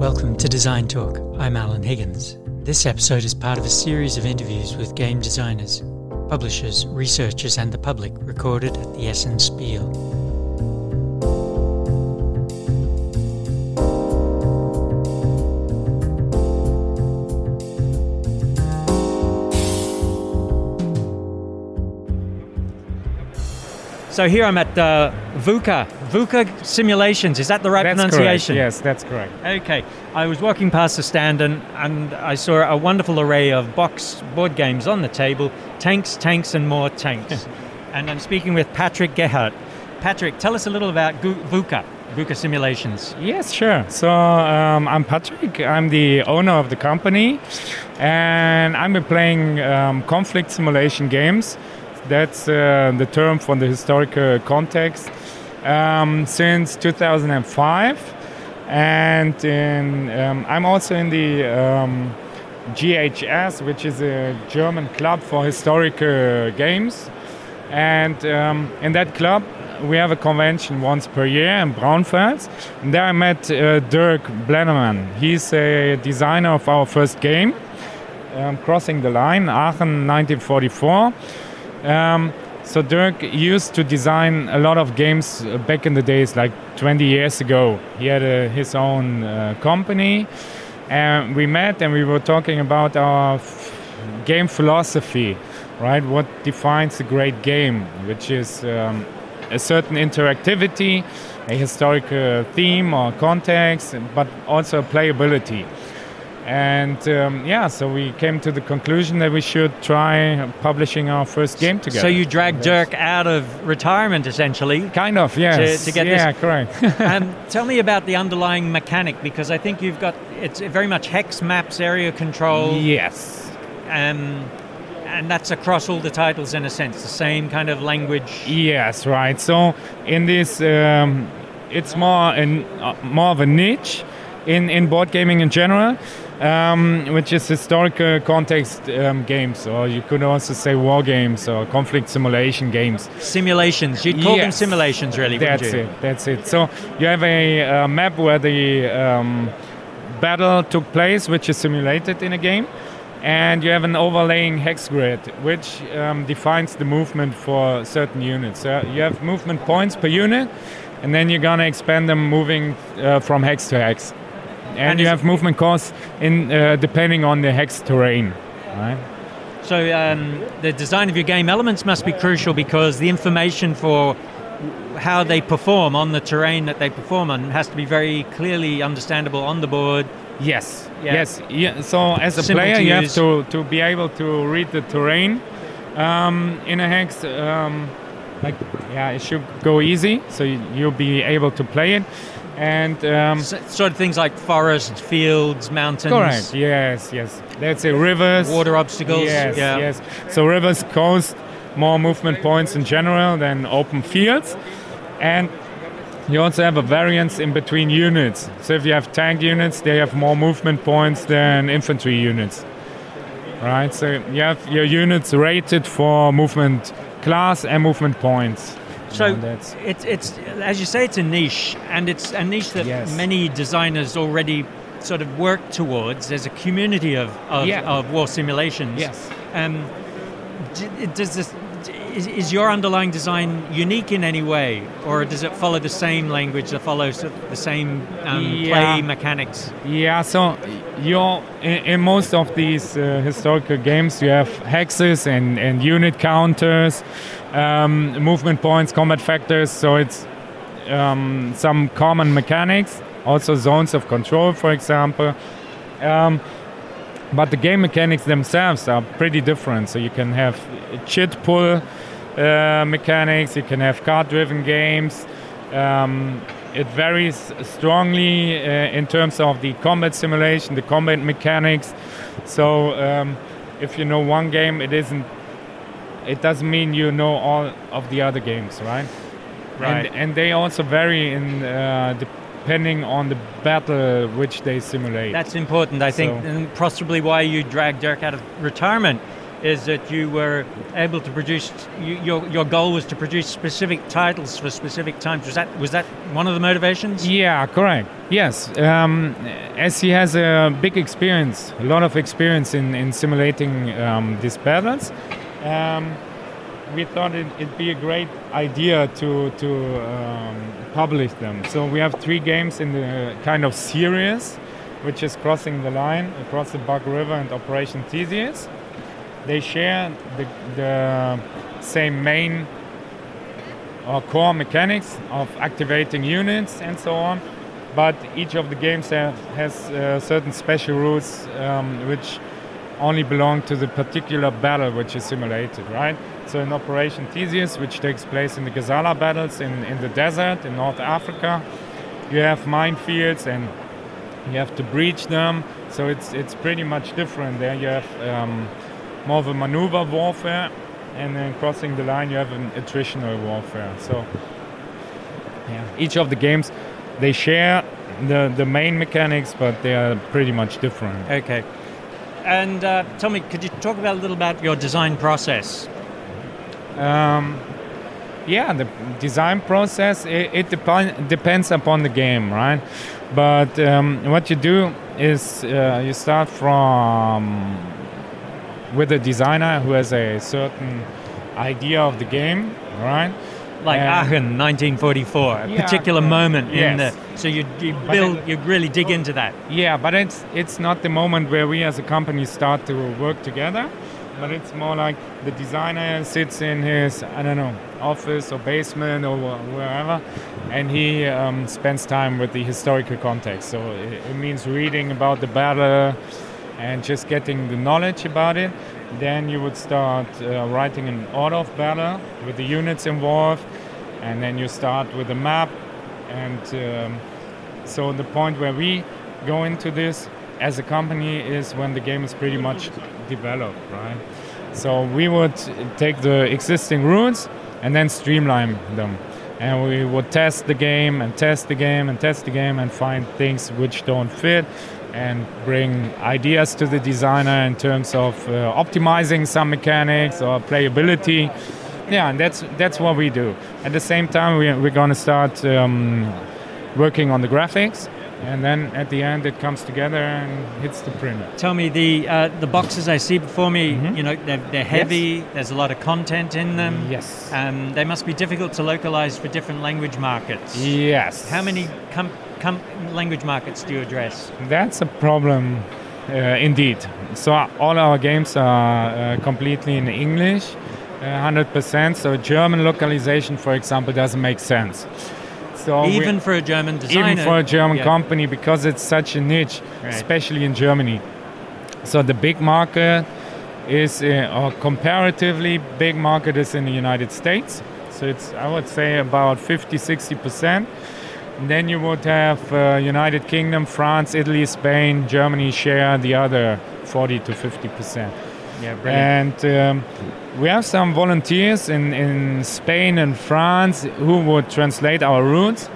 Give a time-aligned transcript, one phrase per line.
[0.00, 1.18] Welcome to Design Talk.
[1.38, 2.38] I'm Alan Higgins.
[2.64, 5.82] This episode is part of a series of interviews with game designers,
[6.30, 9.84] publishers, researchers, and the public recorded at the Essen Spiel.
[24.20, 27.38] So here I'm at uh, VUCA, VUCA Simulations.
[27.38, 28.56] Is that the right That's pronunciation?
[28.56, 28.74] correct.
[28.74, 29.32] Yes, that's correct.
[29.42, 29.82] Okay,
[30.14, 34.22] I was walking past the stand and, and I saw a wonderful array of box
[34.34, 37.46] board games on the table tanks, tanks, and more tanks.
[37.94, 39.54] and I'm speaking with Patrick Gerhardt.
[40.00, 41.82] Patrick, tell us a little about Gu- VUCA,
[42.14, 43.16] VUCA Simulations.
[43.22, 43.86] Yes, sure.
[43.88, 45.60] So um, I'm Patrick.
[45.60, 47.40] I'm the owner of the company,
[47.98, 51.56] and I've been playing um, conflict simulation games.
[52.10, 55.08] That's uh, the term from the historical context
[55.62, 58.14] um, since 2005,
[58.66, 62.12] and in, um, I'm also in the um,
[62.74, 67.08] GHS, which is a German club for historical games.
[67.70, 69.44] And um, in that club,
[69.84, 72.48] we have a convention once per year in Braunfels.
[72.82, 75.14] And there I met uh, Dirk Blennemann.
[75.14, 77.54] He's a designer of our first game,
[78.34, 81.12] um, Crossing the Line, Aachen 1944.
[81.84, 86.52] Um, so Dirk used to design a lot of games back in the days, like
[86.76, 87.78] 20 years ago.
[87.98, 90.26] He had uh, his own uh, company,
[90.88, 93.40] and we met and we were talking about our
[94.24, 95.36] game philosophy,
[95.80, 96.04] right?
[96.04, 99.06] What defines a great game, which is um,
[99.50, 101.04] a certain interactivity,
[101.48, 105.66] a historical theme or context, but also playability.
[106.46, 111.26] And um, yeah, so we came to the conclusion that we should try publishing our
[111.26, 112.00] first game together.
[112.00, 114.88] So you dragged Dirk out of retirement, essentially.
[114.90, 115.84] Kind of, yes.
[115.84, 116.82] to get yeah, this- correct.
[117.00, 121.06] um, tell me about the underlying mechanic, because I think you've got it's very much
[121.08, 122.76] hex maps, area control.
[122.76, 123.50] yes.
[123.88, 124.48] um,
[125.04, 128.44] and that's across all the titles in a sense, the same kind of language.
[128.46, 129.40] Yes, right.
[129.40, 129.74] So
[130.06, 131.28] in this, um,
[131.70, 134.04] it's more an, uh, more of a niche
[134.46, 135.98] in, in board gaming in general,
[136.40, 141.66] um, which is historical context um, games, or you could also say war games or
[141.66, 143.10] conflict simulation games.
[143.18, 145.80] Simulations, you'd call them simulations, really, That's you?
[145.80, 146.00] it.
[146.00, 146.46] That's it.
[146.46, 146.68] So
[146.98, 149.50] you have a, uh map where the um,
[150.20, 152.66] battle took place, which is simulated in a game,
[153.22, 158.60] and you have an overlaying hex grid, which um, defines the movement for certain units.
[158.60, 160.48] So you have movement points per unit,
[161.02, 164.14] and then you're gonna expand them moving uh, from hex to hex.
[164.70, 168.32] And, And you have movement costs in uh, depending on the hex terrain,
[168.76, 168.98] right?
[169.62, 174.16] So um, the design of your game elements must be crucial because the information for
[174.96, 178.82] how they perform on the terrain that they perform on has to be very clearly
[178.82, 180.06] understandable on the board.
[180.40, 180.88] Yes.
[181.02, 181.14] Yeah.
[181.14, 181.42] Yes.
[181.48, 181.80] Yeah.
[181.82, 183.14] So as a Simple player, you use.
[183.14, 185.40] have to, to be able to read the terrain
[185.96, 187.24] um, in a hex.
[187.24, 187.88] Um,
[188.42, 188.54] like
[188.92, 192.02] yeah, it should go easy, so you, you'll be able to play it.
[192.60, 196.54] And um, S- sort of things like forest, fields, mountains, correct.
[196.54, 197.10] Yes.
[197.10, 197.42] Yes.
[197.58, 197.92] That's it.
[197.92, 198.50] Rivers.
[198.50, 199.24] water obstacles.
[199.24, 199.56] Yes.
[199.56, 199.78] yeah.
[199.78, 200.00] Yes.
[200.28, 201.34] So rivers cost
[201.76, 204.56] more movement points in general than open fields,
[205.22, 205.48] and
[206.28, 208.50] you also have a variance in between units.
[208.60, 212.62] So if you have tank units, they have more movement points than infantry units.
[213.62, 213.94] Right?
[213.94, 216.92] So you have your units rated for movement
[217.22, 218.76] class and movement points.
[219.10, 222.86] So that's it's it's as you say, it's a niche, and it's a niche that
[222.86, 223.16] Yes.
[223.16, 224.64] many designers already
[225.00, 226.28] sort of work towards.
[226.28, 227.82] There's a community of of, Yeah.
[227.98, 229.00] of war simulations.
[229.00, 229.30] yes.
[229.54, 229.84] Um,
[231.14, 231.52] does this
[232.14, 236.28] is, is your underlying design unique in any way, or does it follow the same
[236.28, 238.94] language that follows the same um, Yeah.
[238.94, 239.72] play mechanics?
[239.86, 240.56] Yeah, so
[241.02, 246.18] you're in, in most of these uh, historical games, you have hexes and, and unit
[246.18, 247.02] counters,
[247.52, 249.70] um, movement points, combat factors.
[249.70, 250.26] So it's
[250.88, 255.34] um, some common mechanics, also zones of control, for example.
[256.00, 256.40] Um,
[257.32, 259.88] but the game mechanics themselves are pretty different.
[259.88, 260.58] So you can have
[261.06, 261.80] chit pull
[262.36, 265.26] uh, mechanics, you can have card driven games.
[265.72, 266.42] Um,
[266.74, 271.94] it varies strongly uh, in terms of the combat simulation, the combat mechanics.
[272.44, 273.36] So um,
[273.80, 275.24] if you know one game, it isn't.
[276.26, 279.06] It doesn't mean you know all of the other games, right?
[279.78, 280.06] Right.
[280.06, 285.32] And, and they also vary in uh, depending on the battle which they simulate.
[285.32, 289.20] That's important, I think, So- and possibly why you dragged Dirk out of retirement.
[289.62, 290.64] is that you were
[290.94, 291.70] able to produce.
[292.00, 295.44] You, your your goal was to produce specific titles for specific times.
[295.46, 297.26] Was that was that one of the motivations?
[297.28, 298.08] Yeah, correct.
[298.30, 299.34] Yes, um,
[299.76, 304.58] as he has a big experience, a lot of experience in in simulating um, these
[304.64, 305.12] battles.
[305.62, 306.16] Um,
[306.94, 309.70] we thought it, would be a great idea to to
[310.08, 311.64] um, publish them.
[311.66, 314.56] So we have three games in the kind of series,
[315.04, 318.68] which is Crossing the Line, Across the Bug River, and Operation Theseus.
[319.46, 320.46] They share the,
[320.76, 321.40] the
[321.80, 322.66] same main
[324.06, 327.40] or core mechanics of activating units and so on,
[327.94, 332.38] but each of the games have, has uh, certain special rules um, which
[333.00, 336.16] only belong to the particular battle which is simulated, right?
[336.46, 340.64] So in Operation Theseus, which takes place in the Gazala battles in, in the desert
[340.64, 341.62] in North Africa,
[342.30, 343.68] you have minefields and
[344.52, 345.64] you have to breach them.
[345.90, 347.58] So it's it's pretty much different.
[347.58, 348.68] There you have um,
[349.26, 350.70] more of a maneuver warfare,
[351.16, 353.94] and then crossing the line you have an attritional warfare.
[353.98, 354.24] So
[355.68, 356.70] yeah, each of the games
[357.20, 357.84] they share
[358.28, 361.30] the the main mechanics, but they are pretty much different.
[361.30, 361.64] Okay.
[362.44, 365.88] And uh, Tommy, could you talk about a little about your design process?
[366.96, 367.60] Um,
[368.46, 368.86] yeah, the
[369.18, 372.80] design process it, it dep- depends upon the game, right?
[373.34, 377.76] But um, what you do is uh, you start from
[378.94, 381.04] with a designer who has a certain
[381.56, 383.32] idea of the game, right?
[383.84, 386.90] Like Aachen, 1944, a yeah, particular moment yes.
[386.90, 387.38] in the.
[387.38, 389.54] So you, you build, it, you really dig into that.
[389.70, 393.42] Yeah, but it's it's not the moment where we as a company start to work
[393.42, 393.90] together
[394.40, 399.24] but it's more like the designer sits in his I don't know office or basement
[399.24, 400.22] or wherever,
[400.70, 403.68] and he um, spends time with the historical context.
[403.68, 406.16] So it, it, means reading about the battle
[406.78, 408.70] and just getting the knowledge about it.
[409.18, 413.64] Then you would start uh, writing an order of battle with the units involved,
[414.22, 415.70] and then you start with a map.
[416.28, 417.20] And um,
[417.84, 419.04] so the point where we
[419.46, 420.28] go into this
[420.60, 422.90] as a company is when the game is pretty much
[423.28, 424.16] developed, right?
[424.72, 425.56] So we would
[425.96, 427.48] take the existing rules
[427.82, 429.18] and then streamline them.
[429.58, 432.90] And we would test the game and test the game and test the game and
[432.90, 434.64] find things which don't fit
[435.14, 441.46] and bring ideas to the designer in terms of uh, optimizing some mechanics or playability.
[442.10, 443.54] Yeah, and that's that's what we do.
[443.84, 446.32] At the same time, we, we're going to start um,
[446.96, 448.08] working on the graphics
[448.42, 451.48] and then at the end it comes together and hits the printer.
[451.56, 453.94] Tell me the uh, the boxes I see before me.
[453.94, 454.16] Mm-hmm.
[454.16, 455.16] You know they're, they're heavy.
[455.16, 455.46] Yes.
[455.54, 457.10] There's a lot of content in them.
[457.10, 457.52] Yes.
[457.52, 460.76] Um, they must be difficult to localize for different language markets.
[460.76, 461.48] Yes.
[461.48, 462.80] How many com- com-
[463.12, 464.52] language markets do you address?
[464.68, 465.82] That's a problem,
[466.28, 466.98] uh, indeed.
[467.34, 470.76] So all our games are uh, completely in English.
[471.20, 472.10] 100%.
[472.10, 475.06] Uh, so German localization, for example, doesn't make sense.
[475.74, 478.04] So even for a German designer, even for a German yeah.
[478.04, 480.14] company, because it's such a niche, right.
[480.14, 481.20] especially in Germany.
[482.04, 483.26] So the big market
[483.88, 487.82] is, uh, or comparatively big market is in the United States.
[488.10, 490.88] So it's, I would say, about 50, 60 percent.
[491.62, 497.38] Then you would have uh, United Kingdom, France, Italy, Spain, Germany share the other 40
[497.40, 498.34] to 50 percent.
[498.82, 499.64] Yeah, brilliant.
[499.64, 500.04] And um,
[500.60, 505.88] we have some volunteers in, in Spain and France who would translate our routes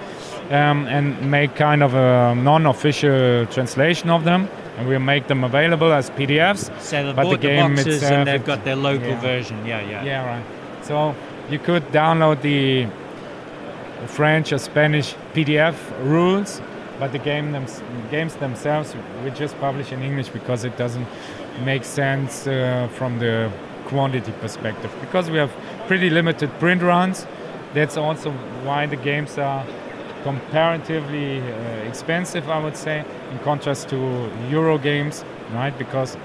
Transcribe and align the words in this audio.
um, 0.51 0.85
and 0.87 1.31
make 1.31 1.55
kind 1.55 1.81
of 1.81 1.95
a 1.95 2.35
non-official 2.35 3.47
translation 3.47 4.09
of 4.09 4.23
them. 4.23 4.47
And 4.77 4.87
we'll 4.87 4.99
make 4.99 5.27
them 5.27 5.43
available 5.43 5.93
as 5.93 6.09
PDFs. 6.11 6.81
So 6.81 7.13
but 7.13 7.29
the 7.29 7.37
game 7.37 7.75
the 7.75 7.83
boxes 7.83 7.95
itself, 7.95 8.11
and 8.11 8.27
they've 8.27 8.45
got 8.45 8.65
their 8.65 8.75
local 8.75 9.07
yeah. 9.07 9.21
version. 9.21 9.65
Yeah, 9.65 9.81
yeah. 9.89 10.03
Yeah, 10.03 10.25
right. 10.25 10.85
So 10.85 11.15
you 11.49 11.59
could 11.59 11.83
download 11.91 12.41
the 12.41 12.87
French 14.07 14.51
or 14.51 14.57
Spanish 14.57 15.15
PDF 15.33 15.75
rules, 16.03 16.61
but 16.99 17.11
the 17.11 17.19
game 17.19 17.51
them, 17.51 17.65
games 18.11 18.35
themselves 18.35 18.95
we 19.23 19.31
just 19.31 19.57
publish 19.59 19.91
in 19.91 20.01
English 20.01 20.29
because 20.29 20.63
it 20.63 20.77
doesn't 20.77 21.07
make 21.63 21.83
sense 21.83 22.47
uh, 22.47 22.87
from 22.93 23.19
the 23.19 23.51
quantity 23.85 24.31
perspective 24.41 24.91
because 25.01 25.29
we 25.29 25.37
have 25.37 25.51
pretty 25.87 26.09
limited 26.09 26.49
print 26.59 26.81
runs. 26.81 27.25
That's 27.73 27.97
also 27.97 28.31
why 28.63 28.85
the 28.85 28.95
games 28.95 29.37
are 29.37 29.65
comparatively 30.23 31.39
uh, 31.39 31.87
expensive, 31.87 32.49
I 32.49 32.63
would 32.63 32.75
say, 32.75 33.05
in 33.31 33.39
contrast 33.39 33.89
to 33.89 34.31
Euro 34.49 34.77
games, 34.77 35.23
right? 35.53 35.77
Because 35.77 36.17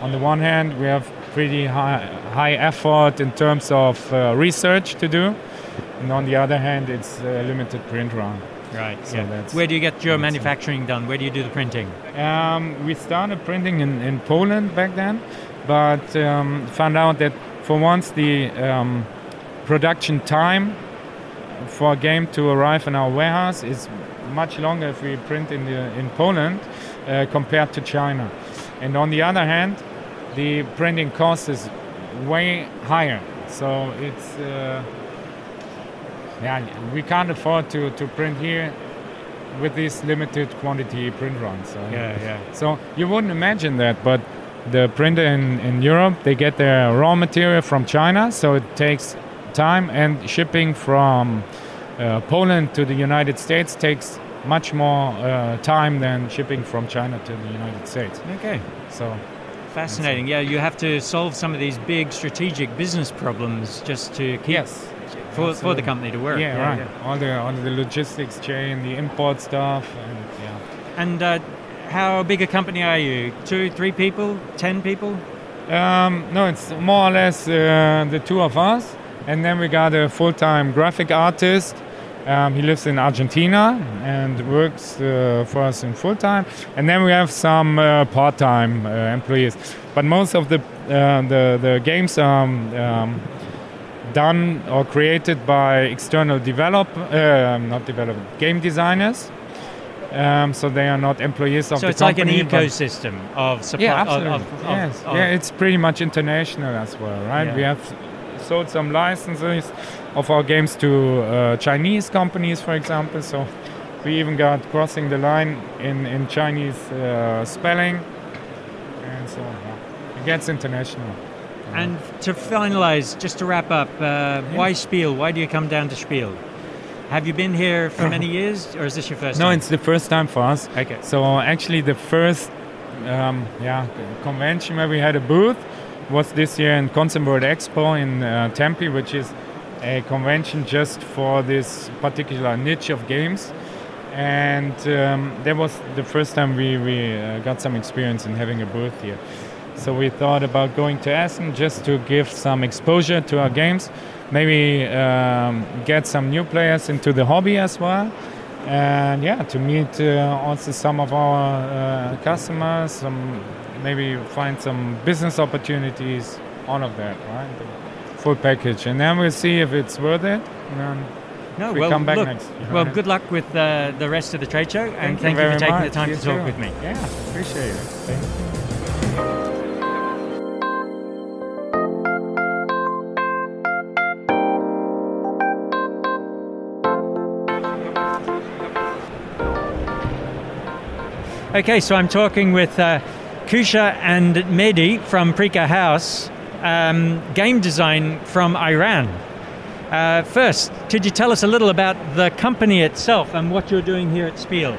on 0.00 0.10
the 0.10 0.18
one 0.18 0.40
hand, 0.40 0.78
we 0.80 0.86
have 0.86 1.06
pretty 1.34 1.66
high, 1.66 2.06
high 2.32 2.52
effort 2.52 3.20
in 3.20 3.30
terms 3.32 3.70
of 3.70 4.12
uh, 4.12 4.34
research 4.36 4.94
to 4.96 5.08
do, 5.08 5.34
and 6.02 6.10
on 6.10 6.24
the 6.24 6.34
other 6.34 6.58
hand, 6.58 6.90
it's 6.90 7.20
a 7.20 7.44
limited 7.44 7.80
print 7.86 8.12
run. 8.12 8.42
Right. 8.74 8.98
So 9.06 9.18
yeah. 9.18 9.48
Where 9.50 9.68
do 9.68 9.74
you 9.74 9.80
get 9.80 10.02
your 10.02 10.18
manufacturing 10.18 10.84
done? 10.84 11.06
Where 11.06 11.16
do 11.16 11.24
you 11.24 11.30
do 11.30 11.44
the 11.44 11.50
printing? 11.50 11.88
Um, 12.16 12.84
we 12.84 12.94
started 12.94 13.44
printing 13.44 13.80
in, 13.80 14.00
in 14.02 14.18
Poland 14.20 14.74
back 14.74 14.96
then, 14.96 15.22
but 15.68 16.16
um, 16.16 16.66
found 16.66 16.96
out 16.96 17.18
that 17.18 17.32
for 17.62 17.78
once 17.78 18.10
the 18.10 18.50
um, 18.50 19.06
production 19.64 20.18
time 20.20 20.74
for 21.68 21.92
a 21.92 21.96
game 21.96 22.26
to 22.32 22.48
arrive 22.48 22.88
in 22.88 22.96
our 22.96 23.10
warehouse 23.10 23.62
is 23.62 23.88
much 24.32 24.58
longer 24.58 24.88
if 24.88 25.02
we 25.02 25.16
print 25.28 25.52
in 25.52 25.64
the, 25.66 25.98
in 26.00 26.10
Poland 26.10 26.58
uh, 27.06 27.26
compared 27.30 27.72
to 27.74 27.80
China. 27.80 28.28
And 28.80 28.96
on 28.96 29.10
the 29.10 29.22
other 29.22 29.44
hand, 29.44 29.76
the 30.34 30.64
printing 30.76 31.12
cost 31.12 31.48
is 31.48 31.70
way 32.26 32.66
higher. 32.84 33.20
So 33.46 33.92
it's 34.00 34.36
uh, 34.38 34.82
yeah, 36.42 36.92
we 36.92 37.02
can't 37.02 37.30
afford 37.30 37.70
to, 37.70 37.90
to 37.90 38.06
print 38.08 38.38
here 38.38 38.72
with 39.60 39.74
this 39.74 40.02
limited 40.04 40.50
quantity 40.56 41.10
print 41.10 41.38
runs. 41.40 41.68
So, 41.68 41.80
yeah, 41.90 42.20
yeah. 42.20 42.52
So 42.52 42.78
you 42.96 43.06
wouldn't 43.08 43.30
imagine 43.30 43.76
that, 43.78 44.02
but 44.02 44.20
the 44.70 44.90
printer 44.94 45.24
in, 45.24 45.60
in 45.60 45.82
Europe, 45.82 46.22
they 46.22 46.34
get 46.34 46.56
their 46.56 46.96
raw 46.96 47.14
material 47.14 47.62
from 47.62 47.84
China, 47.84 48.32
so 48.32 48.54
it 48.54 48.76
takes 48.76 49.16
time, 49.52 49.90
and 49.90 50.28
shipping 50.28 50.72
from 50.74 51.44
uh, 51.98 52.20
Poland 52.22 52.74
to 52.74 52.84
the 52.84 52.94
United 52.94 53.38
States 53.38 53.74
takes 53.74 54.18
much 54.46 54.72
more 54.72 55.12
uh, 55.12 55.56
time 55.58 56.00
than 56.00 56.28
shipping 56.28 56.64
from 56.64 56.88
China 56.88 57.18
to 57.24 57.36
the 57.36 57.48
United 57.48 57.86
States. 57.86 58.20
Okay. 58.36 58.60
So 58.90 59.16
Fascinating. 59.72 60.26
Yeah, 60.26 60.40
you 60.40 60.58
have 60.58 60.76
to 60.78 61.00
solve 61.00 61.34
some 61.34 61.54
of 61.54 61.60
these 61.60 61.78
big 61.78 62.12
strategic 62.12 62.76
business 62.76 63.10
problems 63.10 63.80
just 63.86 64.12
to 64.14 64.36
keep 64.38 64.48
yes, 64.48 64.91
for, 65.32 65.54
for 65.54 65.74
the 65.74 65.82
company 65.82 66.10
to 66.10 66.18
work. 66.18 66.38
yeah, 66.38 66.56
right. 66.56 66.88
All 67.04 67.18
the 67.18 67.40
all 67.40 67.52
the 67.52 67.70
logistics 67.70 68.38
chain, 68.40 68.82
the 68.82 68.96
import 68.96 69.40
stuff, 69.40 69.86
and 69.96 70.18
yeah. 70.42 71.02
And 71.02 71.22
uh, 71.22 71.38
how 71.88 72.22
big 72.22 72.42
a 72.42 72.46
company 72.46 72.82
are 72.82 72.98
you? 72.98 73.32
Two, 73.44 73.70
three 73.70 73.92
people, 73.92 74.38
ten 74.56 74.82
people? 74.82 75.16
Um, 75.68 76.24
no, 76.32 76.46
it's 76.46 76.70
more 76.80 77.08
or 77.08 77.12
less 77.12 77.48
uh, 77.48 78.06
the 78.10 78.18
two 78.18 78.40
of 78.40 78.56
us, 78.56 78.96
and 79.26 79.44
then 79.44 79.58
we 79.58 79.68
got 79.68 79.94
a 79.94 80.08
full-time 80.08 80.72
graphic 80.72 81.10
artist. 81.10 81.76
Um, 82.26 82.54
he 82.54 82.62
lives 82.62 82.86
in 82.86 82.98
Argentina 82.98 83.84
and 84.02 84.40
works 84.48 85.00
uh, 85.00 85.44
for 85.48 85.62
us 85.62 85.82
in 85.82 85.94
full 85.94 86.16
time, 86.16 86.44
and 86.76 86.88
then 86.88 87.02
we 87.04 87.10
have 87.10 87.30
some 87.30 87.78
uh, 87.78 88.04
part-time 88.06 88.86
uh, 88.86 88.90
employees. 89.14 89.56
But 89.94 90.04
most 90.04 90.34
of 90.34 90.48
the 90.48 90.58
uh, 90.58 91.22
the, 91.22 91.58
the 91.60 91.80
games 91.84 92.18
are 92.18 92.44
um, 92.44 92.74
um, 92.74 93.20
done 94.12 94.62
or 94.68 94.84
created 94.84 95.46
by 95.46 95.80
external 95.82 96.38
develop, 96.38 96.88
uh, 96.96 97.58
not 97.58 97.84
develop, 97.86 98.16
game 98.38 98.60
designers. 98.60 99.30
Um, 100.12 100.52
so 100.52 100.68
they 100.68 100.88
are 100.88 100.98
not 100.98 101.20
employees 101.20 101.72
of 101.72 101.78
so 101.78 101.86
the 101.86 101.94
company. 101.94 102.38
So 102.38 102.44
it's 102.44 102.52
like 102.52 102.60
an 102.60 102.68
ecosystem 102.68 103.34
of 103.34 103.64
supply. 103.64 103.86
yeah, 103.86 104.00
absolutely. 104.02 104.34
Of, 104.34 104.52
of, 104.52 104.62
yes. 104.62 105.04
of- 105.04 105.16
yeah, 105.16 105.26
it's 105.28 105.50
pretty 105.50 105.78
much 105.78 106.00
international 106.02 106.74
as 106.76 106.98
well, 106.98 107.18
right? 107.26 107.46
Yeah. 107.46 107.56
We 107.56 107.62
have 107.62 107.96
sold 108.38 108.68
some 108.68 108.92
licenses 108.92 109.72
of 110.14 110.28
our 110.30 110.42
games 110.42 110.76
to 110.76 111.22
uh, 111.22 111.56
Chinese 111.56 112.10
companies, 112.10 112.60
for 112.60 112.74
example. 112.74 113.22
So 113.22 113.46
we 114.04 114.18
even 114.20 114.36
got 114.36 114.60
crossing 114.70 115.08
the 115.08 115.18
line 115.18 115.56
in 115.80 116.04
in 116.06 116.26
Chinese 116.28 116.76
uh, 116.92 117.44
spelling, 117.46 117.96
and 119.02 119.28
so 119.30 119.40
yeah. 119.40 120.20
it 120.20 120.26
gets 120.26 120.48
international. 120.48 121.14
And 121.74 121.98
to 122.22 122.34
finalize, 122.34 123.18
just 123.18 123.38
to 123.38 123.46
wrap 123.46 123.70
up, 123.70 123.88
uh, 124.00 124.42
why 124.54 124.72
Spiel? 124.74 125.14
Why 125.14 125.32
do 125.32 125.40
you 125.40 125.48
come 125.48 125.68
down 125.68 125.88
to 125.88 125.96
Spiel? 125.96 126.36
Have 127.10 127.26
you 127.26 127.32
been 127.34 127.54
here 127.54 127.90
for 127.90 128.08
many 128.08 128.26
years, 128.38 128.74
or 128.76 128.84
is 128.86 128.94
this 128.94 129.08
your 129.10 129.18
first 129.18 129.38
No, 129.38 129.46
time? 129.46 129.58
it's 129.58 129.68
the 129.68 129.78
first 129.78 130.10
time 130.10 130.26
for 130.26 130.42
us. 130.42 130.68
Okay. 130.76 130.98
So 131.02 131.38
actually, 131.38 131.80
the 131.80 131.94
first 131.94 132.50
um, 133.06 133.46
yeah 133.60 133.86
convention 134.22 134.76
where 134.76 134.88
we 134.88 134.98
had 134.98 135.16
a 135.16 135.20
booth 135.20 135.56
was 136.10 136.32
this 136.32 136.58
year 136.58 136.74
in 136.74 136.86
World 136.88 137.42
Expo 137.42 138.00
in 138.00 138.22
uh, 138.22 138.48
Tempe, 138.50 138.88
which 138.88 139.14
is 139.14 139.32
a 139.82 140.02
convention 140.02 140.64
just 140.66 141.02
for 141.02 141.42
this 141.42 141.90
particular 142.00 142.56
niche 142.56 142.90
of 142.90 143.06
games. 143.06 143.52
And 144.12 144.74
um, 144.88 145.34
that 145.44 145.56
was 145.56 145.80
the 145.96 146.04
first 146.04 146.34
time 146.34 146.54
we, 146.54 146.76
we 146.76 147.16
uh, 147.16 147.38
got 147.38 147.62
some 147.62 147.74
experience 147.76 148.26
in 148.26 148.34
having 148.36 148.60
a 148.60 148.66
booth 148.66 149.00
here. 149.00 149.18
So 149.76 149.94
we 149.94 150.10
thought 150.10 150.42
about 150.42 150.76
going 150.76 150.98
to 151.00 151.10
Essen 151.10 151.54
just 151.54 151.84
to 151.84 151.98
give 152.08 152.28
some 152.30 152.62
exposure 152.64 153.20
to 153.20 153.40
our 153.40 153.50
games, 153.50 153.90
maybe 154.30 154.86
um, 154.86 155.64
get 155.84 156.06
some 156.06 156.30
new 156.30 156.44
players 156.44 156.88
into 156.88 157.12
the 157.12 157.24
hobby 157.24 157.58
as 157.58 157.78
well. 157.80 158.10
And 158.66 159.24
yeah 159.24 159.42
to 159.42 159.58
meet 159.58 160.00
uh, 160.00 160.38
also 160.46 160.70
some 160.70 161.00
of 161.00 161.12
our 161.12 161.68
uh, 162.12 162.16
customers 162.22 162.92
some 162.92 163.42
maybe 163.82 164.16
find 164.36 164.60
some 164.62 164.96
business 165.04 165.40
opportunities 165.40 166.38
all 166.68 166.80
of 166.84 166.96
that 166.96 167.16
right? 167.28 167.48
The 167.58 168.18
full 168.22 168.36
package. 168.36 168.86
And 168.86 169.00
then 169.00 169.18
we'll 169.18 169.32
see 169.32 169.58
if 169.58 169.72
it's 169.72 169.98
worth 169.98 170.22
it. 170.22 170.40
And 170.78 171.04
No, 171.58 171.72
we 171.72 171.80
well, 171.80 171.90
come 171.90 172.06
back 172.06 172.16
look, 172.18 172.28
next. 172.28 172.48
year, 172.50 172.72
well, 172.72 172.84
good 172.84 173.06
luck 173.08 173.22
with 173.32 173.44
uh, 173.56 173.92
the 173.98 174.08
rest 174.08 174.32
of 174.34 174.40
the 174.40 174.46
trade 174.46 174.70
show, 174.70 174.84
and 174.84 175.18
thank, 175.18 175.36
you 175.36 175.44
for 175.52 175.58
taking 175.58 175.74
much. 175.74 175.88
the 175.88 175.94
time 175.94 176.08
You 176.10 176.16
to 176.16 176.22
talk 176.22 176.46
with 176.46 176.58
me. 176.58 176.70
yeah 176.82 177.06
appreciate 177.30 177.74
it 177.74 178.61
Okay, 191.55 191.79
so 191.79 191.95
I'm 191.95 192.07
talking 192.07 192.53
with 192.53 192.77
uh, 192.79 192.99
Kusha 193.47 193.93
and 194.01 194.35
Mehdi 194.59 194.99
from 195.01 195.33
Prika 195.33 195.65
House, 195.67 196.29
um, 196.61 197.21
game 197.33 197.59
design 197.61 198.19
from 198.25 198.55
Iran. 198.55 199.07
Uh, 199.91 200.23
first, 200.23 200.71
could 200.89 201.05
you 201.05 201.11
tell 201.11 201.31
us 201.31 201.43
a 201.43 201.47
little 201.47 201.69
about 201.69 201.95
the 202.15 202.29
company 202.31 202.81
itself 202.81 203.33
and 203.33 203.51
what 203.51 203.71
you're 203.71 203.81
doing 203.93 204.11
here 204.11 204.27
at 204.27 204.37
Spiel? 204.39 204.75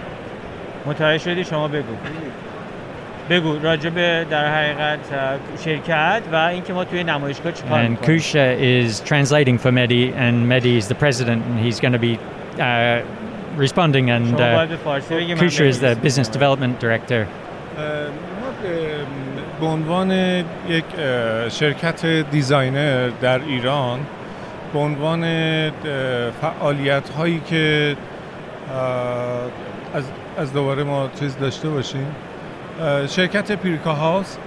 متوجه 0.87 1.19
شدی 1.19 1.45
شما 1.45 1.69
بگو 1.69 1.95
بگو 3.31 3.59
راجب 3.63 4.25
در 4.31 4.55
حقیقت 4.55 5.13
اه، 5.13 5.39
شرکت 5.65 6.23
و 6.33 6.37
اینکه 6.37 6.73
ما 6.73 6.85
توی 6.85 7.05
نمایشگاه 7.05 7.53
چیکار 7.53 7.85
And 7.85 7.89
می‌کنیم. 7.91 8.19
Kusha 8.19 8.59
is 8.61 9.01
translating 9.01 9.59
for 9.59 9.71
Mehdi, 9.73 10.15
and 10.17 10.49
Mehdi 10.49 10.77
is 10.77 10.89
the 10.89 10.95
president, 10.95 11.43
and 11.47 11.59
he's 11.67 11.81
going 11.81 11.93
to 11.93 11.99
be 11.99 12.19
uh, 12.59 13.03
responding. 13.56 14.10
And 14.10 14.36
uh, 14.36 14.68
Kusha 14.68 15.66
is 15.66 15.80
the 15.80 15.96
business 15.96 16.28
development 16.28 16.80
director. 16.80 17.28
به 19.60 19.66
عنوان 19.66 20.12
یک 20.70 20.86
شرکت 21.50 22.06
دیزاینر 22.06 23.10
در 23.22 23.40
ایران 23.40 24.00
به 24.74 24.80
عنوان 24.80 25.22
فعالیت 26.42 27.10
هایی 27.10 27.42
که 27.50 27.96
اه، 28.70 28.80
از, 29.94 30.04
از 30.38 30.54
دوباره 30.54 30.84
ما 30.84 31.10
چیز 31.20 31.38
داشته 31.38 31.70
باشیم 31.70 32.08
اه، 32.82 33.08
شرکت 33.08 33.52
پیرکا 33.52 33.94
هاوس 33.94 34.38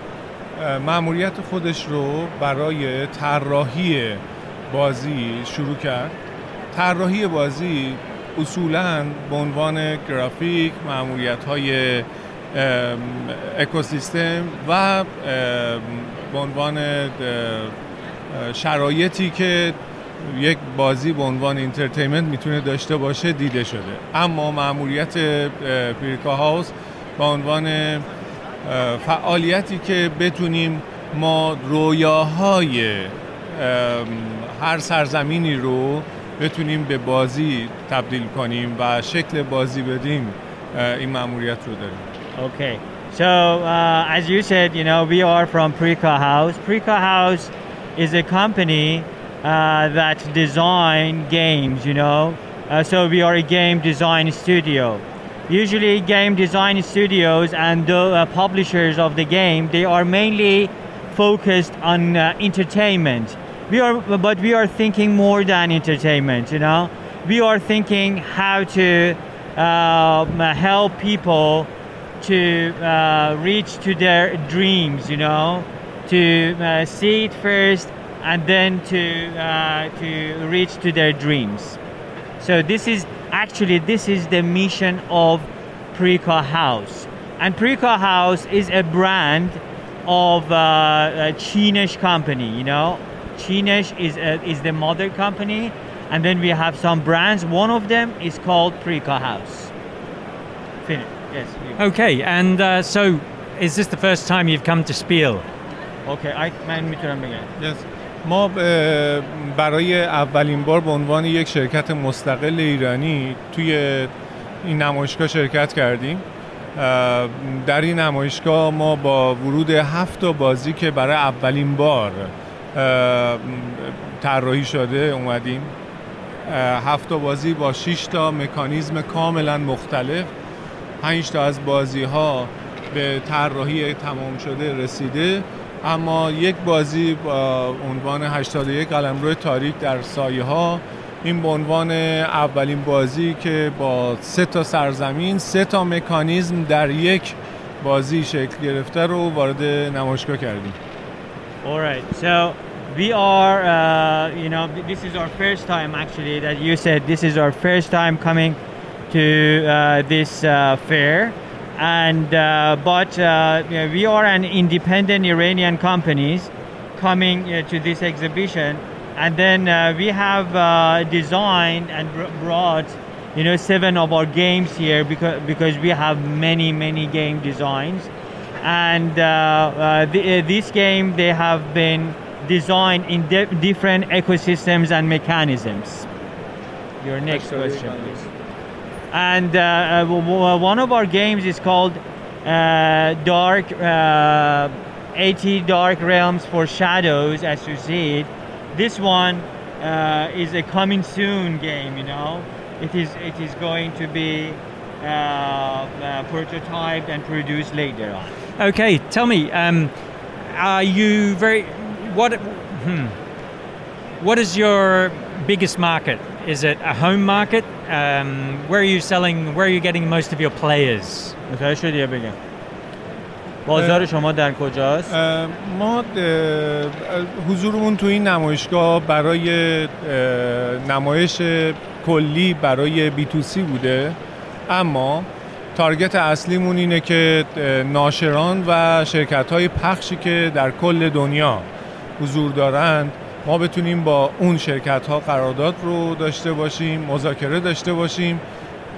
اه، 0.61 0.79
مأموریت 0.79 1.41
خودش 1.51 1.87
رو 1.87 2.27
برای 2.41 3.07
طراحی 3.07 4.13
بازی 4.73 5.41
شروع 5.45 5.77
کرد 5.77 6.11
طراحی 6.77 7.27
بازی 7.27 7.95
اصولا 8.39 9.05
به 9.31 9.37
عنوان 9.37 9.99
گرافیک 10.09 10.73
معمولیت 10.89 11.45
های 11.45 12.03
اکوسیستم 13.59 14.45
و 14.69 15.05
به 16.33 16.39
عنوان 16.39 16.79
شرایطی 18.53 19.31
که 19.31 19.75
یک 20.39 20.59
بازی 20.77 21.13
به 21.13 21.23
عنوان 21.23 21.57
اینترتینمنت 21.57 22.25
می‌تونه 22.25 22.61
داشته 22.61 22.97
باشه 22.97 23.33
دیده 23.33 23.65
شده. 23.65 23.81
اما 24.15 24.51
معمولیت 24.51 25.19
پیرکا 26.01 26.37
هاوس 26.37 26.71
به 27.19 27.25
عنوان 27.25 27.69
فعالیتی 29.07 29.79
که 29.79 30.11
بتونیم 30.21 30.83
ما 31.15 31.57
رویاهای 31.69 32.97
هر 34.61 34.79
سرزمینی 34.79 35.55
رو 35.55 36.03
بتونیم 36.42 36.84
به 36.84 36.98
بازی 36.98 37.68
تبدیل 37.90 38.24
کنیم 38.36 38.76
و 38.80 39.02
شکل 39.02 39.42
بازی 39.44 39.82
بدیم 39.82 40.28
اه، 40.78 40.86
این 40.98 41.10
مأموریت 41.10 41.58
رو 41.68 41.74
داریم 41.76 41.98
Okay. 42.40 42.80
So, 43.14 43.26
uh, 43.26 44.18
as 44.18 44.30
you 44.30 44.42
said, 44.42 44.74
you 44.74 44.86
know, 44.86 45.04
we 45.04 45.22
are 45.22 45.46
from 45.46 45.74
Prika 45.74 46.18
House. 46.18 46.56
Prika 46.66 46.98
House 46.98 47.52
is 47.98 48.14
a 48.14 48.24
company 48.24 49.04
uh, 49.44 49.90
that 50.00 50.18
design 50.34 51.28
games, 51.30 51.86
you 51.86 51.94
know. 51.94 52.34
Uh, 52.70 52.82
so 52.84 52.98
we 53.10 53.22
are 53.22 53.36
a 53.36 53.42
game 53.42 53.78
design 53.82 54.32
studio. 54.32 54.98
Usually, 55.50 56.00
game 56.00 56.34
design 56.36 56.82
studios 56.82 57.54
and 57.54 57.86
the 57.86 57.98
uh, 57.98 58.26
publishers 58.28 58.98
of 58.98 59.18
the 59.18 59.26
game, 59.26 59.68
they 59.76 59.84
are 59.84 60.06
mainly 60.06 60.70
focused 61.16 61.74
on 61.82 62.16
uh, 62.16 62.34
entertainment. 62.40 63.28
We 63.69 63.81
are, 63.81 64.01
but 64.01 64.39
we 64.39 64.55
are 64.55 64.69
thinking 64.69 65.17
more 65.17 65.43
than 65.43 65.73
entertainment. 65.73 66.53
You 66.53 66.61
know, 66.61 66.89
we 67.27 67.41
are 67.41 67.59
thinking 67.59 68.17
how 68.17 68.63
to 68.63 69.17
um, 69.57 70.39
help 70.39 70.97
people 71.01 71.67
to 72.23 72.73
uh, 72.77 73.37
reach 73.41 73.79
to 73.79 73.97
their 73.97 74.37
dreams. 74.49 75.11
You 75.11 75.17
know, 75.17 75.65
to 76.09 76.55
uh, 76.61 76.85
see 76.85 77.25
it 77.25 77.35
first 77.35 77.89
and 78.23 78.47
then 78.47 78.85
to 78.85 79.37
uh, 79.37 79.89
to 79.99 80.47
reach 80.47 80.77
to 80.83 80.93
their 80.93 81.13
dreams. 81.13 81.77
So 82.39 82.63
this 82.63 82.87
is 82.87 83.05
actually 83.33 83.81
this 83.81 84.09
is 84.09 84.29
the 84.29 84.43
mission 84.43 85.01
of 85.11 85.41
Prika 85.95 86.45
House, 86.45 87.09
and 87.41 87.57
Prika 87.57 87.99
House 87.99 88.47
is 88.47 88.71
a 88.71 88.83
brand 88.83 89.51
of 90.07 90.53
uh, 90.53 91.31
a 91.31 91.33
Chinesh 91.33 91.99
company. 91.99 92.57
You 92.57 92.63
know, 92.63 92.99
Chinesh 93.43 93.91
is 94.07 94.17
a, 94.17 94.33
is 94.53 94.59
the 94.69 94.73
mother 94.73 95.09
company, 95.11 95.73
and 96.11 96.25
then 96.25 96.37
we 96.41 96.49
have 96.65 96.75
some 96.87 96.99
brands. 97.09 97.45
One 97.45 97.71
of 97.79 97.83
them 97.89 98.09
is 98.29 98.35
called 98.47 98.73
Prika 98.85 99.17
House. 99.29 99.57
Finish. 100.87 101.07
Yes. 101.35 101.49
you- 101.65 101.85
Okay, 101.89 102.15
and 102.39 102.61
uh, 102.61 102.83
so 102.83 103.03
is 103.67 103.73
this 103.79 103.89
the 103.95 104.01
first 104.07 104.23
time 104.33 104.45
you've 104.51 104.65
come 104.73 104.83
to 104.85 104.93
Spiel? 105.03 105.37
اوکی 106.09 106.29
I 106.29 106.51
من 106.69 106.85
می‌تونم 106.85 107.21
بگم 107.21 107.71
Yes. 107.73 107.77
ما 108.29 108.51
برای 109.57 110.03
اولین 110.05 110.63
بار 110.63 110.81
به 110.81 110.91
عنوان 110.91 111.25
یک 111.25 111.49
شرکت 111.49 111.91
مستقل 111.91 112.55
ایرانی 112.61 113.35
توی 113.53 113.73
این 114.65 114.83
نمایشگاه 114.83 115.27
شرکت 115.27 115.73
کردیم 115.73 116.19
در 117.67 117.81
این 117.81 117.99
نمایشگاه 117.99 118.71
ما 118.71 118.97
با 118.97 119.35
ورود 119.35 119.71
هفت 119.71 120.21
تا 120.21 120.33
بازی 120.33 120.73
که 120.73 120.91
برای 120.91 121.15
اولین 121.17 121.77
بار 121.77 122.13
طراحی 124.23 124.65
شده 124.65 124.97
اومدیم. 124.97 125.61
هفت 126.87 127.09
تا 127.09 127.19
بازی 127.19 127.55
با 127.55 127.73
6 127.73 128.07
تا 128.07 128.31
مکانیزم 128.31 129.01
کاملا 129.01 129.59
مختلف. 129.59 130.25
پنج 131.03 131.31
تا 131.31 131.43
از 131.43 131.65
بازی 131.65 132.03
ها 132.03 132.47
به 132.95 133.21
طراحی 133.29 133.95
تمام 133.95 134.39
شده 134.39 134.75
رسیده. 134.77 135.43
اما 135.85 136.31
یک 136.31 136.57
بازی 136.57 137.15
با 137.15 137.75
عنوان 137.91 138.23
81 138.23 138.89
قلمرو 138.89 139.35
تاریک 139.35 139.79
در 139.79 140.03
سایه 140.03 140.43
ها 140.43 140.81
این 141.25 141.43
به 141.43 141.49
عنوان 141.49 141.91
اولین 141.91 142.83
بازی 142.83 143.35
که 143.41 143.71
با 143.79 144.17
سه 144.21 144.47
تا 144.47 144.63
سرزمین 144.63 145.39
سه 145.39 145.65
تا 145.65 145.85
مکانیزم 145.85 146.65
در 146.65 146.91
یک 146.91 147.35
بازی 147.85 148.25
شکل 148.25 148.57
گرفته 148.63 149.07
رو 149.07 149.31
وارد 149.31 149.63
نمایشگاه 149.97 150.37
کردیم. 150.37 150.73
All 151.65 151.81
right. 151.81 152.05
So 152.23 152.66
we 152.97 153.13
are, 153.13 153.63
uh, 153.63 154.35
you 154.35 154.49
know, 154.49 154.69
this 154.87 155.05
is 155.05 155.15
our 155.17 155.29
first 155.31 155.67
time 155.67 155.95
actually 155.95 156.41
that 156.41 156.61
you 156.61 156.77
said 156.77 157.07
this 157.07 157.23
is 157.23 157.37
our 157.37 157.53
first 157.53 157.91
time 157.91 158.17
coming 158.17 158.57
to 159.11 159.67
uh, 159.67 160.03
this 160.03 160.45
uh, 160.45 160.77
fair. 160.87 161.33
And 161.77 162.33
uh, 162.35 162.81
but 162.83 163.19
uh, 163.19 163.65
you 163.69 163.77
know, 163.77 163.91
we 163.93 164.07
are 164.07 164.25
an 164.25 164.45
independent 164.47 165.27
Iranian 165.27 165.77
companies 165.77 166.51
coming 166.97 167.53
uh, 167.53 167.69
to 167.69 167.79
this 167.79 168.03
exhibition, 168.03 168.79
and 169.17 169.37
then 169.37 169.97
we 169.99 170.07
have 170.07 171.11
designed 171.11 171.91
and 171.91 172.11
br- 172.15 172.45
brought, 172.45 172.87
you 173.37 173.45
know, 173.45 173.57
seven 173.57 173.99
of 173.99 174.15
our 174.15 174.25
games 174.25 174.75
here 174.75 175.05
because 175.05 175.43
because 175.43 175.77
we 175.79 175.91
have 175.91 176.19
many 176.27 176.73
many 176.73 177.07
game 177.07 177.41
designs 177.41 178.09
and 178.63 179.15
this 180.13 180.71
game 180.71 181.15
they 181.17 181.33
have 181.33 181.75
been 181.75 182.15
designed 182.49 183.05
in 183.07 183.27
di- 183.29 183.47
different 183.61 184.05
ecosystems 184.07 184.91
and 184.91 185.09
mechanisms. 185.09 186.07
Your 187.05 187.21
next 187.21 187.49
question, 187.49 187.93
please. 188.03 188.27
And 189.13 189.55
uh, 189.55 189.61
uh, 189.61 190.01
w- 190.05 190.21
w- 190.21 190.59
one 190.63 190.79
of 190.79 190.93
our 190.93 191.07
games 191.07 191.45
is 191.45 191.61
called 191.61 191.93
uh, 192.45 193.15
Dark 193.25 193.71
uh, 193.73 194.69
80 195.15 195.61
Dark 195.61 196.01
Realms 196.01 196.45
for 196.47 196.67
Shadows, 196.67 197.43
as 197.43 197.67
you 197.67 197.77
see 197.77 198.19
it. 198.19 198.27
This 198.77 198.99
one 199.01 199.37
uh, 199.81 200.31
is 200.35 200.53
a 200.55 200.63
coming 200.63 201.03
soon 201.03 201.59
game. 201.59 201.97
You 201.97 202.05
know, 202.05 202.45
it 202.83 202.95
is 202.95 203.09
it 203.17 203.39
is 203.41 203.55
going 203.55 203.93
to 203.95 204.07
be 204.09 204.53
uh, 205.03 205.05
uh, 205.05 206.25
prototyped 206.25 207.09
and 207.09 207.25
produced 207.25 207.75
later 207.75 208.11
on. 208.13 208.69
Okay, 208.69 208.99
tell 209.11 209.27
me, 209.27 209.51
um, 209.53 209.91
are 210.55 210.83
you 210.83 211.35
very 211.37 211.65
what? 212.17 212.33
Hmm, 212.85 213.07
what 214.27 214.39
is 214.39 214.57
your 214.57 215.13
biggest 215.47 215.79
market? 215.79 216.19
Is 216.47 216.65
it 216.65 216.79
a 216.83 216.95
home 216.95 217.23
market? 217.23 217.65
Um, 217.89 218.59
where 218.69 218.81
are 218.81 218.91
you 218.95 219.01
selling? 219.01 219.55
Where 219.55 219.67
are 219.67 219.75
you 219.77 219.81
getting 219.81 220.09
most 220.09 220.33
of 220.33 220.41
your 220.41 220.51
players? 220.51 221.35
متوجه 221.53 221.75
شدی 221.75 221.99
یا 221.99 222.07
بگم 222.07 222.33
بازار 223.67 224.07
شما 224.07 224.33
در 224.33 224.53
کجاست 224.53 225.15
ما 225.79 226.05
حضورمون 227.49 227.97
تو 227.97 228.07
این 228.07 228.29
نمایشگاه 228.29 229.01
برای 229.01 229.89
نمایش 230.89 231.43
کلی 232.07 232.55
برای 232.55 233.11
بی 233.11 233.25
تو 233.25 233.43
سی 233.43 233.63
بوده 233.63 234.13
اما 234.71 235.23
تارگت 235.77 236.15
اصلیمون 236.15 236.77
اینه 236.77 237.01
که 237.01 237.45
ناشران 237.93 238.65
و 238.67 239.05
شرکت 239.05 239.53
های 239.53 239.69
پخشی 239.69 240.17
که 240.17 240.53
در 240.55 240.71
کل 240.71 241.09
دنیا 241.09 241.63
حضور 242.21 242.53
دارند. 242.53 243.13
ما 243.47 243.59
بتونیم 243.59 244.05
با 244.05 244.31
اون 244.39 244.59
شرکت 244.59 245.07
ها 245.07 245.21
قرارداد 245.21 245.75
رو 245.83 246.15
داشته 246.15 246.53
باشیم 246.53 247.01
مذاکره 247.01 247.61
داشته 247.61 247.93
باشیم. 247.93 248.41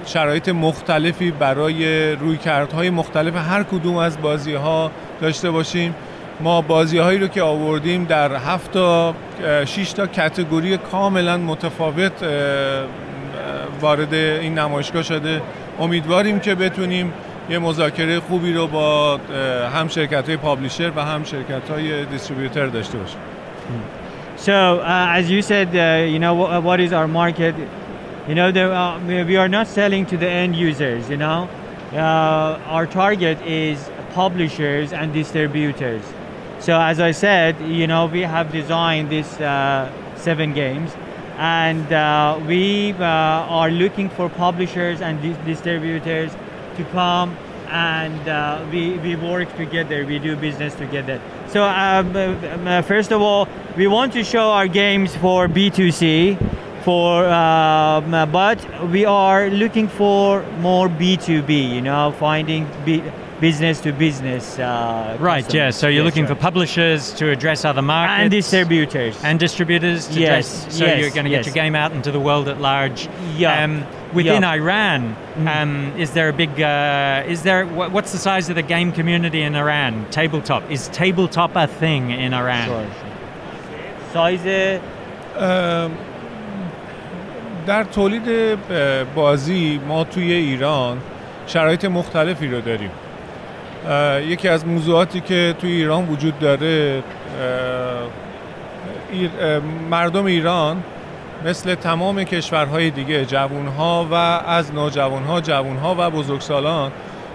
شرایط 0.05 0.49
مختلفی 0.49 1.31
برای 1.31 2.11
رویکردهای 2.15 2.89
مختلف 2.89 3.35
هر 3.35 3.63
کدوم 3.63 3.97
از 3.97 4.21
بازی 4.21 4.53
ها 4.53 4.91
داشته 5.21 5.51
باشیم. 5.51 5.95
ما 6.41 6.61
بازی 6.61 6.97
هایی 6.97 7.19
رو 7.19 7.27
که 7.27 7.41
آوردیم 7.41 8.05
در 8.05 8.35
هفت 8.35 8.71
تا 8.71 9.09
اه، 9.09 9.65
شش 9.65 9.93
تا 9.93 10.07
کتگوری 10.07 10.77
کاملا 10.77 11.37
متفاوت 11.37 12.23
وارد 13.81 14.13
این 14.13 14.59
نمایشگاه 14.59 15.03
شده. 15.03 15.41
امیدواریم 15.79 16.39
که 16.39 16.55
بتونیم 16.55 17.13
یه 17.50 17.58
مذاکره 17.58 18.20
خوبی 18.20 18.52
رو 18.52 18.66
با 18.66 19.12
اه، 19.14 19.70
هم 19.80 19.88
شرکت 19.88 20.26
های 20.26 20.36
پابلیشر 20.36 20.92
و 20.96 21.04
هم 21.04 21.24
شرکت 21.24 21.70
های 21.70 22.04
دیستریبیوتر 22.04 22.66
داشته 22.66 22.98
باشیم 22.98 23.20
So, 24.36 24.52
uh, 24.80 25.18
as 25.18 25.30
you 25.30 25.40
said, 25.42 25.68
uh, 25.68 26.04
you 26.12 26.18
know, 26.18 26.34
wh- 26.34 26.62
what 26.68 26.78
is 26.80 26.92
our 26.92 27.08
market? 27.08 27.54
You 28.28 28.34
know, 28.34 28.50
the, 28.50 28.64
uh, 28.70 28.98
we 29.06 29.22
we 29.30 29.36
are 29.42 29.48
not 29.48 29.66
selling 29.78 30.04
to 30.12 30.16
the 30.24 30.28
end 30.42 30.52
users, 30.70 31.02
you 31.12 31.16
know. 31.24 31.38
Uh, 31.92 32.74
our 32.76 32.86
target 33.00 33.38
is 33.46 33.78
publishers 34.20 34.92
and 34.92 35.06
distributors. 35.20 36.02
So, 36.66 36.72
as 36.90 36.98
I 37.10 37.12
said, 37.24 37.52
you 37.80 37.86
know, 37.92 38.02
we 38.16 38.22
have 38.36 38.46
designed 38.60 39.06
these 39.16 39.32
uh, 39.40 39.90
seven 40.26 40.52
games 40.52 40.90
and 41.38 41.86
uh, 41.92 42.38
we 42.50 42.92
uh, 42.94 43.58
are 43.60 43.70
looking 43.70 44.08
for 44.16 44.26
publishers 44.46 44.98
and 45.06 45.14
dis- 45.22 45.42
distributors 45.52 46.30
to 46.79 46.85
come 46.91 47.35
and 47.67 48.27
uh, 48.27 48.65
we, 48.71 48.97
we 48.97 49.15
work 49.15 49.55
together, 49.55 50.03
we 50.05 50.17
do 50.17 50.35
business 50.35 50.73
together. 50.75 51.21
So, 51.49 51.63
um, 51.63 52.15
uh, 52.15 52.81
first 52.81 53.11
of 53.11 53.21
all, 53.21 53.47
we 53.77 53.85
want 53.87 54.13
to 54.13 54.23
show 54.23 54.49
our 54.51 54.67
games 54.67 55.15
for 55.17 55.47
B2C, 55.47 56.35
for 56.83 57.25
um, 57.27 58.11
uh, 58.13 58.25
but 58.25 58.57
we 58.89 59.05
are 59.05 59.49
looking 59.51 59.87
for 59.87 60.41
more 60.61 60.87
B2B, 60.89 61.75
you 61.75 61.81
know, 61.81 62.11
finding 62.19 62.67
B- 62.85 63.03
business 63.39 63.79
to 63.81 63.91
business. 63.93 64.57
Uh, 64.57 65.15
Right, 65.19 65.53
yeah. 65.53 65.69
So 65.69 65.87
you're 65.87 66.03
Yes, 66.03 66.05
looking 66.05 66.27
for 66.27 66.35
publishers 66.35 67.13
to 67.13 67.29
address 67.29 67.65
other 67.65 67.81
markets 67.83 68.21
and 68.23 68.31
distributors. 68.31 69.23
and 69.23 69.39
distributors. 69.39 70.07
To 70.07 70.19
Yes, 70.19 70.61
address- 70.63 70.77
so 70.77 70.85
yes, 70.85 70.99
you're 71.01 71.11
going 71.11 71.25
to 71.25 71.31
yes. 71.31 71.45
get 71.45 71.55
your 71.55 71.63
game 71.63 71.75
out 71.75 71.91
into 71.91 72.11
the 72.11 72.19
world 72.19 72.47
at 72.49 72.59
large. 72.59 73.07
Yeah. 73.37 73.63
Um, 73.63 73.85
within 74.13 74.41
Yeah. 74.43 74.55
Iran, 74.59 75.01
Mhm. 75.37 75.47
um, 75.61 75.91
is 76.03 76.09
there 76.11 76.29
a 76.29 76.33
big? 76.33 76.49
Uh, 76.59 77.31
is 77.33 77.41
there? 77.41 77.65
What, 77.65 77.91
what's 77.95 78.11
the 78.11 78.17
size 78.29 78.45
of 78.51 78.55
the 78.55 78.67
game 78.75 78.91
community 78.91 79.41
in 79.47 79.55
Iran? 79.55 79.93
Tabletop 80.11 80.63
is 80.69 80.81
tabletop 80.89 81.51
a 81.55 81.67
thing 81.67 82.03
in 82.25 82.33
Iran? 82.33 82.67
Sure, 82.67 82.87
در 87.67 87.83
تولید 87.83 88.23
بازی 89.15 89.79
ما 89.87 90.03
توی 90.03 90.33
ایران 90.33 90.97
شرایط 91.47 91.85
مختلفی 91.85 92.47
رو 92.47 92.61
داریم 92.61 92.91
یکی 94.27 94.47
از 94.47 94.67
موضوعاتی 94.67 95.21
که 95.21 95.55
توی 95.61 95.71
ایران 95.71 96.05
وجود 96.09 96.39
داره 96.39 97.03
مردم 99.89 100.25
ایران 100.25 100.83
مثل 101.45 101.75
تمام 101.75 102.23
کشورهای 102.23 102.89
دیگه 102.89 103.25
جوانها 103.25 104.07
و 104.11 104.13
از 104.13 104.73
نوجوانها 104.73 105.41
جوانها 105.41 105.95
و 105.99 106.09
بزرگسالان 106.09 106.91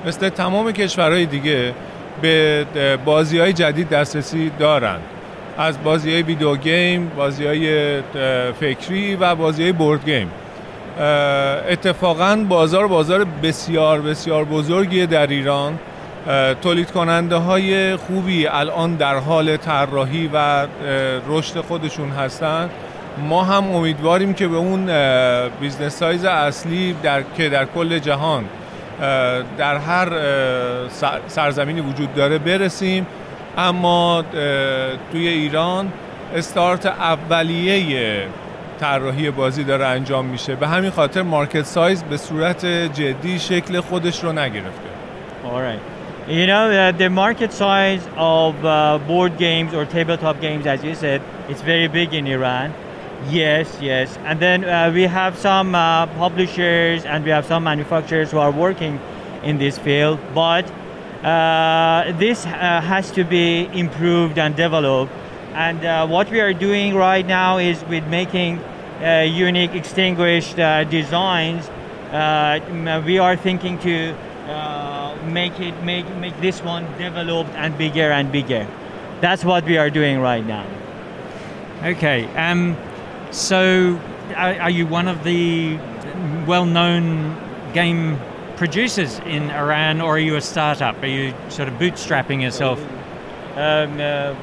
مثل 0.07 0.29
تمام 0.29 0.73
کشورهای 0.73 1.27
دیگه 1.27 1.75
به 2.23 2.67
بازی 3.05 3.39
های 3.39 3.53
جدید 3.53 3.89
دسترسی 3.89 4.51
دارند 4.59 5.01
از 5.59 5.83
بازی 5.83 6.13
های 6.13 6.23
ویدیو 6.23 6.57
گیم 6.57 7.09
بازی 7.17 7.47
های 7.47 8.01
فکری 8.61 9.17
و 9.17 9.35
بازی 9.35 9.63
های 9.63 9.73
بورد 9.73 10.05
گیم. 10.05 10.31
اتفاقا 11.71 12.47
بازار 12.49 12.89
بازار 12.89 13.27
بسیار 13.43 14.01
بسیار 14.01 14.45
بزرگیه 14.45 15.07
در 15.07 15.27
ایران. 15.27 15.79
تولید 16.63 16.91
کننده 16.91 17.37
های 17.37 17.97
خوبی 17.97 18.47
الان 18.47 18.95
در 18.95 19.17
حال 19.19 19.57
طراحی 19.57 20.31
و 20.33 20.67
رشد 21.29 21.61
خودشون 21.61 22.11
هستن. 22.11 22.71
ما 23.19 23.45
هم 23.45 23.71
امیدواریم 23.71 24.35
که 24.35 24.49
به 24.49 24.57
اون 24.57 24.87
بیزنس 25.61 25.97
سایز 25.97 26.25
اصلی 26.25 26.97
در 27.03 27.23
که 27.37 27.49
در 27.49 27.65
کل 27.65 27.99
جهان 27.99 28.45
در 29.59 29.77
هر 29.77 30.09
سرزمینی 31.29 31.81
وجود 31.81 32.15
داره 32.15 32.39
برسیم 32.39 33.07
اما 33.59 34.25
توی 35.13 35.29
ایران 35.29 35.93
استارت 36.35 36.87
اولیه 36.87 38.27
طراحی 38.81 39.31
بازی 39.31 39.65
داره 39.65 39.87
انجام 39.87 40.25
میشه 40.25 40.55
به 40.55 40.69
همین 40.69 40.91
خاطر 40.91 41.23
مارکت 41.23 41.63
سایز 41.63 42.03
به 42.03 42.17
صورت 42.17 42.67
جدی 42.67 43.39
شکل 43.39 43.81
خودش 43.81 44.25
رو 44.25 44.33
نگرفته 44.33 44.95
All 45.45 45.61
right. 45.61 45.81
You 46.27 46.47
know, 46.47 46.71
uh, 46.71 46.93
the 46.93 47.11
market 47.11 47.53
size 47.53 48.03
of 48.17 48.65
uh, 48.65 48.99
board 49.07 49.37
games 49.37 49.75
or 49.75 49.85
tabletop 49.85 50.41
games, 50.41 50.65
as 50.67 50.83
you 50.83 50.95
said, 50.95 51.21
it's 51.51 51.61
very 51.61 51.87
big 51.87 52.15
in 52.15 52.27
Iran. 52.27 52.73
Yes, 53.31 53.79
yes. 53.81 54.17
And 54.25 54.39
then 54.41 54.65
uh, 54.65 54.91
we 54.93 55.03
have 55.03 55.39
some 55.39 55.75
uh, 55.75 56.07
publishers 56.19 57.05
and 57.05 57.25
we 57.25 57.31
have 57.31 57.47
some 57.47 57.65
manufacturers 57.65 58.31
who 58.31 58.39
are 58.39 58.51
working 58.51 59.01
in 59.43 59.59
this 59.59 59.79
field, 59.79 60.19
but 60.35 60.71
uh, 61.25 62.13
this 62.19 62.45
uh, 62.45 62.81
has 62.83 63.11
to 63.13 63.25
be 63.25 63.65
improved 63.73 64.39
and 64.39 64.55
developed. 64.55 65.13
And 65.55 65.85
uh, 65.85 66.07
what 66.07 66.31
we 66.31 66.41
are 66.41 66.53
doing 66.53 66.95
right 66.95 67.27
now 67.27 67.59
is 67.59 67.83
with 67.85 68.07
making 68.09 68.59
uh, 69.01 69.21
unique 69.27 69.75
extinguished 69.75 70.57
designs. 70.57 71.71
We 72.11 73.19
are 73.19 73.37
thinking 73.37 73.79
to 73.79 74.15
make 75.27 75.59
it 75.61 75.83
make 75.83 76.09
make 76.17 76.39
this 76.41 76.63
one 76.63 76.85
developed 76.99 77.51
and 77.55 77.77
bigger 77.79 78.11
and 78.11 78.31
bigger. 78.31 78.67
That's 79.21 79.45
what 79.45 79.65
we 79.65 79.79
are 79.79 79.89
doing 79.89 80.21
right 80.21 80.45
now. 80.45 80.67
Okay. 81.83 82.27
Um, 82.37 82.77
so, 83.35 83.99
are, 84.37 84.55
are 84.61 84.71
you 84.71 84.87
one 84.87 85.09
of 85.09 85.25
the 85.25 85.77
well-known 86.47 87.37
game 87.73 88.19
producers 88.57 89.21
in 89.27 89.51
Iran, 89.51 90.01
or 90.01 90.17
are 90.17 90.19
you 90.19 90.37
a 90.37 90.41
startup? 90.41 91.03
Are 91.03 91.07
you 91.07 91.35
sort 91.49 91.69
of 91.69 91.75
bootstrapping 91.75 92.41
yourself? 92.43 92.81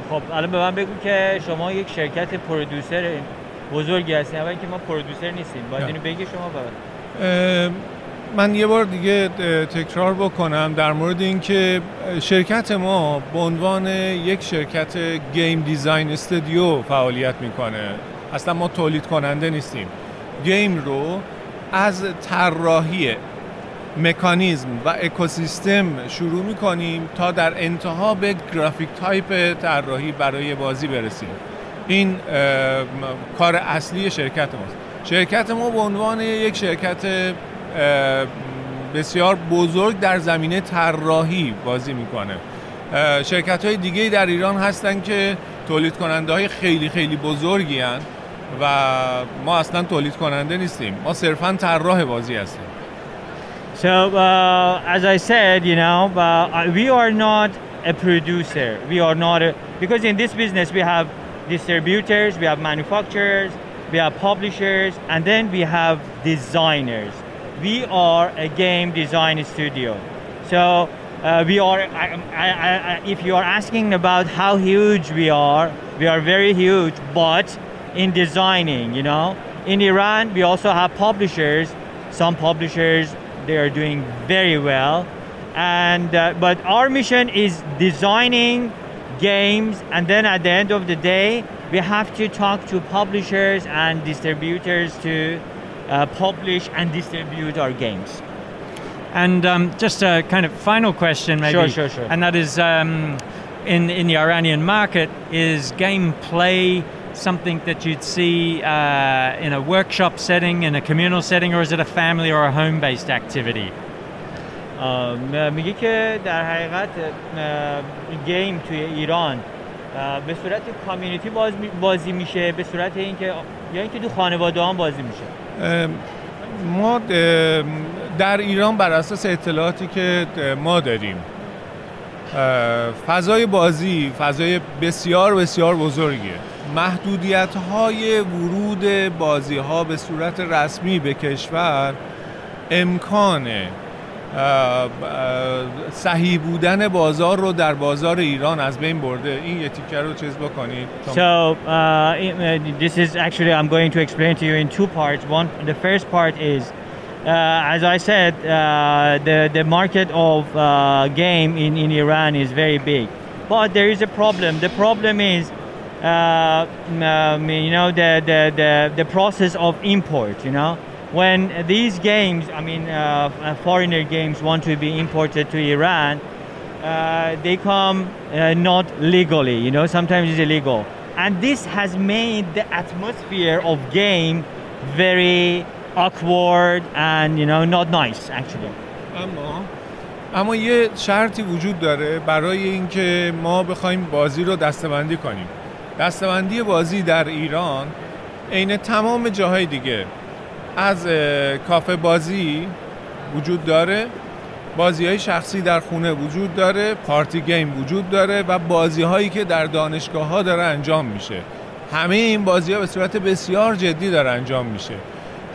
خب 0.09 0.21
الان 0.31 0.51
به 0.51 0.57
من 0.57 0.75
بگو 0.75 0.91
که 1.03 1.41
شما 1.47 1.71
یک 1.71 1.89
شرکت 1.89 2.33
پرودوسر 2.33 3.11
بزرگی 3.73 4.13
هستین 4.13 4.39
اول 4.39 4.49
اینکه 4.49 4.67
ما 4.67 4.77
پرودوسر 4.77 5.31
نیستیم 5.31 5.61
باید. 5.71 5.83
اینو 5.83 5.99
بگی 5.99 6.25
شما 6.25 6.51
اه، 7.21 7.69
من 8.37 8.55
یه 8.55 8.67
بار 8.67 8.85
دیگه 8.85 9.29
تکرار 9.65 10.13
بکنم 10.13 10.73
در 10.77 10.93
مورد 10.93 11.21
اینکه 11.21 11.81
شرکت 12.21 12.71
ما 12.71 13.21
به 13.33 13.39
عنوان 13.39 13.87
یک 13.87 14.43
شرکت 14.43 14.97
گیم 15.33 15.61
دیزاین 15.61 16.11
استودیو 16.11 16.81
فعالیت 16.81 17.35
می‌کنه 17.41 17.89
اصلا 18.33 18.53
ما 18.53 18.67
تولید 18.67 19.07
کننده 19.07 19.49
نیستیم. 19.49 19.87
گیم 20.43 20.83
رو 20.85 21.19
از 21.71 22.03
طراحی 22.29 23.15
مکانیزم 23.97 24.67
و 24.85 24.89
اکوسیستم 25.01 26.07
شروع 26.07 26.43
می‌کنیم 26.43 27.09
تا 27.15 27.31
در 27.31 27.53
انتها 27.63 28.13
به 28.13 28.35
گرافیک 28.53 28.89
تایپ 29.01 29.53
طراحی 29.61 30.11
برای 30.11 30.55
بازی 30.55 30.87
برسیم. 30.87 31.29
این 31.87 32.15
کار 33.37 33.55
اصلی 33.55 34.09
شرکت 34.11 34.49
ماست. 34.55 34.75
شرکت 35.03 35.49
ما 35.49 35.69
به 35.69 35.79
عنوان 35.79 36.21
یک 36.21 36.57
شرکت 36.57 37.33
بسیار 38.95 39.37
بزرگ 39.51 39.99
در 39.99 40.19
زمینه 40.19 40.61
طراحی 40.61 41.53
بازی 41.65 41.93
می‌کنه. 41.93 42.35
شرکت 43.23 43.65
های 43.65 43.77
دیگه 43.77 44.09
در 44.09 44.25
ایران 44.25 44.57
هستن 44.57 45.01
که 45.01 45.37
تولید 45.67 45.97
کننده 45.97 46.33
های 46.33 46.47
خیلی 46.47 46.89
خیلی 46.89 47.15
بزرگی 47.15 47.79
هن 47.79 47.99
و 48.60 48.66
ما 49.44 49.58
اصلا 49.58 49.82
تولید 49.82 50.16
کننده 50.16 50.56
نیستیم 50.56 50.94
ما 51.04 51.12
صرفا 51.12 51.52
طراح 51.52 52.04
بازی 52.04 52.36
هستیم 52.36 52.66
So, 53.82 54.16
uh, 54.16 54.80
as 54.86 55.04
I 55.04 55.18
said, 55.18 55.66
you 55.66 55.76
know, 55.76 56.10
uh, 56.16 56.72
we 56.72 56.88
are 56.88 57.10
not 57.10 57.50
a 57.84 57.92
producer. 57.92 58.80
We 58.88 59.00
are 59.00 59.14
not 59.14 59.42
a, 59.42 59.54
because 59.80 60.02
in 60.02 60.16
this 60.16 60.32
business 60.32 60.72
we 60.72 60.80
have 60.80 61.06
distributors, 61.50 62.38
we 62.38 62.46
have 62.46 62.58
manufacturers, 62.58 63.52
we 63.92 63.98
have 63.98 64.16
publishers, 64.16 64.94
and 65.08 65.26
then 65.26 65.52
we 65.52 65.60
have 65.60 66.00
designers. 66.24 67.12
We 67.60 67.84
are 67.84 68.32
a 68.36 68.48
game 68.48 68.92
design 68.92 69.44
studio. 69.44 70.00
So, 70.48 70.88
uh, 71.22 71.44
we 71.46 71.58
are. 71.58 71.80
I, 71.80 72.06
I, 72.34 72.48
I, 72.94 73.02
if 73.04 73.22
you 73.24 73.36
are 73.36 73.42
asking 73.42 73.92
about 73.94 74.26
how 74.26 74.56
huge 74.56 75.10
we 75.10 75.28
are, 75.28 75.70
we 75.98 76.06
are 76.06 76.20
very 76.20 76.54
huge. 76.54 76.94
But 77.14 77.58
in 77.95 78.11
designing, 78.11 78.93
you 78.93 79.03
know, 79.03 79.35
in 79.65 79.81
Iran 79.81 80.33
we 80.33 80.41
also 80.41 80.71
have 80.71 80.93
publishers. 80.95 81.73
Some 82.11 82.35
publishers 82.35 83.13
they 83.47 83.57
are 83.57 83.69
doing 83.69 84.03
very 84.27 84.57
well 84.57 85.05
and 85.55 86.13
uh, 86.15 86.33
but 86.39 86.63
our 86.65 86.89
mission 86.89 87.29
is 87.29 87.61
designing 87.79 88.71
games 89.19 89.81
and 89.91 90.07
then 90.07 90.25
at 90.25 90.43
the 90.43 90.49
end 90.49 90.71
of 90.71 90.87
the 90.87 90.95
day 90.95 91.43
we 91.71 91.77
have 91.79 92.13
to 92.15 92.27
talk 92.27 92.65
to 92.67 92.79
publishers 92.81 93.65
and 93.65 94.03
distributors 94.03 94.97
to 94.99 95.39
uh, 95.89 96.05
publish 96.17 96.69
and 96.75 96.91
distribute 96.91 97.57
our 97.57 97.73
games 97.73 98.21
And 99.13 99.45
um, 99.45 99.77
just 99.77 100.03
a 100.03 100.23
kind 100.29 100.45
of 100.45 100.53
final 100.53 100.93
question, 100.93 101.41
maybe. 101.41 101.53
Sure, 101.53 101.67
sure, 101.67 101.89
sure. 101.89 102.07
And 102.09 102.23
that 102.23 102.35
is, 102.35 102.57
um, 102.57 103.17
in 103.65 103.89
in 103.89 104.07
the 104.07 104.17
Iranian 104.17 104.63
market, 104.63 105.09
is 105.31 105.73
gameplay 105.73 106.83
something 107.13 107.61
that 107.65 107.85
you'd 107.85 108.03
see 108.03 108.61
uh, 108.63 109.45
in 109.45 109.53
a 109.53 109.61
workshop 109.61 110.19
setting, 110.19 110.63
in 110.63 110.75
a 110.75 110.81
communal 110.81 111.21
setting, 111.21 111.53
or 111.53 111.61
is 111.61 111.71
it 111.71 111.79
a 111.79 111.85
family 111.85 112.31
or 112.31 112.45
a 112.45 112.51
home-based 112.51 113.09
activity? 113.09 113.71
میگه 115.55 115.73
که 115.73 116.19
در 116.25 116.43
حقیقت 116.43 116.89
گیم 118.25 118.61
توی 118.67 118.77
ایران 118.77 119.37
به 120.27 120.33
صورت 120.43 120.61
کامیونیتی 120.87 121.29
باز 121.29 121.53
می- 121.53 121.67
بازی 121.81 122.11
میشه 122.11 122.51
به 122.51 122.63
صورت 122.63 122.97
اینکه 122.97 123.25
یا 123.73 123.81
اینکه 123.81 123.99
تو 123.99 124.09
خانواده 124.09 124.61
هم 124.63 124.77
بازی 124.77 125.01
میشه 125.01 125.87
ما 126.77 127.01
در 128.17 128.37
ایران 128.37 128.77
بر 128.77 128.91
اساس 128.91 129.25
اطلاعاتی 129.25 129.87
که 129.87 130.25
ما 130.63 130.79
داریم 130.79 131.15
فضای 133.07 133.45
بازی 133.45 134.11
فضای 134.19 134.59
بسیار 134.81 135.35
بسیار 135.35 135.75
بزرگیه 135.75 136.33
محدودیت 136.75 137.55
های 137.55 138.19
ورود 138.19 139.17
بازی 139.17 139.57
ها 139.57 139.83
به 139.83 139.97
صورت 139.97 140.39
رسمی 140.39 140.99
به 140.99 141.13
کشور 141.13 141.93
امکان 142.71 143.47
صحیح 145.91 146.39
بودن 146.39 146.87
بازار 146.87 147.37
رو 147.39 147.51
در 147.51 147.73
بازار 147.73 148.19
ایران 148.19 148.59
از 148.59 148.77
بین 148.77 149.01
برده 149.01 149.41
این 149.45 149.61
یه 149.61 149.69
تیکه 149.69 150.01
رو 150.01 150.13
چیز 150.13 150.35
بکنید 150.35 150.87
So 151.05 151.09
uh, 151.09 151.67
uh, 151.67 152.79
this 152.79 152.97
is 152.97 153.15
actually 153.15 153.53
I'm 153.53 153.67
going 153.67 153.91
to 153.91 153.99
explain 153.99 154.35
to 154.37 154.45
you 154.45 154.55
in 154.55 154.69
two 154.69 154.87
parts. 154.87 155.25
One, 155.25 155.47
the 155.65 155.75
first 155.85 156.05
part 156.11 156.35
is, 156.39 156.63
uh, 157.25 157.75
as 157.75 157.83
I 157.83 157.97
said, 158.09 158.33
uh, 158.33 159.19
the 159.27 159.49
the 159.57 159.63
market 159.77 160.09
of 160.11 160.41
uh, 160.55 160.63
game 161.25 161.51
in, 161.65 161.71
in 161.83 161.89
Iran 162.03 162.31
is 162.43 162.49
very 162.63 162.79
big, 162.93 163.07
but 163.49 163.67
there 163.77 163.89
is 163.95 164.01
a 164.01 164.11
problem. 164.21 164.51
The 164.67 164.73
problem 164.83 165.15
is, 165.19 165.43
uh, 165.51 165.60
um, 166.02 167.50
you 167.50 167.70
know, 167.70 167.90
the, 167.90 168.22
the 168.24 168.52
the 168.54 168.92
the 168.96 169.04
process 169.04 169.54
of 169.56 169.76
import. 169.82 170.44
You 170.44 170.52
know, 170.52 170.78
when 171.12 171.66
these 171.66 171.98
games, 171.98 172.48
I 172.50 172.60
mean, 172.60 172.88
uh, 172.88 173.56
foreigner 173.64 174.04
games 174.04 174.42
want 174.42 174.64
to 174.64 174.76
be 174.76 174.98
imported 174.98 175.50
to 175.50 175.58
Iran 175.58 176.20
uh, 176.82 177.36
they 177.42 177.56
come 177.56 178.08
uh, 178.32 178.54
not 178.54 178.86
legally 179.00 179.58
you 179.58 179.70
know 179.70 179.86
sometimes 179.86 180.30
it's 180.30 180.38
illegal 180.38 180.84
and 181.16 181.40
this 181.40 181.64
has 181.64 181.96
made 181.96 182.44
the 182.54 182.64
atmosphere 182.72 183.60
of 183.60 183.78
game 183.90 184.44
very 184.94 185.64
awkward 185.96 186.82
and 186.94 187.38
you 187.38 187.46
know 187.46 187.64
not 187.64 187.88
nice 187.90 188.30
actually 188.30 188.70
اما 189.16 189.62
اما 190.34 190.56
یه 190.56 190.88
شرطی 190.96 191.42
وجود 191.42 191.80
داره 191.80 192.18
برای 192.18 192.58
اینکه 192.68 193.32
ما 193.42 193.62
بخوایم 193.62 194.04
بازی 194.04 194.44
رو 194.44 194.56
دستبندی 194.56 195.16
کنیم 195.16 195.46
دستبندی 195.99 196.63
بازی 196.63 197.01
در 197.01 197.27
ایران 197.27 197.87
عین 198.51 198.77
تمام 198.77 199.29
جاهای 199.29 199.65
دیگه. 199.65 200.05
از 200.77 201.07
کافه 201.67 201.95
بازی 201.95 202.67
وجود 203.35 203.65
داره 203.65 204.05
بازی 204.77 205.07
های 205.07 205.19
شخصی 205.19 205.61
در 205.61 205.79
خونه 205.79 206.11
وجود 206.11 206.55
داره 206.55 206.93
پارتی 206.93 207.41
گیم 207.41 207.81
وجود 207.81 208.09
داره 208.09 208.43
و 208.47 208.59
بازی 208.59 209.03
هایی 209.03 209.29
که 209.29 209.43
در 209.43 209.65
دانشگاه 209.65 210.27
ها 210.27 210.43
داره 210.43 210.63
انجام 210.63 211.05
میشه. 211.05 211.41
همه 211.93 212.15
این 212.15 212.45
بازی 212.45 212.73
ها 212.73 212.79
به 212.79 212.85
صورت 212.85 213.17
بسیار 213.17 213.75
جدی 213.75 214.11
داره 214.11 214.29
انجام 214.29 214.65
میشه. 214.65 214.93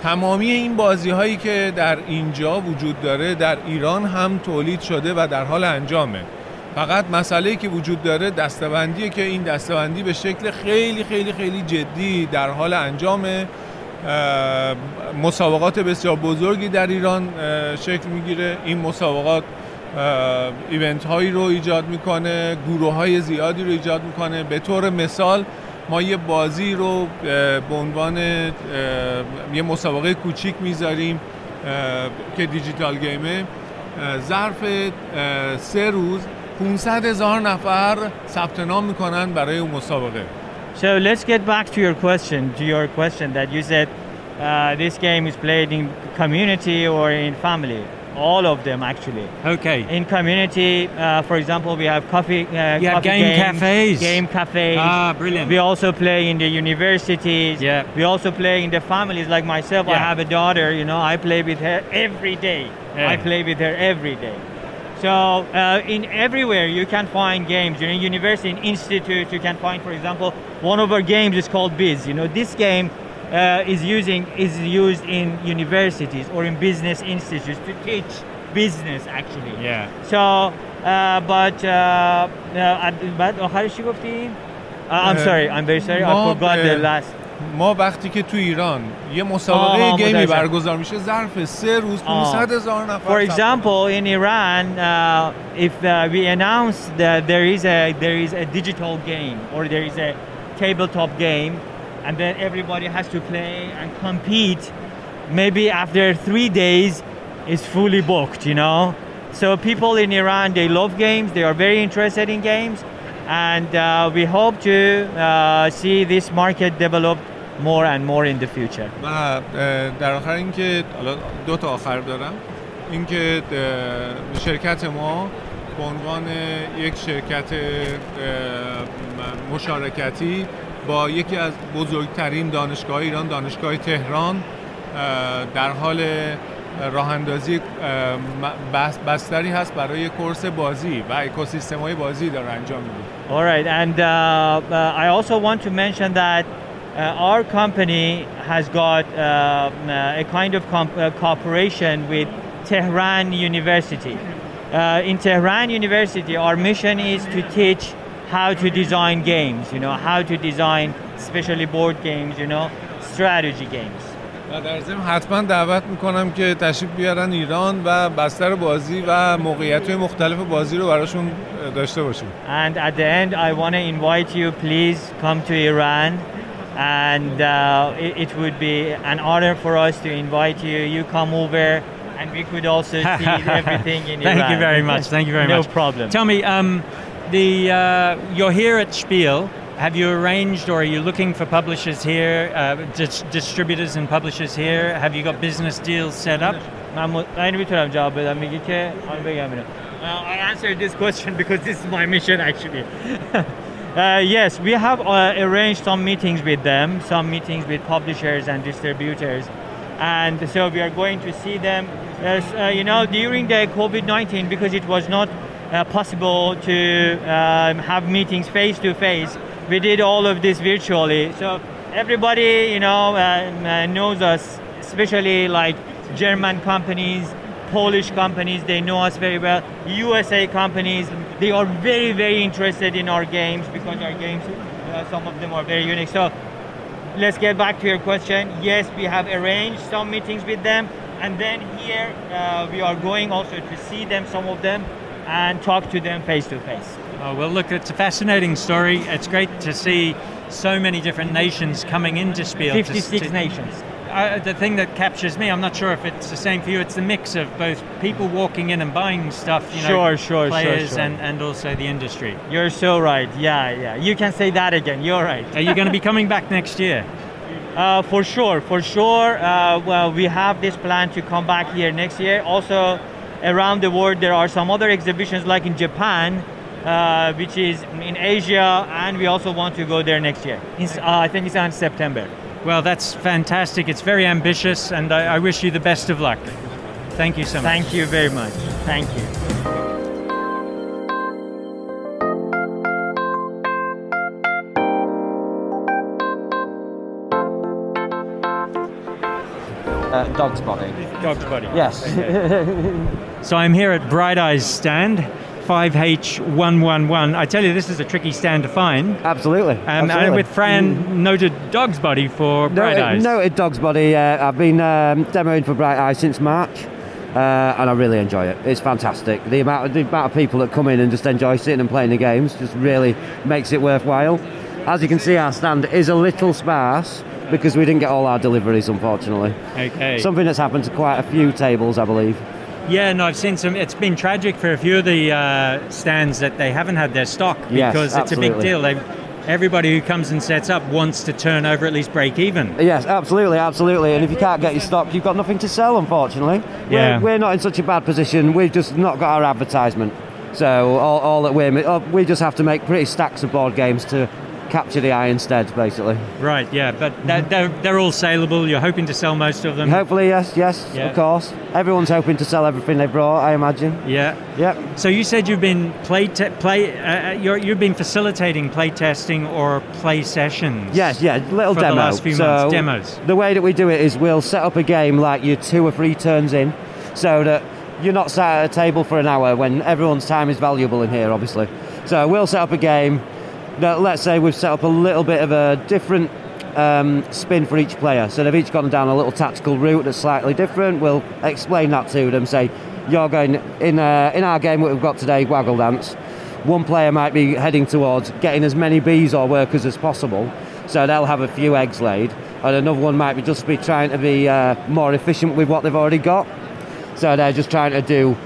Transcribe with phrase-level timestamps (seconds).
[0.02, 5.28] تمامی این بازی هایی که در اینجا وجود داره در ایران هم تولید شده و
[5.30, 6.20] در حال انجامه.
[6.76, 12.26] فقط مسئله که وجود داره دستبندیه که این دستبندی به شکل خیلی خیلی خیلی جدی
[12.26, 13.46] در حال انجامه
[14.06, 14.74] اه،
[15.22, 17.28] مسابقات بسیار بزرگی در ایران
[17.80, 18.56] شکل می‌گیره.
[18.64, 19.44] این مسابقات
[20.70, 24.42] ایونت هایی رو ایجاد می‌کنه گروه های زیادی رو ایجاد می‌کنه.
[24.42, 25.44] به طور مثال
[25.88, 27.06] ما یه بازی رو
[27.68, 28.18] به عنوان
[29.54, 31.20] یه مسابقه کوچیک می‌ذاریم
[32.36, 33.44] که دیجیتال گیمه.
[34.28, 34.64] ظرف
[35.58, 36.20] سه روز
[36.59, 40.23] 500 هزار نفر ثبت نام میکنن برای اون مسابقه
[40.81, 43.87] So let's get back to your question, to your question that you said
[44.39, 45.89] uh, this game is played in
[46.21, 47.83] community or in family.
[48.15, 49.27] All of them actually.
[49.55, 49.79] Okay.
[49.97, 52.43] In community, uh, for example, we have coffee.
[52.47, 53.99] Uh, You have coffee game games, cafes.
[54.09, 54.77] Game cafes.
[54.79, 55.47] Ah, brilliant.
[55.49, 57.61] We also play in the universities.
[57.61, 57.85] Yeah.
[57.95, 59.27] We also play in the families.
[59.35, 60.07] Like myself, I Yeah.
[60.09, 60.67] have a daughter.
[60.79, 62.63] You know, I play with her every day.
[62.97, 63.11] Yeah.
[63.13, 64.37] I play with her every day.
[65.01, 67.81] So uh, in everywhere you can find games.
[67.81, 71.47] You know, university, in institutes, you can find, for example, one of our games is
[71.47, 72.05] called Biz.
[72.07, 72.89] You know, this game
[73.31, 78.11] uh, is using is used in universities or in business institutes to teach
[78.53, 79.55] business actually.
[79.63, 79.89] Yeah.
[80.03, 80.19] So,
[80.85, 85.79] uh, but uh, uh, at- بعد آخرش چی گفتی؟ Uh, I'm Uh, sorry, I'm very
[85.79, 86.03] sorry.
[86.03, 87.09] I ما forgot the به- last.
[87.58, 88.80] ما وقتی که تو ایران
[89.14, 90.26] یه مسابقه گیمی.
[90.26, 92.32] برگزار میشه ظرف سه روز آه.
[92.32, 95.32] 500 هزار نفر For example, in Iran, uh,
[95.66, 99.84] if uh, we announce that there is a there is a digital game or there
[99.90, 100.14] is a
[100.58, 101.52] tabletop game,
[102.06, 104.64] and then everybody has to play and compete,
[105.30, 107.02] maybe after three days,
[107.52, 108.42] it's fully booked.
[108.50, 108.94] You know,
[109.40, 111.28] so people in Iran they love games.
[111.36, 112.78] They are very interested in games,
[113.26, 117.18] and uh, we hope to uh, see this market develop
[117.60, 118.90] more and more in the future.
[119.02, 122.32] و اه، در آخر اینکه حالا دو تا آخر دارم
[122.90, 123.42] اینکه
[124.44, 125.28] شرکت ما
[125.78, 126.22] به عنوان
[126.78, 127.44] یک شرکت
[129.54, 130.46] مشارکتی
[130.88, 134.42] با یکی از بزرگترین دانشگاه ایران دانشگاه تهران
[135.54, 136.00] در حال
[136.92, 137.60] راه اندازی
[139.06, 143.98] بستری هست برای کورس بازی و اکوسیستم های بازی داره انجام میده All right, and
[143.98, 150.20] uh, uh, I also want to mention that uh, our company has got uh, uh,
[150.20, 152.28] a kind of uh, cooperation with
[152.66, 154.16] Tehran University.
[154.72, 157.94] In Tehran University, our mission is to teach
[158.28, 163.66] how to design games, you know, how to design especially board games, you know, strategy
[163.66, 164.15] games.
[164.52, 169.90] و در ضمن حتما دعوت می‌کنم که تشریف بیارن ایران و بستر بازی و موقعیت
[169.90, 171.30] مختلف بازی رو براشون
[171.74, 176.18] داشته باشیم And at the end, I want to invite you, please come to Iran.
[176.78, 178.76] And uh, it, it would be
[179.12, 180.78] an honor for us to invite you.
[180.96, 181.66] You come over,
[182.18, 183.26] and we could also see
[183.60, 184.50] everything in Thank Iran.
[184.52, 185.04] you very much.
[185.14, 185.66] Thank you very no much.
[185.68, 186.10] No problem.
[186.10, 186.68] Tell me, um,
[187.36, 189.38] the uh, you're here at Spiel.
[189.77, 194.55] Have you arranged, or are you looking for publishers here, uh, dis- distributors and publishers
[194.55, 194.97] here?
[194.99, 196.55] Have you got business deals set up?
[196.95, 199.63] من مطمئن میتونم جواب بدم میگی که آن بگم اینو.
[200.01, 202.83] Uh, I answered this question because this is my mission actually.
[203.95, 208.63] uh, yes, we have uh, arranged some meetings with them, some meetings with publishers and
[208.63, 209.45] distributors,
[209.99, 211.87] and so we are going to see them.
[212.21, 217.77] As, uh, you know, during the COVID-19, because it was not uh, possible to um,
[217.79, 219.37] have meetings face to face,
[219.68, 221.32] we did all of this virtually.
[221.34, 221.60] So
[221.92, 225.76] everybody, you know, uh, uh, knows us, especially like
[226.14, 227.32] German companies,
[227.70, 229.62] Polish companies, they know us very well.
[229.88, 231.08] USA companies,
[231.40, 235.52] they are very, very interested in our games because our games, uh, some of them
[235.52, 236.08] are very unique.
[236.08, 236.32] So
[237.16, 238.52] let's get back to your question.
[238.62, 240.88] Yes, we have arranged some meetings with them,
[241.20, 244.84] and then here uh, we are going also to see them, some of them,
[245.26, 246.96] and talk to them face to face.
[247.20, 248.98] Oh, well, look, it's a fascinating story.
[248.98, 250.14] It's great to see
[250.48, 252.74] so many different nations coming into Spiel.
[252.74, 253.82] 56 to- nations.
[254.10, 256.80] Uh, the thing that captures me, I'm not sure if it's the same for you,
[256.80, 260.26] it's the mix of both people walking in and buying stuff, you know, Sure, sure,
[260.26, 261.00] sure, players sure.
[261.00, 262.38] And, and also the industry.
[262.48, 263.28] You're so right.
[263.36, 263.96] Yeah, yeah.
[263.96, 265.02] You can say that again.
[265.02, 265.44] You're right.
[265.56, 267.04] Are you going to be coming back next year?
[267.76, 269.36] Uh, for sure, for sure.
[269.36, 272.40] Uh, well, we have this plan to come back here next year.
[272.40, 272.98] Also,
[273.42, 276.42] around the world, there are some other exhibitions, like in Japan,
[276.86, 280.60] uh, which is in Asia, and we also want to go there next year.
[280.78, 282.28] In, uh, I think it's in September.
[282.64, 283.88] Well, that's fantastic.
[283.88, 286.38] It's very ambitious, and I, I wish you the best of luck.
[287.10, 287.64] Thank you so much.
[287.64, 288.52] Thank you very much.
[288.84, 289.22] Thank you.
[300.12, 300.90] Uh, dog's body.
[301.20, 301.66] Dog's body.
[301.74, 302.04] Yes.
[303.46, 305.24] So I'm here at Bright Eyes stand,
[305.66, 307.34] 5H111.
[307.36, 309.16] I tell you, this is a tricky stand to find.
[309.18, 309.74] Absolutely.
[309.74, 313.22] Um, and with Fran, noted dog's body for Bright Noted, Eyes.
[313.22, 314.14] noted dog's body.
[314.14, 318.46] Uh, I've been um, demoing for Bright Eyes since March, uh, and I really enjoy
[318.46, 318.56] it.
[318.66, 319.44] It's fantastic.
[319.46, 321.88] The amount, of, the amount of people that come in and just enjoy sitting and
[321.88, 324.38] playing the games just really makes it worthwhile.
[324.86, 328.26] As you can see, our stand is a little sparse because we didn't get all
[328.26, 329.54] our deliveries, unfortunately.
[329.76, 330.18] Okay.
[330.18, 332.40] Something that's happened to quite a few tables, I believe.
[332.88, 333.74] Yeah, no, I've seen some.
[333.76, 337.26] It's been tragic for a few of the uh, stands that they haven't had their
[337.26, 338.80] stock Yes, because it's a big deal.
[338.80, 338.94] They,
[339.46, 342.76] everybody who comes and sets up wants to turn over at least break even.
[342.78, 344.14] Yes, absolutely, absolutely.
[344.14, 346.62] And if you can't get your stock, you've got nothing to sell, unfortunately.
[346.90, 347.18] Yeah.
[347.18, 348.54] We're, we're not in such a bad position.
[348.54, 350.12] We've just not got our advertisement.
[350.52, 353.76] So all, all that we're oh, we just have to make pretty stacks of board
[353.76, 354.28] games to
[354.70, 356.16] capture the eye instead, basically.
[356.40, 358.68] Right, yeah, but they're, they're, they're all saleable.
[358.68, 359.88] You're hoping to sell most of them.
[359.90, 361.08] Hopefully, yes, yes, Yeah.
[361.08, 361.52] of course.
[361.74, 363.92] Everyone's hoping to sell everything they brought, I imagine.
[364.08, 364.36] Yeah.
[364.58, 364.98] Yep.
[364.98, 369.46] So you said you've been play te- play uh, you're, you've been facilitating play testing
[369.46, 370.96] or play sessions.
[370.96, 371.96] Yes, yeah, little For the demo.
[371.96, 373.20] last few so months, demos.
[373.26, 375.84] The way that we do it is we'll set up a game like you're two
[375.86, 376.72] or three turns in,
[377.14, 377.62] so that
[378.02, 381.10] you're not sat at a table for an hour when everyone's time is valuable in
[381.10, 381.68] here, obviously.
[382.04, 383.20] So we'll set up a game.
[383.80, 386.30] That, let's say we've set up a little bit of a different
[386.76, 388.28] um, spin for each player.
[388.30, 391.00] So they've each gone down a little tactical route that's slightly different.
[391.00, 392.46] We'll explain that to them.
[392.46, 392.70] Say,
[393.10, 394.80] you're going in uh, in our game.
[394.80, 396.14] What we've got today, Waggle Dance.
[396.64, 400.50] One player might be heading towards getting as many bees or workers as possible,
[400.86, 402.32] so they'll have a few eggs laid,
[402.64, 405.82] and another one might be just be trying to be uh, more efficient with what
[405.82, 406.46] they've already got.
[407.14, 408.36] So they're just trying to do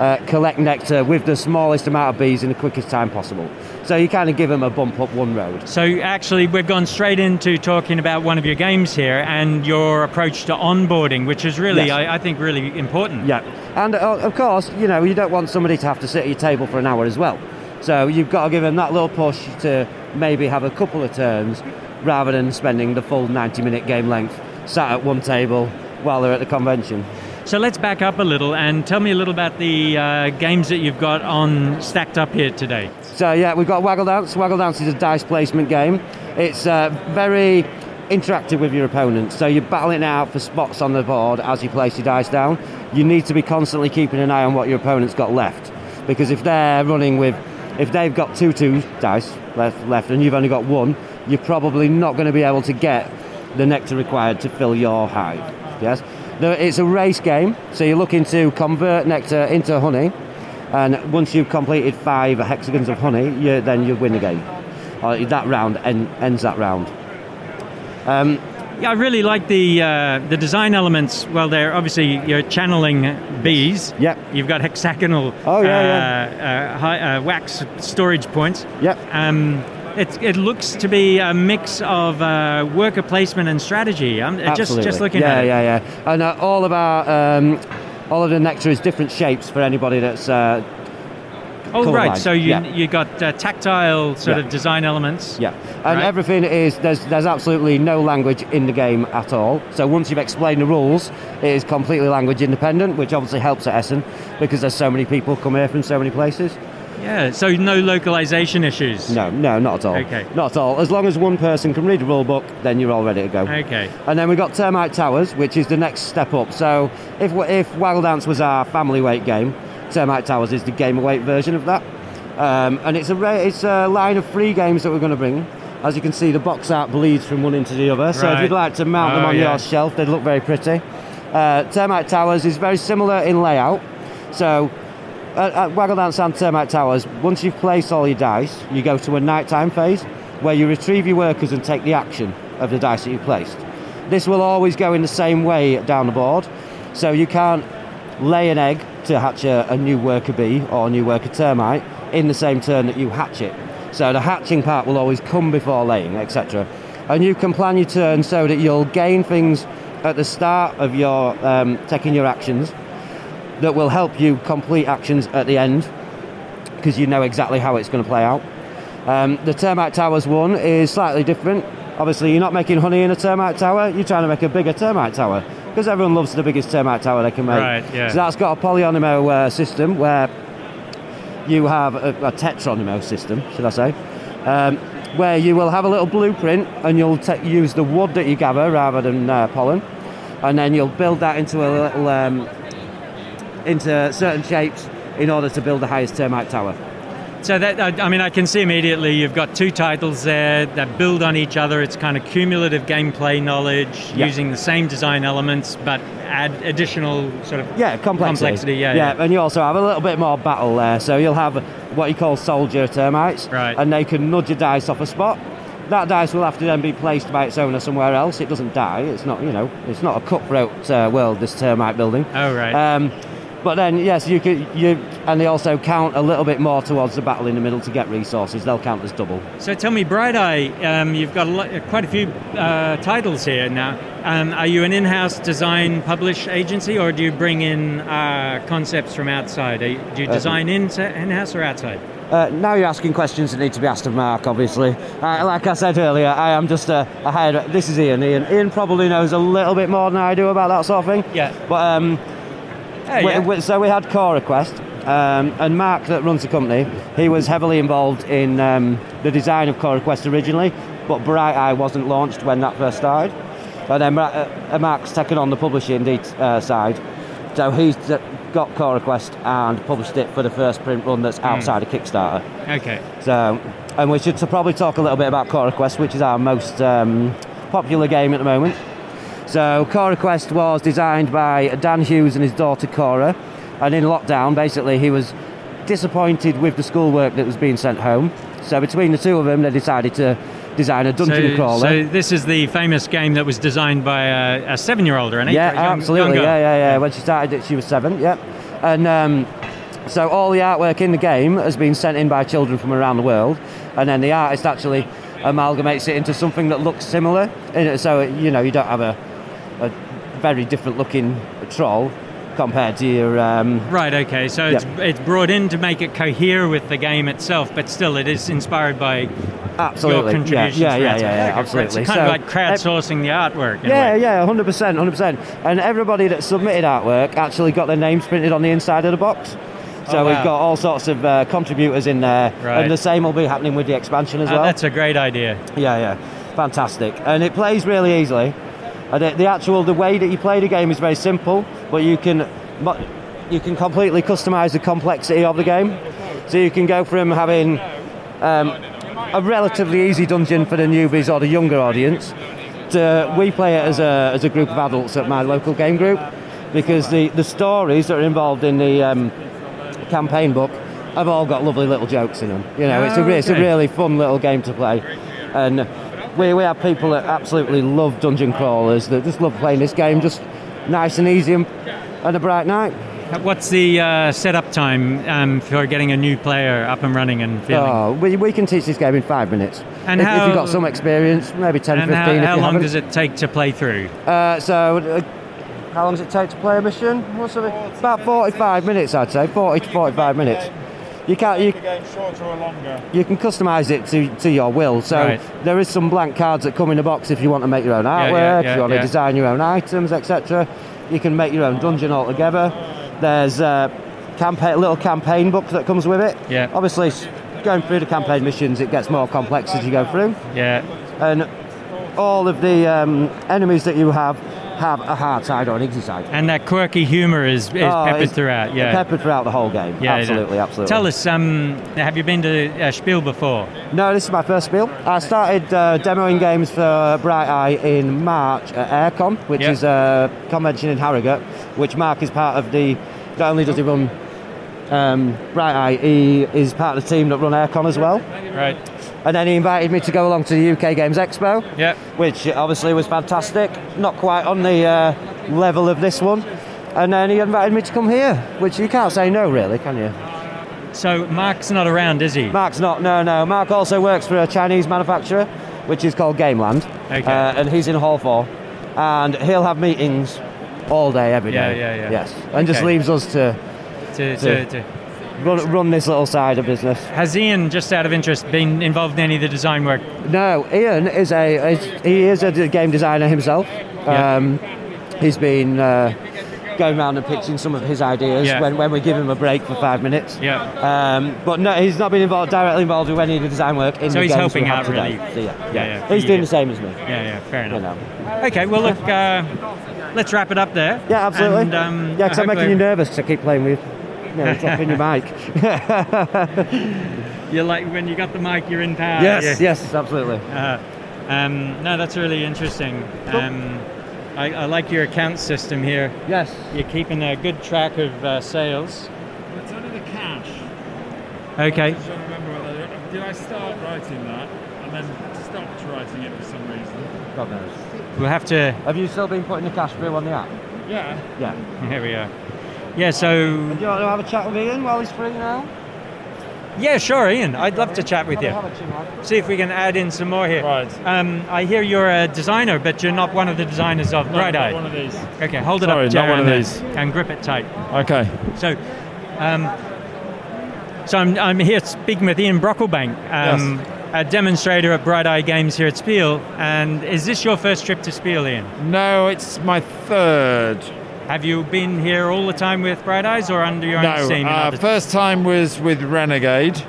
[0.00, 3.48] uh, collect nectar with the smallest amount of bees in the quickest time possible.
[3.84, 5.68] So you kind of give them a bump up one road.
[5.68, 10.02] So actually, we've gone straight into talking about one of your games here and your
[10.04, 11.90] approach to onboarding, which is really, Yes.
[11.90, 13.26] I, I think, really important.
[13.26, 13.40] Yeah,
[13.76, 16.26] and uh, of course, you know, you don't want somebody to have to sit at
[16.28, 17.38] your table for an hour as well.
[17.82, 21.12] So you've got to give them that little push to maybe have a couple of
[21.12, 21.62] turns
[22.04, 25.66] rather than spending the full 90 minute game length sat at one table
[26.02, 27.04] while they're at the convention.
[27.46, 30.68] So let's back up a little and tell me a little about the uh, games
[30.68, 32.90] that you've got on stacked up here today.
[33.02, 34.36] So yeah, we've got Waggle Dance.
[34.36, 35.96] Waggle Dance is a dice placement game.
[36.36, 37.64] It's uh, very
[38.08, 39.32] interactive with your opponent.
[39.32, 42.56] So you're battling out for spots on the board as you place your dice down.
[42.92, 45.72] You need to be constantly keeping an eye on what your opponent's got left,
[46.06, 47.34] because if they're running with,
[47.80, 51.88] if they've got two two dice left, left and you've only got one, you're probably
[51.88, 53.10] not going to be able to get
[53.56, 55.38] the nectar required to fill your hive.
[55.82, 56.02] Yes,
[56.48, 60.10] it's a race game, so you're looking to convert nectar into honey.
[60.72, 64.42] And once you've completed five hexagons of honey, you, then you win the game.
[65.02, 66.88] Or that round en- ends that round.
[68.06, 68.38] Um,
[68.80, 71.26] Yeah, I really like the uh, the design elements.
[71.26, 73.92] Well, they're obviously you're channeling bees.
[73.98, 74.16] Yep.
[74.32, 75.76] You've got hexagonal Oh, yeah,
[76.40, 78.64] uh, Uh, high, uh, wax storage points.
[78.80, 78.96] Yep.
[79.12, 79.62] Um,
[80.00, 84.22] it, it looks to be a mix of uh, worker placement and strategy.
[84.22, 84.84] I'm absolutely.
[84.84, 85.48] just looking yeah, at it.
[85.48, 86.12] yeah, yeah.
[86.12, 87.60] And uh, all of our um,
[88.10, 90.28] all of the nectar is different shapes for anybody that's.
[90.28, 90.62] Uh,
[91.72, 92.08] Oh, right.
[92.08, 92.16] line.
[92.16, 92.64] So you Yeah.
[92.66, 94.42] you got uh, tactile sort Yeah.
[94.42, 95.38] of design elements.
[95.40, 95.52] yeah,
[95.84, 96.04] and Right.
[96.04, 99.62] everything is there's there's absolutely no language in the game at all.
[99.70, 103.74] So once you've explained the rules, it is completely language independent, which obviously helps at
[103.76, 104.02] Essen
[104.40, 106.58] because there's so many people come here from so many places.
[107.00, 107.30] Yeah.
[107.30, 109.10] So no localization issues.
[109.10, 109.96] No, no, not at all.
[109.96, 110.26] Okay.
[110.34, 110.80] Not at all.
[110.80, 113.28] As long as one person can read the rule book, then you're all ready to
[113.28, 113.40] go.
[113.42, 113.90] Okay.
[114.06, 116.52] And then we've got Termite Towers, which is the next step up.
[116.52, 119.54] So if if Wild Dance was our family weight game,
[119.90, 121.82] Termite Towers is the gamer weight version of that.
[122.38, 125.46] Um, and it's a it's a line of free games that we're going to bring.
[125.82, 128.12] As you can see, the box art bleeds from one into the other.
[128.12, 129.50] So if you'd like to mount them Oh, on yeah.
[129.50, 130.82] your shelf, they'd look very pretty.
[131.32, 133.80] Uh, Termite Towers is very similar in layout.
[134.30, 134.70] So
[135.36, 138.98] at, at Waggle Dance and Termite Towers, once you've placed all your dice, you go
[138.98, 140.02] to a nighttime phase
[140.40, 143.56] where you retrieve your workers and take the action of the dice that you've placed.
[144.08, 146.48] This will always go in the same way down the board,
[146.94, 147.64] so you can't
[148.20, 151.82] lay an egg to hatch a, a new worker bee or a new worker termite
[152.12, 153.54] in the same turn that you hatch it.
[153.92, 156.66] So the hatching part will always come before laying, etc.
[157.08, 159.64] And you can plan your turn so that you'll gain things
[160.04, 162.72] at the start of your um, taking your actions
[163.60, 165.88] that will help you complete actions at the end
[166.76, 168.42] because you know exactly how it's going to play out.
[169.06, 171.64] Um, the termite towers one is slightly different.
[171.98, 173.90] Obviously, you're not making honey in a termite tower.
[173.90, 177.22] You're trying to make a bigger termite tower because everyone loves the biggest termite tower
[177.22, 177.58] they can make.
[177.58, 178.08] Right, yeah.
[178.08, 180.28] So that's got a polyomino uh, system where
[181.46, 183.94] you have a, a tetromino system, should I say,
[184.44, 184.76] um,
[185.16, 188.36] where you will have a little blueprint and you'll ta- use the wood that you
[188.36, 189.82] gather rather than uh, pollen,
[190.42, 192.48] and then you'll build that into a little um,
[193.66, 194.88] into certain shapes
[195.18, 196.74] in order to build the highest termite tower.
[197.42, 201.22] So that I mean, I can see immediately you've got two titles there that build
[201.22, 201.80] on each other.
[201.80, 204.26] It's kind of cumulative gameplay knowledge Yeah.
[204.26, 208.44] using the same design elements, but add additional sort of Yeah, complexity.
[208.46, 209.14] Complexity, yeah, yeah.
[209.14, 209.22] yeah.
[209.24, 211.00] and you also have a little bit more battle there.
[211.00, 211.56] So you'll have
[211.96, 213.74] what you call soldier termites, Right.
[213.78, 215.38] and they can nudge a dice off a spot.
[215.88, 218.40] That dice will have to then be placed by its owner somewhere else.
[218.42, 219.00] It doesn't die.
[219.00, 221.40] It's not, you know, it's not a cutthroat uh, world.
[221.40, 222.26] This termite building.
[222.34, 222.74] Oh right.
[222.74, 223.10] Um,
[223.62, 224.96] But then, yes, you could you,
[225.26, 227.90] and they also count a little bit more towards the battle in the middle to
[227.90, 228.64] get resources.
[228.64, 229.42] They'll count as double.
[229.58, 233.44] So tell me, Bright Eye, um, you've got a lot, quite a few uh, titles
[233.44, 233.98] here now.
[234.24, 239.14] Um, are you an in-house design publish agency, or do you bring in uh, concepts
[239.14, 239.82] from outside?
[239.82, 242.00] You, do you design in in-house or outside?
[242.30, 244.90] Uh, now you're asking questions that need to be asked of Mark, obviously.
[245.20, 247.72] Uh, like I said earlier, I am just a, a head.
[247.72, 248.22] This is Ian.
[248.22, 248.46] Ian.
[248.52, 251.34] Ian probably knows a little bit more than I do about that sort of thing.
[251.34, 251.52] Yeah.
[251.68, 252.18] But um,
[253.10, 253.38] Hey, we- yeah.
[253.40, 254.74] we- so we had Cora Quest,
[255.06, 256.86] um, and Mark that runs the company,
[257.16, 260.72] he was heavily involved in um, the design of Cora Quest originally,
[261.08, 263.34] but Bright Eye wasn't launched when that first started.
[263.88, 267.00] And then uh, Mark's taken on the publishing uh, side,
[267.54, 267.96] so he's
[268.52, 272.42] got Cora Quest and published it for the first print run that's outside of Kickstarter.
[272.68, 273.00] Okay.
[273.20, 273.60] So,
[273.98, 276.80] and we should probably talk a little bit about Cora Quest, which is our most
[276.80, 277.34] um,
[277.72, 278.76] popular game at the moment.
[279.50, 283.34] So, Cora Quest was designed by Dan Hughes and his daughter Cora,
[283.80, 285.34] and in lockdown, basically, he was
[285.86, 288.30] disappointed with the schoolwork that was being sent home.
[288.62, 290.38] So, between the two of them, they decided to
[290.76, 291.80] design a dungeon so, crawler.
[291.80, 295.48] so this is the famous game that was designed by a, a seven-year-old or an
[295.48, 296.28] yeah, young, absolutely.
[296.28, 296.44] young girl.
[296.44, 296.98] Yeah, yeah, yeah.
[296.98, 298.20] When she started it, she was seven.
[298.20, 298.38] Yep.
[298.82, 299.46] And um,
[300.06, 303.16] so all the artwork in the game has been sent in by children from around
[303.16, 303.58] the world,
[303.96, 307.50] and then the artist actually amalgamates it into something that looks similar.
[307.96, 309.16] So you know you don't have a,
[309.80, 309.90] a
[310.40, 312.10] very different looking troll
[312.56, 313.38] compared to your.
[313.38, 314.12] Um, Right.
[314.12, 314.48] Okay.
[314.48, 318.16] So it's it's brought in to make it cohere with the game itself, but still
[318.16, 319.28] it is inspired by
[319.78, 320.32] absolutely.
[320.32, 320.78] your contributions.
[320.78, 322.02] Yeah, yeah, yeah, yeah, yeah, absolutely.
[322.02, 323.82] It's kind So, of like ev- crowdsourcing the artwork.
[323.86, 325.38] Yeah, yeah, hundred percent, hundred percent.
[325.64, 329.16] And everybody that submitted artwork actually got their names printed on the inside of the
[329.16, 329.56] box.
[330.10, 330.28] So Oh, wow.
[330.34, 332.82] we've got all sorts of uh, contributors in there, Right.
[332.82, 334.62] and the same will be happening with the expansion as Uh, well.
[334.64, 335.56] that's a great idea.
[335.76, 336.16] Yeah, yeah,
[336.56, 337.14] fantastic.
[337.24, 338.52] And it plays really easily.
[339.12, 341.98] And the, the actual the way that you play the game is very simple, but
[341.98, 342.48] you can
[343.50, 345.98] you can completely customize the complexity of the game.
[346.48, 347.78] So you can go from having
[348.40, 348.70] um,
[349.32, 352.32] a relatively easy dungeon for the newbies or the younger audience
[352.90, 355.96] to we play it as a, as a group of adults at my local game
[355.96, 356.20] group
[356.72, 359.30] because the, the stories that are involved in the um,
[360.08, 360.70] campaign book
[361.14, 362.64] have all got lovely little jokes in them.
[362.78, 365.00] You know, it's a it's a really fun little game to play,
[365.54, 365.80] and
[366.40, 370.20] we we have people that absolutely love dungeon crawlers that just love playing this game,
[370.20, 370.42] just
[370.88, 372.92] nice and easy and, and a bright night.
[373.42, 377.62] What's the uh, setup time um, for getting a new player up and running and
[377.64, 377.88] feeling?
[377.88, 379.84] Oh, we, we can teach this game in five minutes.
[380.06, 382.82] And if, if you've got some experience, maybe 10, and 15 how, how long haven't.
[382.82, 384.08] does it take to play through?
[384.26, 385.20] Uh, so, uh,
[385.92, 387.22] how long does it take to play a mission?
[387.38, 387.64] What's it?
[387.64, 389.46] About 45 minutes, I'd say.
[389.46, 390.68] 40 to 45 minutes.
[391.30, 391.60] You can't.
[391.60, 393.00] You, game shorter or longer?
[393.12, 395.00] you can customize it to, to your will.
[395.00, 395.40] So Right.
[395.62, 397.84] there is some blank cards that come in the box if you want to make
[397.84, 399.00] your own yeah, artwork, yeah, if you want yeah.
[399.00, 400.66] to design your own items, etc.
[401.08, 402.72] You can make your own dungeon altogether.
[403.20, 403.92] There's a
[404.38, 406.36] campaign, little campaign book that comes with it.
[406.50, 406.68] Yeah.
[406.74, 407.12] Obviously,
[407.62, 410.82] going through the campaign missions, it gets more complex as you go through, Yeah.
[411.20, 411.48] and
[412.18, 414.36] all of the um, enemies that you have
[414.80, 416.24] have a hard side or an easy side.
[416.32, 418.74] And that quirky humour is, is Oh, peppered throughout.
[418.74, 418.92] Yeah.
[418.92, 419.96] Peppered throughout the whole game.
[420.02, 420.88] Yeah, absolutely, absolutely.
[420.88, 423.68] Tell us, um, have you been to uh, Spiel before?
[423.92, 424.88] No, this is my first spiel.
[425.04, 429.70] I started uh, demoing games for Bright Eye in March at AireCon, which Yeah.
[429.70, 431.42] is a convention in Harrogate,
[431.76, 432.94] which Mark is part of the.
[433.38, 434.10] Not only does he run
[434.90, 438.18] um, Bright Eye, he is part of the team that run AireCon as well.
[438.54, 438.76] Right.
[439.24, 441.94] And then he invited me to go along to the UK Games Expo, Yeah.
[442.16, 443.70] which obviously was fantastic.
[443.98, 445.14] Not quite on the uh,
[445.50, 446.42] level of this one.
[446.94, 449.96] And then he invited me to come here, which you can't say no, really, can
[449.96, 450.12] you?
[450.92, 452.48] So Mark's not around, is he?
[452.48, 453.00] Mark's not.
[453.02, 453.46] No, no.
[453.46, 455.44] Mark also works for a Chinese manufacturer,
[455.86, 456.84] which is called Gameland.
[457.10, 457.22] Okay.
[457.22, 458.44] Uh, and he's in Hall 4.
[458.96, 460.40] And he'll have meetings
[460.88, 461.78] all day, every Yeah, day.
[461.78, 462.10] yeah, yeah.
[462.10, 462.34] Yes.
[462.52, 463.54] And just leaves us to
[464.14, 464.99] To, to, to- to.
[465.44, 467.02] Run, run this little side of business.
[467.06, 470.00] Has Ian, just out of interest, been involved in any of the design work?
[470.28, 473.66] No, Ian is a is, he is a game designer himself.
[473.70, 474.36] Yeah.
[474.36, 474.58] Um,
[475.20, 476.14] he's been uh,
[476.78, 478.60] going around and pitching some of his ideas Yeah.
[478.60, 480.38] when, when we give him a break for five minutes.
[480.40, 480.62] Yeah.
[481.16, 484.00] Um, but no, he's not been involved directly involved with any of the design work
[484.00, 485.18] in So the he's helping out, today.
[485.18, 485.34] really.
[485.34, 486.08] So, yeah, Yeah, yeah.
[486.08, 486.28] He's you.
[486.28, 486.88] doing the same as me.
[486.90, 487.98] Yeah, yeah, fair You enough.
[488.24, 488.46] know.
[488.46, 489.42] Okay, well, look, uh,
[490.14, 491.02] let's wrap it up there.
[491.10, 491.62] Yeah, absolutely.
[491.62, 493.78] And, um, yeah, because I'm making you nervous because I keep playing with,
[494.30, 495.24] you know, dropping your mic.
[497.52, 499.22] You're like when you got the mic, you're in power.
[499.22, 499.56] yes, Yeah.
[499.70, 500.36] yes, absolutely.
[500.52, 500.78] Uh,
[501.28, 503.02] um, no, that's really interesting.
[503.26, 503.80] Um,
[504.36, 506.12] I, I like your account system here.
[506.28, 506.54] Yes.
[506.74, 509.08] You're keeping a good track of uh, sales.
[509.56, 510.46] It's only the cash.
[511.58, 511.82] Okay.
[511.82, 514.48] I just don't remember whether did I start writing that
[514.84, 515.04] and then
[515.44, 517.04] stopped writing it for some reason.
[517.34, 517.70] God knows.
[518.18, 518.70] We'll have to.
[518.84, 520.48] Have you still been putting the cash through on the app?
[520.88, 521.18] Yeah.
[521.40, 521.54] Yeah.
[521.88, 522.30] Here we are.
[522.96, 525.66] Yeah, so Do you want to have a chat with Ian while he's free now?
[526.78, 527.54] yeah, sure, Ian.
[527.54, 528.48] I'd love to chat with you.
[528.48, 529.24] Have a chat, man.
[529.24, 530.62] See if we can add in some more here.
[530.64, 531.06] Right.
[531.06, 534.56] Um, I hear you're a designer, but you're not one of the designers of Bright
[534.56, 534.72] Eye.
[534.72, 535.14] One of these.
[535.42, 536.78] Okay, hold it Sorry, up, not one of these.
[536.96, 537.66] and grip it tight.
[537.92, 538.28] Okay.
[538.56, 538.70] So,
[539.38, 539.68] um,
[541.06, 543.80] so I'm, I'm here speaking with Ian Brocklebank, um,
[544.14, 546.38] a demonstrator at Bright Eye Games here at Spiel.
[546.56, 548.90] And is this your first trip to Spiel, Ian?
[548.90, 550.78] No, it's my third.
[551.30, 554.48] Have you been here all the time with Bright Eyes or under your own steam?
[554.48, 556.82] uh, first time was with Renegade.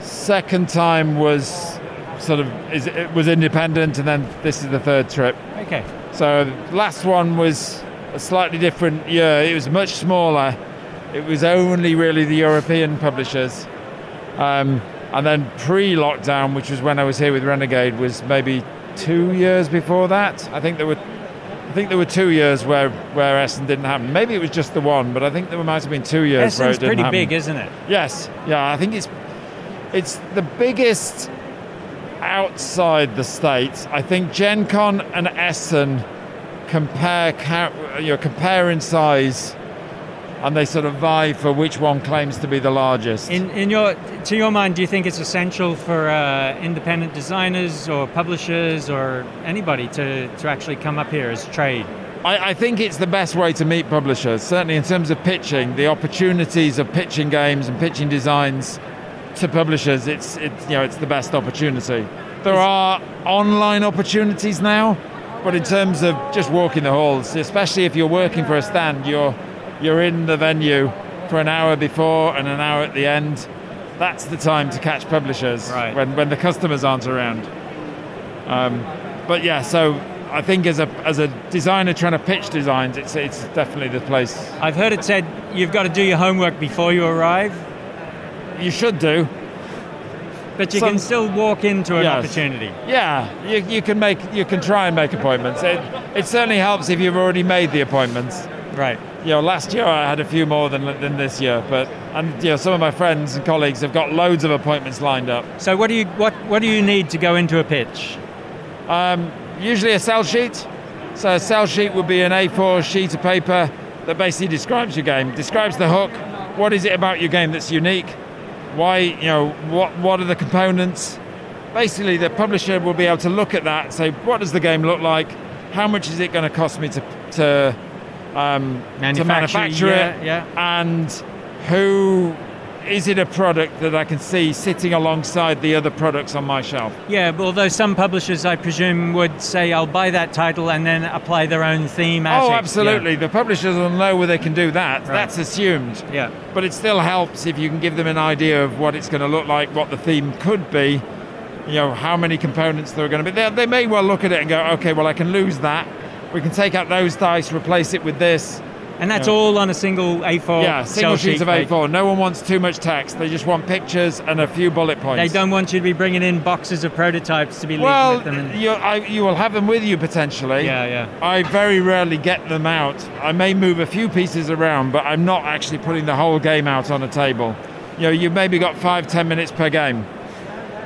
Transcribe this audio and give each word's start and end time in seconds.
Second 0.00 0.70
time 0.70 1.18
was 1.18 1.78
sort 2.18 2.40
of 2.40 2.48
is 2.72 2.86
it 2.86 3.12
was 3.12 3.28
independent, 3.28 3.98
and 3.98 4.08
then 4.08 4.26
this 4.42 4.64
is 4.64 4.70
the 4.70 4.80
third 4.80 5.10
trip. 5.10 5.36
okay. 5.58 5.84
So 6.12 6.50
last 6.72 7.04
one 7.04 7.36
was 7.36 7.84
a 8.14 8.18
slightly 8.18 8.56
different 8.56 9.06
year. 9.06 9.42
It 9.42 9.52
was 9.52 9.68
much 9.68 9.90
smaller. 9.90 10.56
It 11.12 11.26
was 11.26 11.44
only 11.44 11.94
really 11.94 12.24
the 12.24 12.36
European 12.36 12.96
publishers. 12.96 13.66
Um, 14.38 14.80
and 15.12 15.26
then 15.26 15.50
pre-lockdown, 15.58 16.54
which 16.54 16.70
was 16.70 16.80
when 16.80 16.98
I 16.98 17.04
was 17.04 17.18
here 17.18 17.34
with 17.34 17.44
Renegade, 17.44 17.98
was 17.98 18.22
maybe 18.22 18.64
two 18.96 19.34
years 19.34 19.68
before 19.68 20.08
that. 20.08 20.48
I 20.54 20.60
think 20.60 20.78
there 20.78 20.86
were, 20.86 20.98
I 21.72 21.74
think 21.74 21.88
there 21.88 21.96
were 21.96 22.04
two 22.04 22.28
years 22.28 22.66
where 22.66 22.90
where 23.14 23.38
Essen 23.38 23.64
didn't 23.64 23.86
happen. 23.86 24.12
Maybe 24.12 24.34
it 24.34 24.42
was 24.42 24.50
just 24.50 24.74
the 24.74 24.82
one, 24.82 25.14
but 25.14 25.22
I 25.22 25.30
think 25.30 25.48
there 25.48 25.64
might 25.64 25.80
have 25.80 25.88
been 25.90 26.02
two 26.02 26.24
years 26.24 26.58
where 26.58 26.68
it 26.68 26.72
Essen's 26.72 26.78
didn't 26.80 26.88
pretty 26.90 27.02
happen. 27.02 27.18
big, 27.18 27.32
isn't 27.32 27.56
it? 27.56 27.72
Yes, 27.88 28.28
yeah, 28.46 28.70
I 28.70 28.76
think 28.76 28.92
it's 28.92 29.08
it's 29.94 30.16
the 30.34 30.42
biggest 30.42 31.30
outside 32.20 33.16
the 33.16 33.24
states. 33.24 33.86
I 33.86 34.02
think 34.02 34.34
Gen 34.34 34.66
Con 34.66 35.00
and 35.14 35.28
Essen 35.28 36.04
compare 36.68 37.32
you 37.98 38.08
know, 38.08 38.18
compare 38.18 38.70
in 38.70 38.82
size, 38.82 39.56
and 40.42 40.56
they 40.56 40.64
sort 40.64 40.84
of 40.84 40.94
vie 40.94 41.32
for 41.32 41.52
which 41.52 41.78
one 41.78 42.00
claims 42.00 42.36
to 42.38 42.48
be 42.48 42.58
the 42.58 42.70
largest. 42.70 43.30
In, 43.30 43.48
in 43.50 43.70
your, 43.70 43.94
to 44.24 44.36
your 44.36 44.50
mind, 44.50 44.74
do 44.74 44.82
you 44.82 44.88
think 44.88 45.06
it's 45.06 45.20
essential 45.20 45.76
for 45.76 46.08
uh, 46.08 46.58
independent 46.58 47.14
designers 47.14 47.88
or 47.88 48.08
publishers 48.08 48.90
or 48.90 49.22
anybody 49.44 49.86
to, 49.88 50.36
to 50.36 50.48
actually 50.48 50.76
come 50.76 50.98
up 50.98 51.10
here 51.10 51.30
as 51.30 51.46
trade? 51.48 51.86
I, 52.24 52.50
I 52.50 52.54
think 52.54 52.80
it's 52.80 52.96
the 52.96 53.06
best 53.06 53.36
way 53.36 53.52
to 53.54 53.64
meet 53.64 53.88
publishers. 53.88 54.42
Certainly 54.42 54.76
in 54.76 54.82
terms 54.82 55.10
of 55.10 55.18
pitching, 55.22 55.76
the 55.76 55.86
opportunities 55.86 56.78
of 56.78 56.92
pitching 56.92 57.30
games 57.30 57.68
and 57.68 57.78
pitching 57.78 58.08
designs 58.08 58.80
to 59.36 59.48
publishers, 59.48 60.06
it's, 60.06 60.36
it's 60.36 60.64
you 60.64 60.72
know 60.72 60.82
it's 60.82 60.96
the 60.96 61.06
best 61.06 61.34
opportunity. 61.34 62.06
There 62.42 62.54
are 62.54 63.00
online 63.24 63.82
opportunities 63.82 64.60
now, 64.60 64.96
but 65.44 65.54
in 65.54 65.62
terms 65.62 66.02
of 66.02 66.16
just 66.32 66.50
walking 66.50 66.82
the 66.82 66.90
halls, 66.90 67.34
especially 67.34 67.84
if 67.84 67.96
you're 67.96 68.06
working 68.06 68.44
for 68.44 68.56
a 68.56 68.62
stand, 68.62 69.06
you're 69.06 69.34
you're 69.82 70.02
in 70.02 70.26
the 70.26 70.36
venue 70.36 70.90
for 71.28 71.40
an 71.40 71.48
hour 71.48 71.76
before 71.76 72.36
and 72.36 72.46
an 72.48 72.60
hour 72.60 72.82
at 72.82 72.94
the 72.94 73.06
end. 73.06 73.46
That's 73.98 74.24
the 74.24 74.36
time 74.36 74.70
to 74.70 74.78
catch 74.78 75.06
publishers 75.08 75.70
Right. 75.70 75.94
when, 75.94 76.16
when 76.16 76.28
the 76.28 76.36
customers 76.36 76.84
aren't 76.84 77.06
around. 77.06 77.46
Um, 78.46 78.82
but 79.28 79.44
yeah, 79.44 79.62
so 79.62 79.94
I 80.30 80.42
think 80.42 80.66
as 80.66 80.78
a 80.78 80.86
as 81.06 81.18
a 81.18 81.28
designer 81.50 81.92
trying 81.94 82.12
to 82.12 82.18
pitch 82.18 82.50
designs, 82.50 82.96
it's 82.96 83.14
it's 83.16 83.44
definitely 83.54 83.96
the 83.98 84.04
place 84.06 84.36
I've 84.60 84.74
heard 84.76 84.92
it 84.92 85.04
said 85.04 85.24
you've 85.54 85.72
got 85.72 85.84
to 85.84 85.88
do 85.88 86.02
your 86.02 86.16
homework 86.16 86.58
before 86.58 86.92
you 86.92 87.04
arrive, 87.04 87.54
you 88.60 88.70
should 88.70 88.98
do. 88.98 89.28
but 90.56 90.72
you 90.74 90.80
Some- 90.80 90.90
can 90.90 90.98
still 90.98 91.28
walk 91.30 91.64
into 91.64 91.96
an 91.96 92.02
Yes. 92.04 92.24
opportunity. 92.24 92.70
Yeah, 92.86 93.28
you, 93.46 93.58
you 93.68 93.82
can 93.82 93.98
make 93.98 94.18
you 94.34 94.44
can 94.44 94.60
try 94.60 94.86
and 94.86 94.96
make 94.96 95.12
appointments. 95.12 95.62
It 95.62 95.80
it 96.16 96.26
certainly 96.26 96.58
helps 96.58 96.88
if 96.88 96.98
you've 97.00 97.16
already 97.16 97.42
made 97.42 97.70
the 97.72 97.80
appointments. 97.82 98.46
Right. 98.74 98.98
You 99.22 99.28
know, 99.28 99.40
last 99.40 99.72
year 99.72 99.84
I 99.84 100.08
had 100.08 100.18
a 100.18 100.24
few 100.24 100.46
more 100.46 100.68
than 100.68 100.84
than 101.00 101.16
this 101.16 101.40
year, 101.40 101.64
but 101.70 101.86
and 102.12 102.42
you 102.42 102.50
know 102.50 102.56
some 102.56 102.72
of 102.72 102.80
my 102.80 102.90
friends 102.90 103.36
and 103.36 103.44
colleagues 103.46 103.80
have 103.82 103.92
got 103.92 104.12
loads 104.12 104.42
of 104.42 104.50
appointments 104.50 105.00
lined 105.00 105.30
up. 105.30 105.44
So 105.60 105.76
what 105.76 105.86
do 105.86 105.94
you 105.94 106.06
what 106.16 106.34
what 106.46 106.60
do 106.60 106.66
you 106.66 106.82
need 106.82 107.08
to 107.10 107.18
go 107.18 107.36
into 107.36 107.60
a 107.60 107.64
pitch? 107.64 108.18
Um, 108.88 109.30
usually 109.60 109.92
a 109.92 110.00
sell 110.00 110.24
sheet. 110.24 110.66
So 111.14 111.36
a 111.36 111.40
sell 111.40 111.66
sheet 111.66 111.94
would 111.94 112.08
be 112.08 112.22
an 112.22 112.32
A4 112.32 112.82
sheet 112.82 113.14
of 113.14 113.22
paper 113.22 113.70
that 114.06 114.18
basically 114.18 114.48
describes 114.48 114.96
your 114.96 115.04
game, 115.04 115.32
describes 115.36 115.76
the 115.76 115.88
hook. 115.88 116.10
What 116.58 116.72
is 116.72 116.84
it 116.84 116.92
about 116.92 117.20
your 117.20 117.28
game 117.28 117.52
that's 117.52 117.70
unique? 117.70 118.10
Why, 118.74 118.98
you 118.98 119.26
know, 119.26 119.50
what 119.70 119.96
what 119.98 120.18
are 120.18 120.24
the 120.24 120.34
components? 120.34 121.16
Basically, 121.74 122.16
the 122.16 122.30
publisher 122.30 122.80
will 122.80 122.92
be 122.92 123.06
able 123.06 123.18
to 123.18 123.30
look 123.30 123.54
at 123.54 123.62
that, 123.64 123.84
and 123.84 123.94
say, 123.94 124.10
what 124.10 124.40
does 124.40 124.50
the 124.50 124.60
game 124.60 124.82
look 124.82 125.00
like? 125.00 125.30
How 125.72 125.86
much 125.86 126.08
is 126.08 126.18
it 126.18 126.32
going 126.32 126.42
to 126.42 126.54
cost 126.54 126.80
me 126.80 126.88
to 126.88 127.00
to 127.32 127.76
um, 128.34 128.82
to 128.96 129.00
Manufacture, 129.00 129.24
manufacture 129.58 129.86
yeah, 129.88 130.14
it? 130.16 130.24
yeah. 130.24 130.80
And 130.80 131.10
who 131.68 132.34
is 132.88 133.06
it 133.06 133.16
a 133.16 133.24
product 133.26 133.78
that 133.78 133.94
I 133.94 134.04
can 134.04 134.18
see 134.18 134.52
sitting 134.52 134.92
alongside 134.92 135.62
the 135.62 135.76
other 135.76 135.90
products 135.90 136.34
on 136.34 136.44
my 136.44 136.62
shelf? 136.62 136.92
Yeah, 137.08 137.32
although 137.38 137.68
some 137.68 137.94
publishers, 137.94 138.44
I 138.44 138.56
presume, 138.56 139.12
would 139.12 139.40
say, 139.40 139.72
"I'll 139.72 139.86
buy 139.86 140.10
that 140.10 140.32
title" 140.32 140.68
and 140.70 140.84
then 140.84 141.04
apply 141.04 141.46
their 141.46 141.62
own 141.62 141.86
theme. 141.86 142.26
As 142.26 142.42
Oh, 142.42 142.48
it- 142.52 142.56
absolutely. 142.56 143.14
The 143.14 143.28
publishers 143.28 143.76
will 143.76 143.90
know 143.90 144.16
where 144.16 144.26
they 144.26 144.38
can 144.38 144.52
do 144.54 144.72
that. 144.72 145.00
Right. 145.02 145.06
That's 145.08 145.38
assumed. 145.38 146.02
Yeah. 146.12 146.30
But 146.54 146.64
it 146.64 146.72
still 146.72 146.98
helps 147.00 147.46
if 147.46 147.56
you 147.58 147.68
can 147.68 147.78
give 147.78 147.96
them 147.96 148.08
an 148.08 148.18
idea 148.18 148.64
of 148.64 148.80
what 148.80 148.96
it's 148.96 149.08
going 149.08 149.20
to 149.20 149.28
look 149.28 149.46
like, 149.46 149.72
what 149.76 149.90
the 149.90 149.96
theme 149.96 150.32
could 150.40 150.68
be, 150.72 151.00
you 151.68 151.74
know, 151.74 151.92
how 151.94 152.16
many 152.16 152.36
components 152.36 152.90
there 152.92 153.04
are 153.04 153.08
going 153.08 153.24
to 153.24 153.30
be. 153.30 153.34
They, 153.34 153.48
they 153.50 153.66
may 153.66 153.86
well 153.86 154.02
look 154.02 154.24
at 154.24 154.32
it 154.32 154.40
and 154.40 154.48
go, 154.48 154.60
okay, 154.72 154.92
well, 154.92 155.06
I 155.06 155.12
can 155.12 155.30
lose 155.30 155.58
that. 155.58 155.86
We 156.32 156.40
can 156.40 156.50
take 156.50 156.74
out 156.74 156.88
those 156.88 157.16
dice, 157.16 157.52
replace 157.52 157.94
it 157.94 158.04
with 158.04 158.18
this. 158.18 158.60
And 158.98 159.10
that's 159.10 159.26
all 159.26 159.58
on 159.58 159.68
a 159.68 159.74
single 159.74 160.18
A4. 160.18 160.62
yeah, 160.62 160.84
single 160.84 161.16
sheets 161.16 161.40
of 161.40 161.48
A4. 161.48 161.90
No 161.90 162.06
one 162.06 162.18
wants 162.18 162.40
too 162.40 162.60
much 162.60 162.76
text. 162.78 163.18
They 163.18 163.28
just 163.28 163.46
want 163.46 163.66
pictures 163.66 164.20
and 164.20 164.40
a 164.40 164.46
few 164.46 164.70
bullet 164.70 165.00
points. 165.00 165.20
They 165.20 165.32
don't 165.36 165.50
want 165.50 165.72
you 165.72 165.80
to 165.80 165.82
be 165.82 165.92
bringing 165.92 166.22
in 166.22 166.38
boxes 166.38 166.84
of 166.84 166.94
prototypes 166.94 167.60
to 167.62 167.66
be 167.66 167.74
leaving 167.74 167.84
Well, 167.86 168.16
with 168.16 168.24
them. 168.26 168.38
And, 168.38 168.60
you, 168.60 168.72
you 169.12 169.24
will 169.24 169.34
have 169.34 169.54
them 169.54 169.66
with 169.66 169.82
you 169.82 169.96
potentially. 169.96 170.64
yeah, 170.66 170.84
yeah. 170.86 171.08
I 171.20 171.42
very 171.42 171.80
rarely 171.80 172.16
get 172.16 172.48
them 172.48 172.64
out. 172.64 173.02
I 173.20 173.32
may 173.32 173.54
move 173.54 173.80
a 173.80 173.86
few 173.86 174.08
pieces 174.08 174.50
around, 174.50 174.92
but 174.92 175.04
I'm 175.04 175.24
not 175.24 175.44
actually 175.46 175.78
putting 175.78 176.06
the 176.06 176.14
whole 176.14 176.38
game 176.38 176.68
out 176.68 176.92
on 176.92 177.02
a 177.02 177.08
table. 177.08 177.56
You 177.96 178.02
know, 178.04 178.10
you've 178.10 178.32
maybe 178.34 178.60
got 178.60 178.76
five, 178.76 179.08
ten 179.08 179.26
minutes 179.26 179.50
per 179.50 179.68
game. 179.68 180.06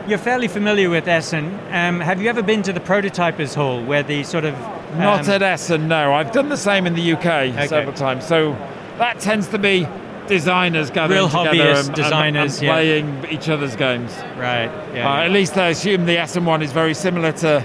You're 0.09 0.19
fairly 0.19 0.47
familiar 0.47 0.89
with 0.89 1.09
Essen. 1.09 1.47
Um, 1.73 1.99
have 1.99 2.23
you 2.23 2.29
ever 2.29 2.41
been 2.43 2.63
to 2.63 2.73
the 2.73 2.79
Prototypers 2.79 3.55
Hall, 3.57 3.83
where 3.83 4.05
the 4.05 4.23
sort 4.23 4.45
of 4.45 4.55
Not 4.97 5.25
um, 5.25 5.31
at 5.31 5.43
Essen, 5.43 5.89
no. 5.89 6.15
I've 6.15 6.31
done 6.31 6.49
the 6.49 6.57
same 6.57 6.87
in 6.87 6.95
the 6.95 7.13
UK 7.15 7.27
Okay. 7.27 7.67
several 7.67 7.93
times. 7.93 8.25
So 8.25 8.53
that 8.99 9.19
tends 9.19 9.49
to 9.49 9.59
be 9.59 9.87
designers 10.29 10.91
gathering 10.91 11.19
Real 11.19 11.29
together 11.29 11.71
and, 11.71 11.87
and- 11.89 11.95
designers, 11.97 12.59
and 12.59 12.67
yeah. 12.67 12.73
playing 12.73 13.27
each 13.31 13.49
other's 13.49 13.75
games. 13.75 14.13
right? 14.37 14.71
Yeah. 14.95 15.11
Uh, 15.13 15.25
at 15.25 15.33
least 15.33 15.57
I 15.57 15.69
assume 15.71 16.07
the 16.07 16.19
Essen 16.19 16.45
one 16.45 16.63
is 16.63 16.71
very 16.71 16.95
similar 16.95 17.33
to 17.33 17.65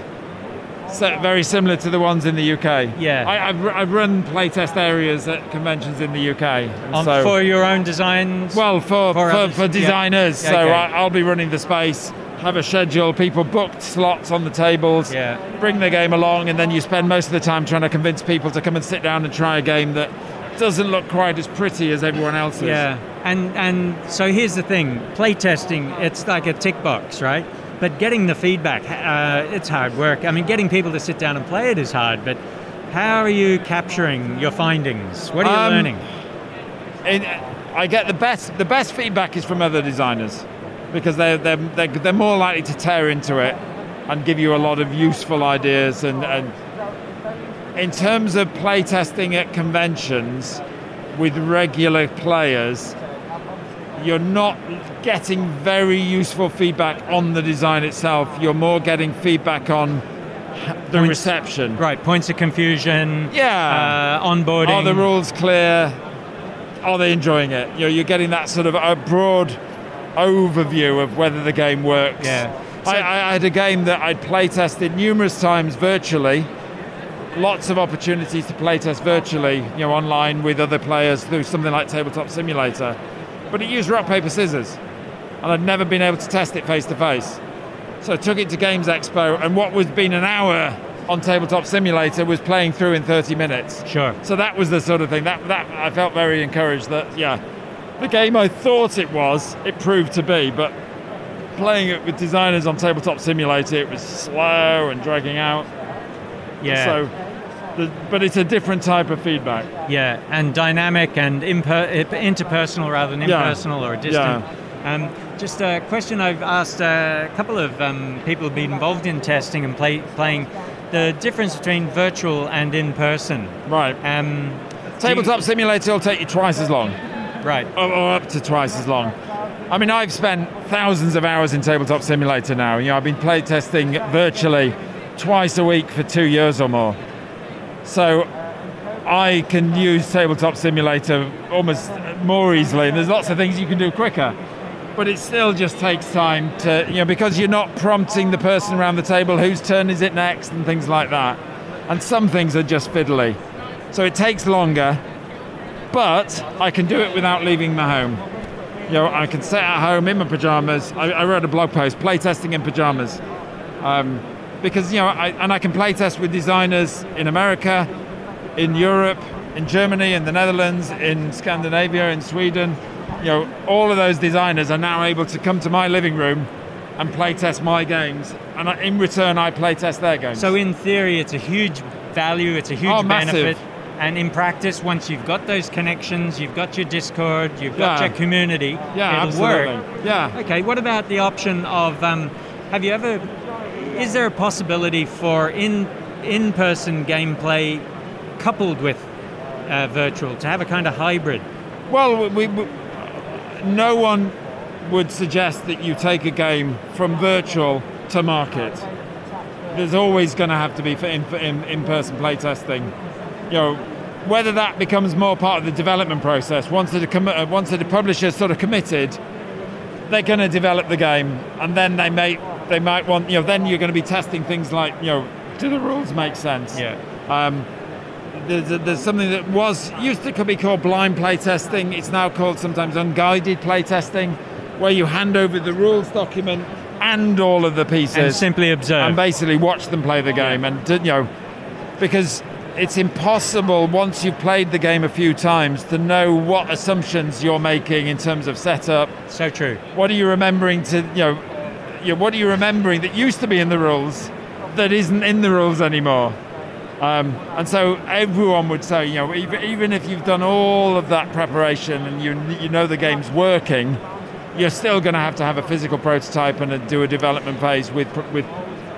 so 0.92 1.18
very 1.20 1.42
similar 1.42 1.76
to 1.76 1.88
the 1.90 1.98
ones 2.00 2.26
in 2.26 2.34
the 2.34 2.52
UK. 2.52 2.90
Yeah. 2.98 3.24
I, 3.26 3.48
I've, 3.48 3.66
I've 3.66 3.92
run 3.92 4.24
playtest 4.24 4.76
areas 4.76 5.26
at 5.26 5.48
conventions 5.50 6.00
in 6.00 6.12
the 6.12 6.30
UK. 6.32 6.42
and 6.42 6.94
On- 6.94 7.04
so, 7.04 7.22
for 7.22 7.40
your 7.40 7.64
own 7.64 7.82
designs. 7.84 8.54
Well, 8.56 8.80
for 8.80 9.14
For 9.14 9.30
for, 9.30 9.48
for 9.52 9.68
designers, 9.68 10.42
Yeah, 10.42 10.50
so 10.50 10.58
okay. 10.58 10.72
I, 10.72 10.90
I'll 10.98 11.08
be 11.08 11.22
running 11.22 11.48
the 11.48 11.58
space, 11.58 12.12
have 12.42 12.56
a 12.56 12.62
schedule, 12.62 13.12
people 13.14 13.44
booked 13.44 13.82
slots 13.82 14.30
on 14.30 14.44
the 14.44 14.50
tables, 14.50 15.12
Yeah. 15.14 15.38
bring 15.60 15.78
the 15.78 15.90
game 15.90 16.12
along, 16.12 16.48
and 16.48 16.58
then 16.58 16.70
you 16.70 16.80
spend 16.80 17.08
most 17.08 17.26
of 17.26 17.32
the 17.32 17.40
time 17.40 17.64
trying 17.64 17.82
to 17.82 17.88
convince 17.88 18.22
people 18.22 18.50
to 18.50 18.60
come 18.60 18.76
and 18.76 18.84
sit 18.84 19.02
down 19.02 19.24
and 19.24 19.32
try 19.32 19.58
a 19.58 19.62
game 19.62 19.94
that 19.94 20.10
doesn't 20.58 20.88
look 20.88 21.08
quite 21.08 21.38
as 21.38 21.46
pretty 21.46 21.90
as 21.92 22.04
everyone 22.04 22.34
else's. 22.34 22.62
Yeah, 22.64 22.98
and 23.24 23.56
and 23.56 23.94
so 24.10 24.30
here's 24.32 24.54
the 24.54 24.62
thing: 24.62 25.00
playtesting, 25.14 25.98
it's 26.00 26.26
like 26.26 26.46
a 26.46 26.52
tick 26.52 26.82
box, 26.82 27.22
right? 27.22 27.46
But 27.80 27.98
getting 27.98 28.26
the 28.26 28.34
feedback, 28.34 28.82
uh, 28.88 29.46
it's 29.54 29.68
hard 29.68 29.96
work. 29.96 30.24
I 30.24 30.30
mean, 30.30 30.44
getting 30.46 30.68
people 30.68 30.92
to 30.92 31.00
sit 31.00 31.18
down 31.18 31.36
and 31.36 31.46
play 31.46 31.70
it 31.70 31.78
is 31.78 31.90
hard. 31.90 32.24
But 32.24 32.36
how 32.92 33.20
are 33.22 33.28
you 33.30 33.58
capturing 33.60 34.38
your 34.38 34.50
findings? 34.50 35.30
What 35.30 35.46
are 35.46 35.52
you 35.52 35.58
Um, 35.58 35.72
learning? 35.72 35.98
And 37.06 37.26
I 37.74 37.86
get 37.86 38.06
the 38.06 38.12
best. 38.14 38.56
The 38.58 38.64
best 38.64 38.92
feedback 38.92 39.36
is 39.36 39.44
from 39.44 39.62
other 39.62 39.80
designers 39.82 40.44
because 40.92 41.16
they're 41.16 41.38
they're 41.38 41.56
they're, 41.56 41.88
they're 41.88 42.12
more 42.12 42.36
likely 42.36 42.62
to 42.62 42.74
tear 42.74 43.08
into 43.08 43.38
it 43.38 43.54
and 44.08 44.24
give 44.24 44.38
you 44.38 44.54
a 44.54 44.58
lot 44.58 44.78
of 44.80 44.92
useful 44.92 45.42
ideas. 45.44 46.04
And, 46.04 46.24
and 46.24 46.52
in 47.78 47.90
terms 47.90 48.34
of 48.34 48.48
playtesting 48.54 49.34
at 49.34 49.52
conventions 49.52 50.60
with 51.18 51.36
regular 51.38 52.08
players, 52.08 52.94
you're 54.02 54.18
not 54.18 54.58
getting 55.02 55.48
very 55.58 56.00
useful 56.00 56.48
feedback 56.48 57.00
on 57.10 57.32
the 57.34 57.42
design 57.42 57.84
itself. 57.84 58.28
You're 58.40 58.54
more 58.54 58.80
getting 58.80 59.14
feedback 59.14 59.70
on 59.70 60.00
the 60.90 60.98
Points- 60.98 61.08
reception. 61.08 61.76
Right, 61.76 62.02
points 62.02 62.28
of 62.28 62.36
confusion. 62.36 63.30
Yeah. 63.32 64.20
Uh, 64.20 64.26
onboarding. 64.26 64.68
Are 64.70 64.82
the 64.82 64.94
rules 64.94 65.32
clear? 65.32 65.92
are 66.82 66.98
they 66.98 67.12
enjoying 67.12 67.52
it? 67.52 67.68
You 67.74 67.82
know, 67.82 67.86
you're 67.86 68.04
getting 68.04 68.30
that 68.30 68.48
sort 68.48 68.66
of 68.66 68.74
a 68.74 68.96
broad 69.06 69.56
overview 70.16 71.02
of 71.02 71.16
whether 71.16 71.42
the 71.42 71.52
game 71.52 71.82
works. 71.82 72.24
Yeah. 72.24 72.60
I, 72.86 72.96
I 72.96 73.32
had 73.32 73.44
a 73.44 73.50
game 73.50 73.84
that 73.84 74.00
I'd 74.00 74.20
play 74.22 74.48
tested 74.48 74.96
numerous 74.96 75.40
times 75.40 75.76
virtually. 75.76 76.44
Lots 77.36 77.70
of 77.70 77.78
opportunities 77.78 78.46
to 78.46 78.54
play 78.54 78.78
test 78.78 79.02
virtually, 79.02 79.58
you 79.58 79.78
know, 79.78 79.92
online 79.92 80.42
with 80.42 80.60
other 80.60 80.78
players 80.78 81.24
through 81.24 81.44
something 81.44 81.72
like 81.72 81.88
Tabletop 81.88 82.28
Simulator. 82.28 82.98
But 83.50 83.62
it 83.62 83.70
used 83.70 83.88
rock, 83.88 84.06
paper, 84.06 84.28
scissors. 84.28 84.76
And 85.42 85.46
I'd 85.46 85.62
never 85.62 85.84
been 85.84 86.02
able 86.02 86.18
to 86.18 86.28
test 86.28 86.56
it 86.56 86.66
face 86.66 86.86
to 86.86 86.96
face. 86.96 87.40
So 88.02 88.12
I 88.12 88.16
took 88.16 88.38
it 88.38 88.48
to 88.50 88.56
Games 88.56 88.88
Expo, 88.88 89.40
and 89.40 89.54
what 89.54 89.72
was 89.72 89.86
been 89.86 90.12
an 90.12 90.24
hour 90.24 90.76
on 91.08 91.20
Tabletop 91.20 91.66
Simulator 91.66 92.24
was 92.24 92.40
playing 92.40 92.72
through 92.72 92.94
in 92.94 93.02
30 93.02 93.34
minutes. 93.34 93.86
Sure. 93.86 94.14
So 94.22 94.36
that 94.36 94.56
was 94.56 94.70
the 94.70 94.80
sort 94.80 95.00
of 95.00 95.10
thing 95.10 95.24
that 95.24 95.46
that 95.48 95.70
I 95.70 95.90
felt 95.90 96.14
very 96.14 96.42
encouraged 96.42 96.88
that 96.90 97.16
yeah, 97.16 97.40
the 98.02 98.08
game 98.08 98.36
I 98.36 98.48
thought 98.48 98.98
it 98.98 99.10
was, 99.12 99.54
it 99.64 99.78
proved 99.78 100.12
to 100.14 100.22
be, 100.22 100.50
but 100.50 100.72
playing 101.56 101.88
it 101.88 102.04
with 102.04 102.18
designers 102.18 102.66
on 102.66 102.76
Tabletop 102.76 103.20
Simulator, 103.20 103.76
it 103.76 103.88
was 103.88 104.00
slow 104.02 104.90
and 104.90 105.02
dragging 105.02 105.36
out. 105.38 105.66
Yeah. 106.62 106.84
So, 106.84 107.10
the, 107.76 107.90
but 108.10 108.22
it's 108.22 108.36
a 108.36 108.44
different 108.44 108.82
type 108.82 109.10
of 109.10 109.20
feedback. 109.22 109.64
Yeah, 109.90 110.20
and 110.30 110.54
dynamic 110.54 111.16
and 111.16 111.42
imper- 111.42 112.04
interpersonal 112.10 112.90
rather 112.90 113.16
than 113.16 113.28
Yeah. 113.28 113.38
impersonal 113.42 113.84
or 113.84 113.96
distant. 113.96 114.44
Um, 114.84 115.08
just 115.38 115.60
a 115.60 115.80
question 115.88 116.20
I've 116.20 116.42
asked 116.42 116.80
a 116.80 117.30
couple 117.36 117.58
of 117.58 117.80
um, 117.80 118.20
people 118.24 118.44
who've 118.44 118.54
been 118.54 118.72
involved 118.72 119.06
in 119.06 119.20
testing 119.20 119.64
and 119.64 119.76
play, 119.76 120.00
playing 120.16 120.48
the 120.90 121.16
difference 121.20 121.56
between 121.56 121.88
virtual 121.88 122.48
and 122.48 122.74
in 122.74 122.92
person. 122.92 123.48
Right. 123.68 123.96
Um, 124.04 124.52
Tabletop 124.98 125.42
Simulator 125.42 125.92
will 125.92 126.00
take 126.00 126.20
you 126.20 126.26
twice 126.26 126.60
as 126.60 126.68
long, 126.70 126.90
right. 127.44 127.66
or, 127.76 127.92
or 127.92 128.14
up 128.14 128.28
to 128.30 128.40
twice 128.40 128.76
as 128.78 128.86
long. 128.86 129.12
I 129.70 129.78
mean, 129.78 129.90
I've 129.90 130.12
spent 130.12 130.48
thousands 130.68 131.16
of 131.16 131.24
hours 131.24 131.54
in 131.54 131.62
Tabletop 131.62 132.02
Simulator 132.02 132.54
now. 132.54 132.78
You 132.78 132.88
know, 132.88 132.96
I've 132.96 133.04
been 133.04 133.16
playtesting 133.16 133.92
virtually 134.12 134.74
twice 135.16 135.58
a 135.58 135.64
week 135.64 135.90
for 135.90 136.02
two 136.02 136.24
years 136.24 136.60
or 136.60 136.68
more. 136.68 136.96
So 137.84 138.22
I 139.06 139.44
can 139.48 139.74
use 139.74 140.10
Tabletop 140.12 140.56
Simulator 140.56 141.30
almost 141.50 141.90
more 142.22 142.54
easily, 142.54 142.88
and 142.88 142.96
there's 142.96 143.08
lots 143.08 143.30
of 143.30 143.36
things 143.36 143.58
you 143.58 143.66
can 143.66 143.78
do 143.78 143.90
quicker. 143.90 144.36
But 144.94 145.08
it 145.08 145.18
still 145.18 145.52
just 145.52 145.78
takes 145.78 146.12
time 146.12 146.56
to, 146.58 146.86
you 146.88 146.96
know, 146.96 147.04
because 147.04 147.38
you're 147.38 147.48
not 147.48 147.74
prompting 147.76 148.30
the 148.30 148.38
person 148.38 148.74
around 148.74 148.96
the 148.96 149.02
table 149.02 149.38
whose 149.38 149.60
turn 149.60 149.88
is 149.88 150.02
it 150.02 150.14
next 150.14 150.52
and 150.52 150.66
things 150.66 150.86
like 150.86 151.10
that. 151.10 151.38
And 151.88 152.02
some 152.02 152.28
things 152.28 152.54
are 152.56 152.62
just 152.62 152.90
fiddly. 152.90 153.34
So 153.90 154.04
it 154.04 154.14
takes 154.14 154.46
longer, 154.46 154.98
but 155.92 156.42
I 156.60 156.70
can 156.70 156.86
do 156.86 157.00
it 157.00 157.14
without 157.14 157.44
leaving 157.44 157.74
my 157.74 157.88
home. 158.00 158.16
You 158.86 158.94
know, 158.94 159.06
I 159.12 159.26
can 159.26 159.42
sit 159.42 159.60
at 159.60 159.80
home 159.80 160.08
in 160.08 160.18
my 160.18 160.24
pajamas. 160.24 160.92
I, 160.92 161.10
I 161.10 161.24
wrote 161.24 161.44
a 161.44 161.48
blog 161.48 161.70
post, 161.72 161.98
playtesting 161.98 162.52
in 162.52 162.62
pajamas. 162.62 163.20
Um, 163.82 164.20
because, 164.62 164.92
you 164.92 164.98
know, 165.00 165.06
I, 165.06 165.28
and 165.28 165.52
I 165.52 165.58
can 165.58 165.72
playtest 165.72 166.18
with 166.18 166.30
designers 166.32 167.02
in 167.16 167.26
America, 167.26 167.88
in 168.56 168.74
Europe, 168.74 169.18
in 169.56 169.66
Germany, 169.66 170.12
in 170.14 170.24
the 170.24 170.32
Netherlands, 170.32 170.90
in 170.90 171.32
Scandinavia, 171.32 172.10
in 172.10 172.20
Sweden. 172.20 172.76
You 173.18 173.24
know, 173.24 173.54
all 173.66 173.90
of 173.90 173.96
those 173.96 174.18
designers 174.18 174.70
are 174.70 174.78
now 174.78 175.04
able 175.04 175.26
to 175.26 175.38
come 175.38 175.60
to 175.60 175.70
my 175.70 175.88
living 175.88 176.14
room 176.14 176.46
and 176.98 177.08
playtest 177.10 177.62
my 177.62 177.84
games. 177.84 178.34
And 178.56 178.68
in 178.80 178.98
return, 178.98 179.38
I 179.38 179.50
playtest 179.50 180.00
their 180.00 180.18
games. 180.18 180.40
So 180.40 180.54
in 180.54 180.74
theory, 180.74 181.18
it's 181.18 181.32
a 181.32 181.38
huge 181.38 181.80
value, 182.12 182.54
it's 182.54 182.70
a 182.70 182.74
huge 182.74 182.92
Oh, 182.92 183.02
massive. 183.02 183.58
And 183.98 184.18
in 184.18 184.30
practice, 184.30 184.82
once 184.82 185.08
you've 185.08 185.24
got 185.26 185.46
those 185.46 185.68
connections, 185.68 186.40
you've 186.40 186.54
got 186.54 186.76
your 186.76 186.86
Discord, 186.88 187.52
you've 187.60 187.76
got 187.78 188.00
Yeah. 188.00 188.06
your 188.06 188.16
community, 188.16 188.78
yeah, 188.96 189.26
it'll 189.28 189.40
work. 189.40 189.68
absolutely. 189.68 190.04
Yeah. 190.04 190.30
Okay, 190.38 190.62
what 190.62 190.78
about 190.78 191.08
the 191.08 191.20
option 191.20 191.64
of 191.66 192.02
um, 192.02 192.30
have 192.70 192.82
you 192.84 192.92
ever 192.92 193.20
is 193.96 194.12
there 194.12 194.26
a 194.26 194.30
possibility 194.30 195.04
for 195.04 195.50
in 195.50 195.86
in 196.24 196.52
person 196.52 197.04
gameplay 197.04 197.80
coupled 198.38 198.80
with 198.80 198.96
uh, 199.68 199.86
virtual 199.88 200.34
to 200.36 200.46
have 200.48 200.60
a 200.60 200.64
kind 200.64 200.86
of 200.88 200.96
hybrid? 200.96 201.40
Well, 201.90 202.28
we, 202.30 202.46
we, 202.48 202.66
no 203.64 203.94
one 203.96 204.32
would 204.90 205.10
suggest 205.12 205.66
that 205.66 205.84
you 205.84 205.94
take 205.94 206.24
a 206.24 206.30
game 206.30 206.78
from 206.94 207.16
virtual 207.16 207.82
to 208.08 208.22
market. 208.22 208.74
There's 209.76 209.94
always 209.94 210.34
going 210.34 210.50
to 210.50 210.56
have 210.56 210.74
to 210.76 210.82
be 210.82 210.94
for 210.96 211.06
in, 211.06 211.22
in, 211.34 211.62
in-person 211.64 212.16
playtesting. 212.16 212.92
You 213.52 213.58
know, 213.58 213.74
whether 214.28 214.50
that 214.52 214.78
becomes 214.78 215.14
more 215.14 215.36
part 215.36 215.58
of 215.58 215.66
the 215.66 215.72
development 215.72 216.22
process 216.22 216.70
once 216.70 216.90
the 216.90 217.06
commi- 217.06 217.38
uh, 217.38 217.46
once 217.46 217.68
the 217.68 217.84
publisher's 217.84 218.34
sort 218.34 218.50
of 218.50 218.56
committed, 218.56 219.12
they're 220.08 220.22
going 220.22 220.38
to 220.38 220.48
develop 220.48 220.88
the 220.88 220.96
game, 220.96 221.32
and 221.60 221.76
then 221.76 221.96
they 221.96 222.08
may 222.08 222.38
they 222.70 222.78
might 222.80 223.06
want 223.06 223.28
you 223.28 223.38
know 223.38 223.46
then 223.46 223.66
you're 223.66 223.76
going 223.78 223.90
to 223.90 223.94
be 223.94 224.00
testing 224.00 224.42
things 224.42 224.72
like 224.72 224.94
you 225.00 225.08
know 225.08 225.28
do 225.58 225.68
the 225.68 225.78
rules 225.78 226.14
make 226.14 226.34
sense? 226.34 226.80
Yeah. 226.80 226.96
Um, 227.28 227.66
there's, 228.48 228.70
there's 228.70 229.00
something 229.00 229.30
that 229.30 229.46
was 229.50 229.92
used 230.00 230.22
to 230.22 230.44
be 230.46 230.56
called 230.56 230.80
blind 230.80 231.16
playtesting. 231.16 231.96
It's 231.96 232.08
now 232.08 232.30
called 232.30 232.58
sometimes 232.58 232.96
unguided 232.96 233.60
playtesting, 233.60 234.34
where 234.78 234.90
you 234.90 235.04
hand 235.04 235.36
over 235.36 235.60
the 235.60 235.74
rules 235.74 236.08
document 236.08 236.64
and 237.00 237.38
all 237.38 237.66
of 237.66 237.74
the 237.74 237.84
pieces 237.84 238.16
And 238.16 238.34
simply 238.34 238.70
observe. 238.70 239.08
and 239.08 239.14
basically 239.14 239.56
watch 239.58 239.88
them 239.88 240.02
play 240.02 240.22
the 240.22 240.32
game. 240.32 240.64
And 240.64 240.88
you 240.88 240.98
know, 241.12 241.28
because 242.00 242.42
it's 242.76 242.96
impossible 242.96 243.86
once 243.86 244.24
you've 244.24 244.38
played 244.38 244.70
the 244.70 244.78
game 244.78 245.04
a 245.04 245.08
few 245.08 245.34
times 245.34 245.84
to 245.84 245.98
know 245.98 246.34
what 246.34 246.70
assumptions 246.70 247.44
you're 247.44 247.58
making 247.58 248.06
in 248.06 248.18
terms 248.18 248.46
of 248.46 248.56
setup. 248.56 249.08
so 249.28 249.50
true. 249.50 249.76
What 249.94 250.10
are 250.10 250.14
you 250.14 250.26
remembering 250.26 250.82
to 250.84 250.98
you 250.98 251.18
know? 251.18 251.42
You 252.02 252.08
know, 252.08 252.20
what 252.20 252.34
are 252.34 252.36
you 252.36 252.48
remembering 252.48 253.02
that 253.02 253.14
used 253.14 253.38
to 253.40 253.46
be 253.46 253.60
in 253.60 253.68
the 253.68 253.78
rules 253.78 254.28
that 254.74 254.90
isn't 254.90 255.22
in 255.22 255.40
the 255.40 255.50
rules 255.50 255.80
anymore? 255.80 256.34
Um, 257.00 257.32
and 257.56 257.68
so 257.68 257.94
everyone 258.06 258.68
would 258.68 258.82
say, 258.84 259.06
you 259.06 259.14
know, 259.14 259.34
even, 259.34 259.62
even 259.62 259.92
if 259.92 260.08
you've 260.08 260.24
done 260.24 260.42
all 260.42 260.96
of 260.96 261.08
that 261.10 261.32
preparation 261.32 262.02
and 262.02 262.22
you 262.22 262.40
you 262.60 262.68
know 262.68 262.86
the 262.86 262.96
game's 262.96 263.30
working, 263.30 263.98
you're 264.56 264.70
still 264.70 265.00
going 265.00 265.14
to 265.14 265.20
have 265.20 265.36
to 265.36 265.44
have 265.44 265.58
a 265.58 265.62
physical 265.62 265.98
prototype 265.98 266.60
and 266.60 266.72
a, 266.72 266.78
do 266.78 267.02
a 267.02 267.08
development 267.08 267.60
phase 267.60 267.90
with 267.92 268.08
with 268.32 268.46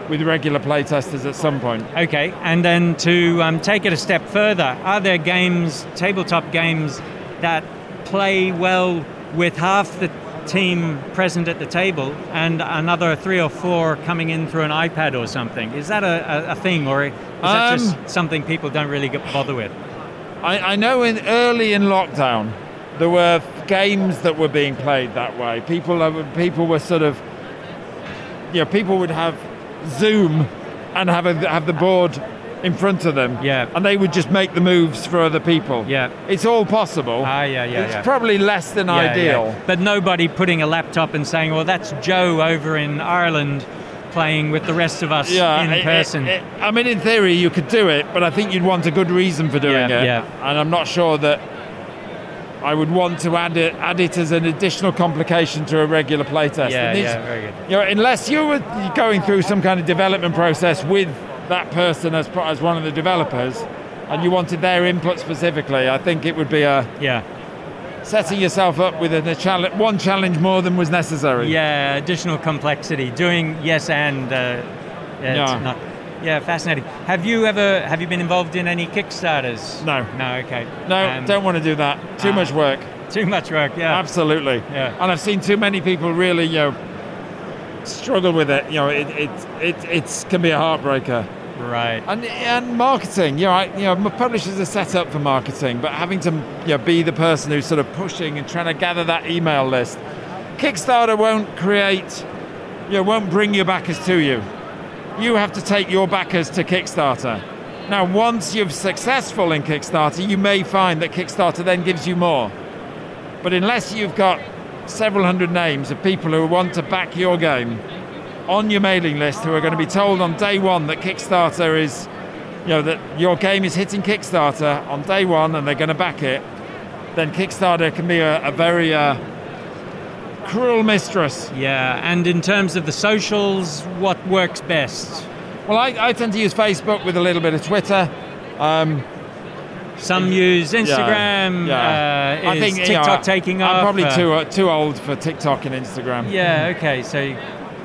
with 0.09 0.23
regular 0.23 0.61
playtesters 0.61 1.25
at 1.25 1.35
some 1.35 1.61
point. 1.61 1.83
Okay, 1.97 2.33
and 2.43 2.65
then 2.65 2.95
to 2.97 3.43
um, 3.43 3.61
take 3.61 3.85
it 3.85 3.93
a 3.93 3.97
step 3.97 4.23
further, 4.29 4.77
are 4.85 5.01
there 5.01 5.19
games, 5.19 5.87
tabletop 5.97 6.51
games, 6.53 7.01
that 7.41 7.65
play 8.05 8.53
well 8.53 9.05
with 9.35 9.57
half 9.57 9.99
the 10.01 10.11
team 10.47 10.99
present 11.15 11.49
at 11.49 11.59
the 11.59 11.65
table 11.67 12.13
and 12.33 12.61
another 12.61 13.17
three 13.17 13.41
or 13.41 13.49
four 13.49 13.97
coming 14.05 14.29
in 14.29 14.47
through 14.47 14.63
an 14.63 14.71
iPad 14.71 15.19
or 15.19 15.27
something? 15.27 15.73
Is 15.73 15.89
that 15.89 16.05
a, 16.05 16.49
a, 16.49 16.53
a 16.53 16.55
thing, 16.55 16.87
or 16.87 17.07
is 17.07 17.13
that 17.41 17.73
Um, 17.73 17.79
just 17.79 17.97
something 18.11 18.43
people 18.43 18.69
don't 18.71 18.89
really 18.89 19.09
get 19.09 19.25
bother 19.33 19.55
with? 19.55 19.73
I, 20.43 20.59
I 20.59 20.77
know 20.77 21.03
in 21.03 21.19
early 21.27 21.73
in 21.73 21.85
lockdown 21.85 22.53
there 22.99 23.09
were 23.09 23.41
games 23.67 24.19
that 24.19 24.39
were 24.39 24.49
being 24.49 24.77
played 24.77 25.15
that 25.15 25.39
way. 25.39 25.63
People 25.67 26.03
are- 26.03 26.25
people 26.37 26.67
were 26.67 26.79
sort 26.79 27.01
of 27.03 27.21
you 28.53 28.61
know 28.63 28.67
people 28.71 28.99
would 28.99 29.11
have 29.11 29.35
Zoom 29.89 30.47
and 30.95 31.09
have 31.11 31.27
a, 31.27 31.35
have 31.49 31.67
the 31.67 31.73
board 31.73 32.21
in 32.63 32.73
front 32.75 33.05
of 33.05 33.15
them. 33.15 33.39
Yeah. 33.45 33.69
And 33.75 33.85
they 33.85 33.97
would 33.97 34.13
just 34.13 34.31
make 34.31 34.55
the 34.55 34.61
moves 34.61 35.07
for 35.07 35.21
other 35.21 35.41
people. 35.41 35.85
Yeah. 35.87 36.11
It's 36.29 36.47
all 36.47 36.65
possible. 36.65 37.23
Ah, 37.27 37.43
yeah, 37.43 37.65
yeah, 37.65 37.83
It's 37.85 37.95
yeah. 37.95 38.03
probably 38.03 38.39
less 38.39 38.71
than 38.73 38.87
Yeah, 38.87 38.95
ideal. 38.95 39.47
yeah. 39.49 39.61
But 39.67 39.81
nobody 39.81 40.29
putting 40.29 40.63
a 40.63 40.67
laptop 40.67 41.13
and 41.15 41.27
saying, 41.27 41.53
well, 41.53 41.65
that's 41.65 41.93
Joe 42.01 42.41
over 42.43 42.77
in 42.77 43.01
Ireland 43.03 43.67
playing 44.13 44.51
with 44.53 44.65
the 44.67 44.73
rest 44.73 45.03
of 45.03 45.11
us 45.13 45.31
in 45.31 45.73
it- 45.73 45.79
it- 45.79 45.85
person. 45.85 46.27
it- 46.27 46.43
I 46.61 46.71
mean, 46.71 46.87
in 46.87 47.01
theory, 47.01 47.35
you 47.35 47.51
could 47.51 47.69
do 47.69 47.89
it, 47.89 48.07
but 48.15 48.23
I 48.23 48.31
think 48.31 48.55
you'd 48.55 48.63
want 48.63 48.87
a 48.87 48.91
good 48.93 49.11
reason 49.11 49.51
for 49.51 49.59
doing 49.59 49.91
Yeah, 49.91 50.01
it. 50.01 50.05
yeah. 50.05 50.23
And 50.43 50.57
I'm 50.59 50.71
not 50.71 50.87
sure 50.87 51.19
that 51.19 51.41
I 52.65 52.75
would 52.75 52.91
want 52.91 53.21
to 53.21 53.37
add 53.37 53.57
it, 53.57 53.75
add 53.75 54.01
it 54.01 54.17
as 54.17 54.33
an 54.33 54.47
additional 54.47 54.91
complication 54.93 55.65
to 55.67 55.81
a 55.81 55.87
regular 55.87 56.25
playtest. 56.25 56.71
yeah, 56.71 56.93
these- 56.95 57.05
yeah, 57.05 57.25
very 57.25 57.43
good. 57.43 57.55
You 57.69 57.77
know, 57.77 57.83
unless 57.83 58.29
you 58.31 58.47
were 58.47 58.59
going 58.97 59.21
through 59.23 59.43
some 59.43 59.61
kind 59.63 59.79
of 59.79 59.87
development 59.87 60.35
process 60.35 60.83
with 60.85 61.09
that 61.49 61.71
person 61.73 62.15
as, 62.15 62.27
as 62.29 62.61
one 62.63 62.77
of 62.79 62.85
the 62.85 62.91
developers, 62.93 63.63
and 64.09 64.23
you 64.25 64.31
wanted 64.31 64.61
their 64.63 64.87
input 64.87 65.21
specifically, 65.21 65.89
I 65.89 65.99
think 65.99 66.25
it 66.25 66.37
would 66.37 66.49
be 66.49 66.63
a 66.63 66.87
Yeah. 67.01 67.23
setting 68.03 68.41
yourself 68.41 68.81
up 68.81 68.99
with 69.01 69.13
a, 69.15 69.35
challenge, 69.35 69.75
one 69.75 69.99
challenge 69.99 70.39
more 70.39 70.63
than 70.63 70.77
was 70.77 70.89
necessary. 70.91 71.49
Yeah, 71.53 71.97
additional 71.97 72.39
complexity. 72.39 73.11
Doing 73.11 73.57
yes 73.63 73.91
and 73.91 74.33
uh, 74.33 74.63
yeah, 75.23 75.35
Yeah. 75.35 75.75
Yeah, 76.25 76.41
fascinating. 76.41 76.85
Have 77.07 77.27
you 77.27 77.45
ever 77.47 77.81
have 77.87 78.01
you 78.01 78.07
been 78.07 78.21
involved 78.21 78.57
in 78.57 78.67
any 78.67 78.87
Kickstarters? 78.87 79.85
No. 79.85 80.07
No. 80.17 80.37
Okay. 80.47 80.67
No, 80.89 80.97
Um, 80.97 81.25
don't 81.27 81.45
want 81.45 81.59
to 81.59 81.63
do 81.63 81.75
that. 81.77 81.99
Too 82.19 82.31
ah. 82.31 82.35
much 82.35 82.51
work. 82.51 82.81
Too 83.11 83.27
much 83.27 83.51
work. 83.51 83.73
Yeah. 83.77 83.99
Absolutely. 83.99 84.57
Yeah. 84.73 84.97
And 85.01 85.13
I've 85.13 85.21
seen 85.21 85.41
too 85.41 85.57
many 85.57 85.81
people 85.81 86.13
really, 86.13 86.45
you 86.45 86.55
know, 86.55 86.75
struggle 87.85 88.33
with 88.33 88.51
it. 88.51 88.65
You 88.67 88.77
know, 88.77 88.89
it 88.89 89.07
it 89.09 89.31
it 89.61 89.85
it's, 89.85 90.25
can 90.25 90.41
be 90.41 90.51
a 90.51 90.59
heartbreaker. 90.59 91.27
Right. 91.59 92.03
And, 92.09 92.25
and 92.25 92.77
marketing, 92.77 93.39
you 93.39 93.45
know, 93.45 93.53
I, 93.53 93.65
you 93.77 93.85
know, 93.85 93.93
m- 93.93 94.11
publishers 94.19 94.59
are 94.59 94.65
set 94.65 94.97
up 94.97 95.11
for 95.13 95.21
marketing, 95.21 95.81
but 95.81 95.93
having 95.93 96.19
to 96.21 96.31
you 96.63 96.67
know, 96.67 96.79
be 96.79 97.03
the 97.03 97.13
person 97.13 97.53
who's 97.53 97.65
sort 97.65 97.79
of 97.79 97.91
pushing 97.93 98.39
and 98.39 98.49
trying 98.49 98.67
to 98.67 98.75
gather 98.75 99.05
that 99.05 99.31
email 99.31 99.65
list, 99.65 99.97
Kickstarter 100.57 101.17
won't 101.17 101.57
create, 101.57 102.27
you 102.89 102.95
know, 102.95 103.03
won't 103.05 103.31
bring 103.31 103.55
your 103.55 103.65
backers 103.65 104.05
to 104.07 104.17
you. 104.17 104.43
You 105.19 105.37
have 105.37 105.53
to 105.53 105.63
take 105.63 105.91
your 105.91 106.09
backers 106.09 106.51
to 106.51 106.65
Kickstarter. 106.65 107.41
Now, 107.89 108.05
once 108.05 108.53
you're 108.53 108.69
successful 108.69 109.53
in 109.53 109.63
Kickstarter, 109.63 110.29
you 110.29 110.37
may 110.37 110.65
find 110.65 111.01
that 111.03 111.13
Kickstarter 111.13 111.65
then 111.65 111.85
gives 111.85 112.05
you 112.07 112.17
more. 112.17 112.51
But 113.43 113.53
unless 113.53 113.95
you've 113.95 114.17
got 114.17 114.41
several 114.87 115.25
hundred 115.25 115.53
names 115.53 115.93
of 115.93 116.03
people 116.03 116.33
who 116.33 116.47
want 116.47 116.75
to 116.75 116.83
back 116.83 117.17
your 117.17 117.37
game 117.37 117.79
on 118.49 118.71
your 118.71 118.81
mailing 118.81 119.21
list 119.21 119.45
who 119.45 119.55
are 119.55 119.61
going 119.61 119.73
to 119.73 119.79
be 119.79 119.87
told 119.87 120.21
on 120.21 120.37
day 120.37 120.59
one 120.59 120.89
that 120.89 120.99
Kickstarter 120.99 121.81
is, 121.81 122.09
you 122.63 122.71
know, 122.71 122.83
that 122.83 123.21
your 123.21 123.37
game 123.37 123.65
is 123.65 123.75
hitting 123.77 124.03
Kickstarter 124.03 124.85
on 124.89 125.03
day 125.03 125.25
one 125.25 125.55
and 125.55 125.67
they're 125.67 125.77
going 125.77 125.89
to 125.89 125.95
back 125.95 126.25
it, 126.25 126.43
then 127.15 127.33
Kickstarter 127.33 127.95
can 127.95 128.09
be 128.09 128.19
a, 128.19 128.45
a 128.49 128.51
very 128.51 128.93
uh, 128.93 129.15
cruel 130.47 130.83
mistress. 130.83 131.51
Yeah, 131.57 132.01
and 132.03 132.27
in 132.27 132.41
terms 132.41 132.77
of 132.77 132.87
the 132.87 132.93
socials, 132.93 133.83
what 133.99 134.25
works 134.27 134.61
best? 134.63 135.27
Well, 135.69 135.79
I, 135.79 135.95
I 135.99 136.13
tend 136.13 136.33
to 136.35 136.39
use 136.39 136.53
Facebook 136.55 137.05
with 137.05 137.17
a 137.17 137.21
little 137.21 137.41
bit 137.43 137.55
of 137.55 137.65
Twitter. 137.65 138.11
Um, 138.59 139.03
Some 139.97 140.31
use 140.31 140.73
Instagram. 140.73 141.67
yeah. 141.69 142.41
Uh, 142.45 142.51
I 142.51 142.59
think 142.59 142.77
you 142.77 142.83
know, 142.83 142.87
TikTok 143.03 143.23
taking 143.23 143.63
off. 143.63 143.77
I'm 143.77 143.83
probably 143.83 144.05
Uh, 144.05 144.17
too 144.17 144.33
uh, 144.33 144.45
too 144.45 144.69
old 144.71 144.99
for 144.99 145.17
TikTok 145.17 145.65
and 145.65 145.75
Instagram. 145.75 146.31
Yeah. 146.31 146.75
Okay. 146.77 147.03
So 147.03 147.37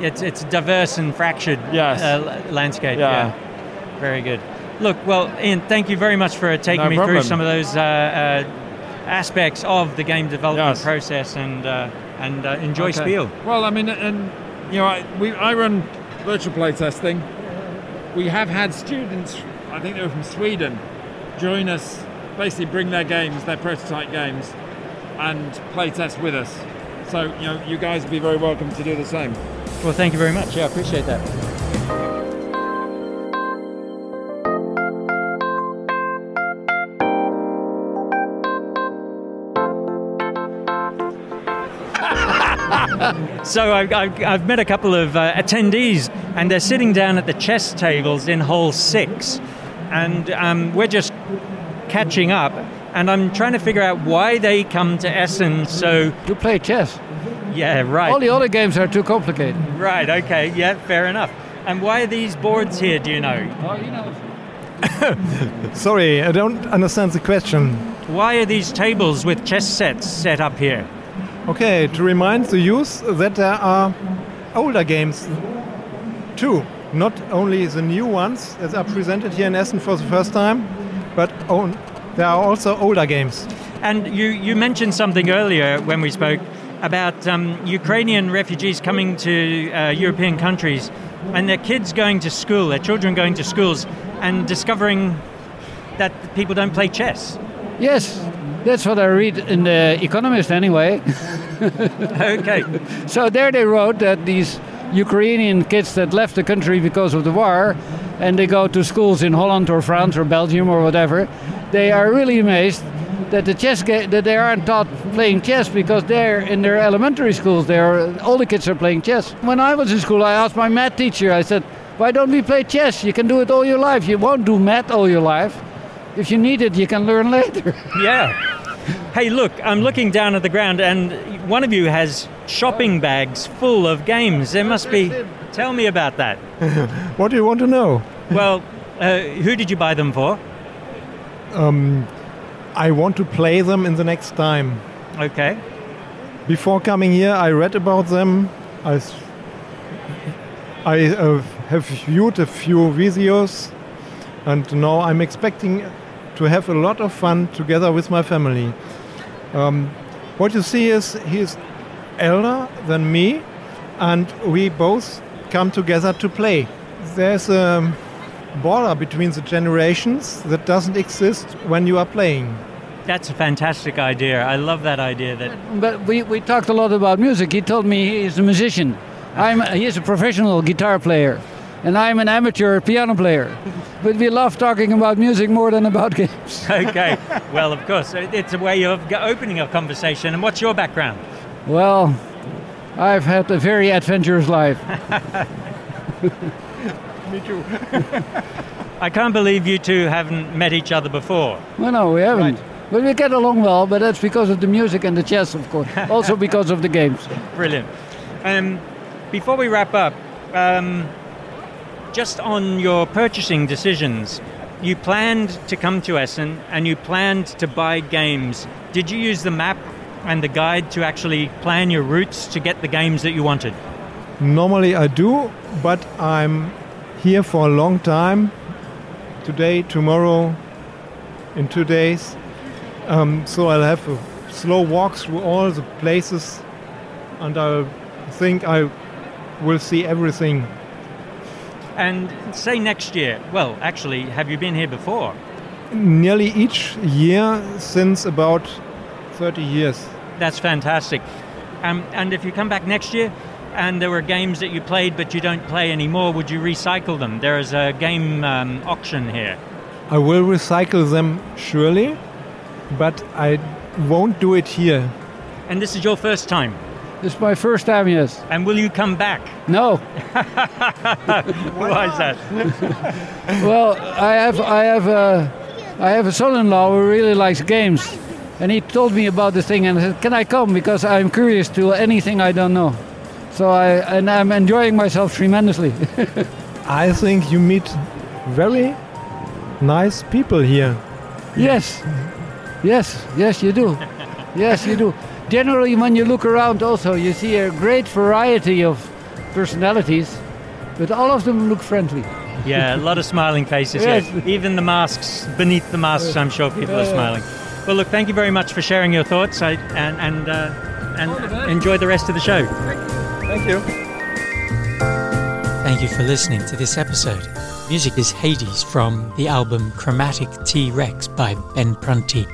it's 0.01 0.21
it's 0.21 0.41
a 0.43 0.49
diverse 0.49 0.97
and 0.97 1.15
fractured 1.15 1.59
Yes. 1.71 2.01
uh, 2.01 2.41
landscape. 2.51 2.99
Yeah. 2.99 3.31
Very 3.99 4.21
good. 4.21 4.41
Look, 4.81 4.97
well, 5.05 5.29
Ian, 5.41 5.61
thank 5.67 5.89
you 5.89 5.97
very 5.97 6.15
much 6.15 6.35
for 6.37 6.57
taking 6.57 6.83
No 6.85 6.89
me 6.89 6.95
through 6.95 7.21
some 7.23 7.41
of 7.41 7.47
those 7.47 7.75
uh, 7.75 7.79
uh, 7.81 8.43
aspects 9.07 9.63
of 9.65 9.95
the 9.97 10.03
game 10.03 10.29
development 10.29 10.77
Yes. 10.77 10.83
process 10.83 11.35
and 11.35 11.65
uh, 11.65 11.89
and 12.19 12.45
uh, 12.45 12.51
enjoy 12.61 12.89
Okay. 12.89 13.01
Spiel. 13.01 13.31
Well, 13.45 13.63
I 13.63 13.69
mean, 13.69 13.89
and 13.89 14.31
you 14.71 14.79
know, 14.79 14.85
I, 14.85 15.05
we 15.19 15.31
I 15.31 15.53
run 15.53 15.81
virtual 16.25 16.53
playtesting. 16.53 17.21
We 18.15 18.27
have 18.27 18.49
had 18.49 18.73
students, 18.73 19.35
I 19.71 19.79
think 19.79 19.95
they 19.95 20.01
were 20.01 20.09
from 20.09 20.23
Sweden, 20.23 20.77
join 21.39 21.69
us, 21.69 22.03
basically 22.37 22.65
bring 22.65 22.89
their 22.89 23.03
games, 23.03 23.43
their 23.45 23.57
prototype 23.57 24.11
games, 24.11 24.51
and 25.17 25.51
playtest 25.73 26.21
with 26.21 26.35
us. 26.35 26.59
So 27.09 27.23
you 27.35 27.47
know, 27.47 27.63
you 27.65 27.77
guys 27.77 28.03
would 28.03 28.11
be 28.11 28.19
very 28.19 28.37
welcome 28.37 28.69
to 28.75 28.83
do 28.83 28.95
the 28.95 29.05
same. 29.05 29.33
Well, 29.83 29.93
thank 29.93 30.13
you 30.13 30.19
very 30.19 30.33
much. 30.33 30.55
Yeah, 30.55 30.63
I 30.63 30.67
appreciate 30.67 31.05
that. 31.05 31.48
So 43.49 43.71
I, 43.71 43.85
I, 43.85 44.33
I've 44.33 44.45
met 44.45 44.59
a 44.59 44.63
couple 44.65 44.93
of 44.93 45.15
uh, 45.15 45.33
attendees, 45.33 46.07
and 46.35 46.51
they're 46.51 46.59
sitting 46.59 46.93
down 46.93 47.17
at 47.17 47.25
the 47.25 47.33
chess 47.33 47.73
tables 47.73 48.27
in 48.27 48.39
Hall 48.39 48.71
Six, 48.71 49.39
and 49.89 50.29
um, 50.29 50.75
we're 50.75 50.85
just 50.85 51.11
catching 51.87 52.29
up. 52.29 52.53
And 52.93 53.09
I'm 53.09 53.33
trying 53.33 53.53
to 53.53 53.59
figure 53.59 53.81
out 53.81 54.01
why 54.01 54.37
they 54.37 54.63
come 54.63 54.99
to 54.99 55.09
Essen. 55.09 55.65
So 55.65 56.11
To 56.27 56.35
play 56.35 56.59
chess. 56.59 56.99
yeah, 57.55 57.81
right. 57.81 58.11
All 58.11 58.19
the 58.19 58.29
other 58.29 58.49
games 58.49 58.77
are 58.77 58.87
too 58.87 59.01
complicated. 59.01 59.55
Right, 59.79 60.07
okay, 60.07 60.53
yeah, 60.55 60.75
fair 60.85 61.07
enough. 61.07 61.31
And 61.65 61.81
why 61.81 62.03
are 62.03 62.07
these 62.07 62.35
boards 62.35 62.79
here, 62.79 62.99
do 62.99 63.09
you 63.09 63.19
know? 63.19 63.57
Oh, 63.63 63.75
you 63.77 63.89
know. 63.89 65.71
Sorry, 65.73 66.21
I 66.21 66.31
don't 66.31 66.67
understand 66.67 67.13
the 67.13 67.19
question. 67.19 67.73
Why 68.13 68.35
are 68.35 68.45
these 68.45 68.71
tables 68.71 69.25
with 69.25 69.43
chess 69.43 69.67
sets 69.67 70.07
set 70.07 70.39
up 70.39 70.55
here? 70.59 70.87
Okay, 71.49 71.87
to 71.87 72.03
remind 72.03 72.45
the 72.45 72.59
youth 72.59 73.01
that 73.17 73.33
there 73.33 73.55
are 73.55 73.91
older 74.53 74.83
games 74.83 75.27
too. 76.35 76.63
Not 76.93 77.19
only 77.31 77.65
the 77.65 77.81
new 77.81 78.05
ones 78.05 78.53
that 78.57 78.75
are 78.75 78.83
presented 78.83 79.33
here 79.33 79.47
in 79.47 79.55
Essen 79.55 79.79
for 79.79 79.97
the 79.97 80.03
first 80.03 80.31
time, 80.31 80.67
but 81.15 81.31
on, 81.49 81.71
there 82.15 82.27
are 82.27 82.43
also 82.43 82.77
older 82.77 83.07
games. 83.07 83.47
And 83.81 84.15
you, 84.15 84.27
you 84.27 84.55
mentioned 84.55 84.93
something 84.93 85.31
earlier 85.31 85.81
when 85.81 86.01
we 86.01 86.11
spoke 86.11 86.39
about 86.83 87.27
um, 87.27 87.57
Ukrainian 87.65 88.29
refugees 88.29 88.79
coming 88.79 89.15
to 89.15 89.71
uh, 89.71 89.89
European 89.89 90.37
countries 90.37 90.91
and 91.33 91.49
their 91.49 91.57
kids 91.57 91.93
going 91.93 92.19
to 92.19 92.29
school, 92.29 92.67
their 92.67 92.77
children 92.77 93.15
going 93.15 93.33
to 93.33 93.43
schools, 93.43 93.87
and 94.21 94.47
discovering 94.47 95.19
that 95.97 96.11
people 96.35 96.53
don't 96.53 96.75
play 96.75 96.89
chess. 96.89 97.39
Yes, 97.79 98.19
that's 98.65 98.85
what 98.85 98.99
I 98.99 99.05
read 99.05 99.37
in 99.37 99.63
The 99.63 99.97
Economist 100.03 100.51
anyway. 100.51 101.01
Okay, 102.39 102.63
So 103.07 103.29
there 103.29 103.51
they 103.51 103.65
wrote 103.65 103.99
that 103.99 104.25
these 104.25 104.59
Ukrainian 104.93 105.63
kids 105.65 105.95
that 105.95 106.13
left 106.13 106.35
the 106.35 106.43
country 106.43 106.79
because 106.79 107.13
of 107.13 107.23
the 107.23 107.31
war 107.31 107.75
and 108.19 108.37
they 108.37 108.47
go 108.47 108.67
to 108.67 108.83
schools 108.83 109.23
in 109.23 109.33
Holland 109.33 109.69
or 109.69 109.81
France 109.81 110.17
or 110.17 110.25
Belgium 110.25 110.69
or 110.69 110.81
whatever, 110.83 111.27
they 111.71 111.91
are 111.91 112.11
really 112.11 112.39
amazed 112.39 112.83
that 113.31 113.45
the 113.45 113.53
chess 113.53 113.83
that 113.83 114.23
they 114.23 114.37
aren't 114.37 114.65
taught 114.65 114.87
playing 115.13 115.41
chess 115.41 115.69
because 115.69 116.03
they're 116.05 116.39
in 116.39 116.61
their 116.61 116.77
elementary 116.77 117.33
schools. 117.33 117.67
They're 117.67 118.19
all 118.21 118.37
the 118.37 118.45
kids 118.45 118.67
are 118.67 118.75
playing 118.75 119.03
chess. 119.03 119.31
When 119.41 119.59
I 119.59 119.75
was 119.75 119.91
in 119.91 119.99
school, 119.99 120.23
I 120.23 120.33
asked 120.33 120.55
my 120.55 120.69
math 120.69 120.95
teacher. 120.95 121.31
I 121.31 121.41
said, 121.43 121.63
"Why 121.97 122.11
don't 122.11 122.31
we 122.31 122.41
play 122.41 122.63
chess? 122.63 123.03
You 123.03 123.13
can 123.13 123.27
do 123.27 123.41
it 123.41 123.51
all 123.51 123.65
your 123.65 123.77
life. 123.77 124.07
You 124.07 124.17
won't 124.17 124.45
do 124.45 124.57
math 124.57 124.89
all 124.89 125.07
your 125.07 125.21
life. 125.21 125.55
If 126.17 126.31
you 126.31 126.37
need 126.37 126.61
it, 126.61 126.75
you 126.75 126.87
can 126.87 127.05
learn 127.05 127.29
later." 127.29 127.75
yeah. 128.01 128.48
Hey, 129.13 129.29
look, 129.29 129.51
I'm 129.63 129.81
looking 129.81 130.11
down 130.11 130.35
at 130.35 130.43
the 130.43 130.49
ground, 130.49 130.79
and 130.79 131.49
one 131.49 131.63
of 131.63 131.73
you 131.73 131.85
has 131.85 132.27
shopping 132.47 132.99
bags 132.99 133.47
full 133.47 133.87
of 133.87 134.05
games. 134.05 134.51
There 134.51 134.63
must 134.63 134.89
be. 134.91 135.11
Tell 135.51 135.73
me 135.73 135.87
about 135.87 136.17
that. 136.17 136.37
What 137.17 137.31
do 137.31 137.37
you 137.37 137.45
want 137.45 137.59
to 137.59 137.67
know? 137.67 138.01
Well, 138.31 138.63
uh, 138.99 139.19
who 139.19 139.55
did 139.55 139.69
you 139.71 139.77
buy 139.77 139.93
them 139.93 140.13
for? 140.13 140.39
Um, 141.53 142.07
I 142.75 142.91
want 142.91 143.17
to 143.17 143.25
play 143.25 143.61
them 143.61 143.85
in 143.85 143.95
the 143.95 144.03
next 144.03 144.35
time. 144.35 144.79
Okay. 145.17 145.57
Before 146.47 146.79
coming 146.79 147.11
here, 147.11 147.33
I 147.33 147.51
read 147.51 147.75
about 147.75 148.07
them. 148.07 148.49
I 150.85 151.07
uh, 151.07 151.41
have 151.67 151.85
viewed 151.85 152.39
a 152.39 152.45
few 152.45 152.91
videos, 152.91 153.71
and 154.45 154.71
now 154.73 155.01
I'm 155.01 155.21
expecting 155.21 155.83
to 156.39 156.45
have 156.45 156.69
a 156.69 156.73
lot 156.73 157.01
of 157.01 157.11
fun 157.11 157.49
together 157.49 157.91
with 157.91 158.09
my 158.09 158.23
family. 158.23 158.73
Um, 159.53 159.87
what 160.37 160.53
you 160.53 160.61
see 160.61 160.89
is 160.89 161.13
he 161.27 161.39
is 161.39 161.57
elder 162.17 162.69
than 162.87 163.11
me, 163.11 163.41
and 163.99 164.25
we 164.45 164.69
both 164.69 165.21
come 165.51 165.69
together 165.69 166.13
to 166.13 166.29
play. 166.29 166.65
There's 167.15 167.49
a 167.49 167.93
border 168.63 168.95
between 168.95 169.31
the 169.31 169.41
generations 169.41 170.41
that 170.43 170.65
doesn't 170.65 170.95
exist 170.95 171.45
when 171.67 171.85
you 171.87 171.97
are 171.97 172.05
playing. 172.05 172.57
That's 173.05 173.29
a 173.29 173.33
fantastic 173.33 173.99
idea. 173.99 174.45
I 174.45 174.55
love 174.55 174.83
that 174.83 174.99
idea. 175.01 175.35
That 175.35 175.81
But 175.81 176.07
we, 176.07 176.23
we 176.23 176.39
talked 176.39 176.69
a 176.69 176.73
lot 176.73 176.93
about 176.93 177.19
music. 177.19 177.51
He 177.51 177.61
told 177.61 177.85
me 177.85 178.21
he's 178.21 178.39
a 178.39 178.43
musician. 178.43 178.97
I'm 179.35 179.59
he 179.75 179.85
is 179.85 179.97
a 179.97 180.01
professional 180.01 180.61
guitar 180.61 180.99
player, 180.99 181.41
and 181.83 181.97
I'm 181.97 182.19
an 182.19 182.27
amateur 182.27 182.81
piano 182.81 183.15
player. 183.15 183.55
But 184.03 184.15
we 184.15 184.29
love 184.29 184.57
talking 184.57 184.93
about 184.93 185.17
music 185.17 185.49
more 185.49 185.71
than 185.71 185.85
about 185.85 186.15
games. 186.15 186.65
okay. 186.69 187.17
well, 187.53 187.73
of 187.73 187.85
course, 187.85 188.13
it's 188.13 188.53
a 188.53 188.57
way 188.57 188.83
of 188.83 189.11
opening 189.11 189.59
a 189.59 189.67
conversation. 189.67 190.33
And 190.33 190.43
what's 190.43 190.61
your 190.61 190.73
background? 190.73 191.19
Well, 191.67 192.15
I've 192.97 193.23
had 193.23 193.49
a 193.51 193.57
very 193.59 193.91
adventurous 193.91 194.47
life. 194.47 194.79
Me 197.31 197.39
too. 197.41 197.63
I 199.01 199.09
can't 199.09 199.33
believe 199.33 199.65
you 199.65 199.77
two 199.77 200.07
haven't 200.07 200.57
met 200.57 200.73
each 200.73 200.91
other 200.91 201.09
before. 201.09 201.61
Well, 201.77 201.91
no, 201.91 202.11
we 202.11 202.21
haven't. 202.21 202.59
But 202.91 203.03
we 203.03 203.13
get 203.13 203.31
along 203.31 203.61
well, 203.61 203.85
but 203.85 203.99
that's 203.99 204.19
because 204.19 204.49
of 204.49 204.61
the 204.61 204.67
music 204.67 205.03
and 205.03 205.15
the 205.15 205.23
chess, 205.23 205.53
of 205.53 205.69
course. 205.69 205.87
also 206.09 206.35
because 206.35 206.71
of 206.71 206.81
the 206.81 206.89
games. 206.89 207.27
Brilliant. 207.55 207.87
Um, 208.43 208.79
before 209.31 209.55
we 209.55 209.67
wrap 209.67 209.93
up, 209.93 210.13
um, 210.53 211.07
just 212.13 212.39
on 212.39 212.79
your 212.79 213.05
purchasing 213.05 213.65
decisions, 213.65 214.41
you 214.81 214.95
planned 214.95 215.49
to 215.67 215.75
come 215.75 216.01
to 216.03 216.17
Essen 216.17 216.59
and 216.69 216.87
you 216.87 216.95
planned 216.95 217.47
to 217.59 217.67
buy 217.67 217.99
games. 217.99 218.67
Did 218.93 219.11
you 219.11 219.17
use 219.17 219.43
the 219.43 219.51
map 219.51 219.77
and 220.23 220.43
the 220.43 220.47
guide 220.47 220.91
to 220.91 221.05
actually 221.05 221.49
plan 221.61 221.89
your 221.89 222.03
routes 222.03 222.47
to 222.47 222.59
get 222.59 222.81
the 222.81 222.87
games 222.87 223.21
that 223.23 223.31
you 223.31 223.43
wanted? 223.43 223.73
Normally 224.39 224.95
I 224.95 225.07
do, 225.07 225.51
but 225.83 226.05
I'm 226.19 226.71
here 227.21 227.43
for 227.43 227.67
a 227.67 227.69
long 227.69 227.99
time. 227.99 228.51
Today, 229.43 229.81
tomorrow, 229.83 230.55
in 231.55 231.67
two 231.67 231.83
days. 231.83 232.35
Um, 233.07 233.45
so 233.45 233.67
I'll 233.67 233.83
have 233.83 234.07
a 234.07 234.17
slow 234.51 234.81
walk 234.81 235.15
through 235.15 235.41
all 235.41 235.71
the 235.71 235.81
places 235.99 236.61
and 237.39 237.57
I 237.57 237.83
think 238.31 238.63
I 238.63 238.89
will 239.61 239.79
see 239.79 240.05
everything. 240.05 240.67
And 241.99 242.31
say 242.55 242.79
next 242.79 243.13
year. 243.13 243.41
Well, 243.51 243.77
actually, 243.81 244.21
have 244.21 244.49
you 244.49 244.57
been 244.57 244.73
here 244.73 244.87
before? 244.87 245.35
Nearly 245.91 246.45
each 246.51 246.95
year 246.95 247.61
since 247.77 248.25
about 248.25 248.65
30 249.33 249.61
years. 249.61 250.07
That's 250.39 250.57
fantastic. 250.57 251.21
Um, 251.83 252.05
and 252.13 252.31
if 252.31 252.45
you 252.45 252.53
come 252.53 252.69
back 252.69 252.87
next 252.87 253.13
year 253.13 253.33
and 253.73 254.01
there 254.01 254.09
were 254.09 254.21
games 254.21 254.61
that 254.61 254.69
you 254.69 254.79
played 254.79 255.17
but 255.17 255.33
you 255.33 255.41
don't 255.41 255.61
play 255.67 255.91
anymore, 255.91 256.31
would 256.31 256.49
you 256.49 256.61
recycle 256.61 257.19
them? 257.19 257.41
There 257.41 257.59
is 257.59 257.73
a 257.73 257.91
game 257.99 258.45
um, 258.45 258.81
auction 258.85 259.29
here. 259.29 259.59
I 260.09 260.19
will 260.19 260.43
recycle 260.43 261.11
them 261.11 261.41
surely, 261.57 262.17
but 262.97 263.21
I 263.35 263.59
won't 264.07 264.39
do 264.39 264.53
it 264.53 264.69
here. 264.69 265.11
And 265.67 265.81
this 265.81 265.97
is 265.97 266.03
your 266.05 266.15
first 266.15 266.47
time. 266.47 266.73
This 267.21 267.33
is 267.35 267.39
my 267.41 267.53
first 267.53 267.85
time, 267.85 268.07
yes. 268.07 268.41
And 268.49 268.65
will 268.65 268.79
you 268.79 268.89
come 268.89 269.17
back? 269.17 269.41
No. 269.67 269.97
Why 271.75 272.07
is 272.07 272.17
that? 272.17 272.37
well, 273.63 273.97
I 273.99 274.33
have 274.35 274.61
I 274.61 274.83
have 274.85 275.07
a 275.07 275.51
I 275.99 276.11
have 276.11 276.27
a 276.27 276.31
son-in-law 276.31 276.91
who 276.91 277.09
really 277.09 277.33
likes 277.33 277.61
games, 277.61 278.17
and 278.61 278.71
he 278.71 278.79
told 278.79 279.11
me 279.11 279.25
about 279.25 279.53
the 279.53 279.61
thing, 279.61 279.85
and 279.85 279.99
I 279.99 280.01
said, 280.01 280.21
"Can 280.21 280.33
I 280.33 280.45
come? 280.45 280.73
Because 280.73 281.03
I'm 281.03 281.29
curious 281.29 281.67
to 281.69 281.91
anything 281.91 282.39
I 282.39 282.53
don't 282.53 282.73
know." 282.73 282.95
So 283.51 283.69
I 283.69 283.99
and 284.17 284.29
I'm 284.29 284.53
enjoying 284.53 284.95
myself 284.95 285.35
tremendously. 285.35 285.91
I 286.87 287.11
think 287.11 287.51
you 287.51 287.59
meet 287.59 287.87
very 288.55 288.95
nice 289.81 290.23
people 290.31 290.59
here. 290.59 290.95
Yes, 291.57 292.01
yes, 292.81 293.25
yes, 293.35 293.61
you 293.61 293.73
do. 293.73 293.97
Yes, 294.55 294.87
you 294.87 294.95
do. 294.95 295.13
Generally, 295.49 295.95
when 295.95 296.15
you 296.15 296.25
look 296.25 296.45
around, 296.45 296.83
also 296.83 297.15
you 297.15 297.33
see 297.33 297.55
a 297.55 297.71
great 297.71 298.07
variety 298.07 298.83
of 298.83 299.09
personalities, 299.53 300.37
but 300.97 301.09
all 301.09 301.31
of 301.31 301.43
them 301.43 301.69
look 301.69 301.81
friendly. 301.81 302.21
Yeah, 302.65 302.95
a 302.95 302.97
lot 302.97 303.17
of 303.17 303.25
smiling 303.25 303.65
faces. 303.65 304.03
Yes. 304.03 304.29
Yes. 304.31 304.45
Even 304.45 304.75
the 304.75 304.81
masks, 304.81 305.47
beneath 305.57 305.91
the 305.91 305.97
masks, 305.97 306.35
I'm 306.35 306.49
sure 306.51 306.69
people 306.69 306.95
are 306.95 307.05
smiling. 307.05 307.41
Well, 307.87 307.95
look, 307.95 308.09
thank 308.09 308.27
you 308.27 308.33
very 308.33 308.51
much 308.51 308.73
for 308.73 308.83
sharing 308.83 309.11
your 309.11 309.23
thoughts 309.23 309.61
I, 309.63 309.71
and, 309.71 310.17
and, 310.17 310.49
uh, 310.49 311.15
and 311.17 311.71
enjoy 311.71 311.97
the 311.97 312.05
rest 312.05 312.29
of 312.29 312.35
the 312.35 312.41
show. 312.41 312.65
Thank 313.41 313.67
you. 313.67 313.79
Thank 315.83 316.01
you 316.03 316.09
for 316.09 316.21
listening 316.21 316.63
to 316.67 316.75
this 316.75 316.97
episode. 316.97 317.47
Music 317.89 318.19
is 318.19 318.29
Hades 318.29 318.83
from 318.83 319.33
the 319.35 319.47
album 319.47 319.91
Chromatic 319.93 320.49
T 320.65 320.91
Rex 320.91 321.27
by 321.27 321.55
Ben 321.73 321.95
Prunty. 321.95 322.45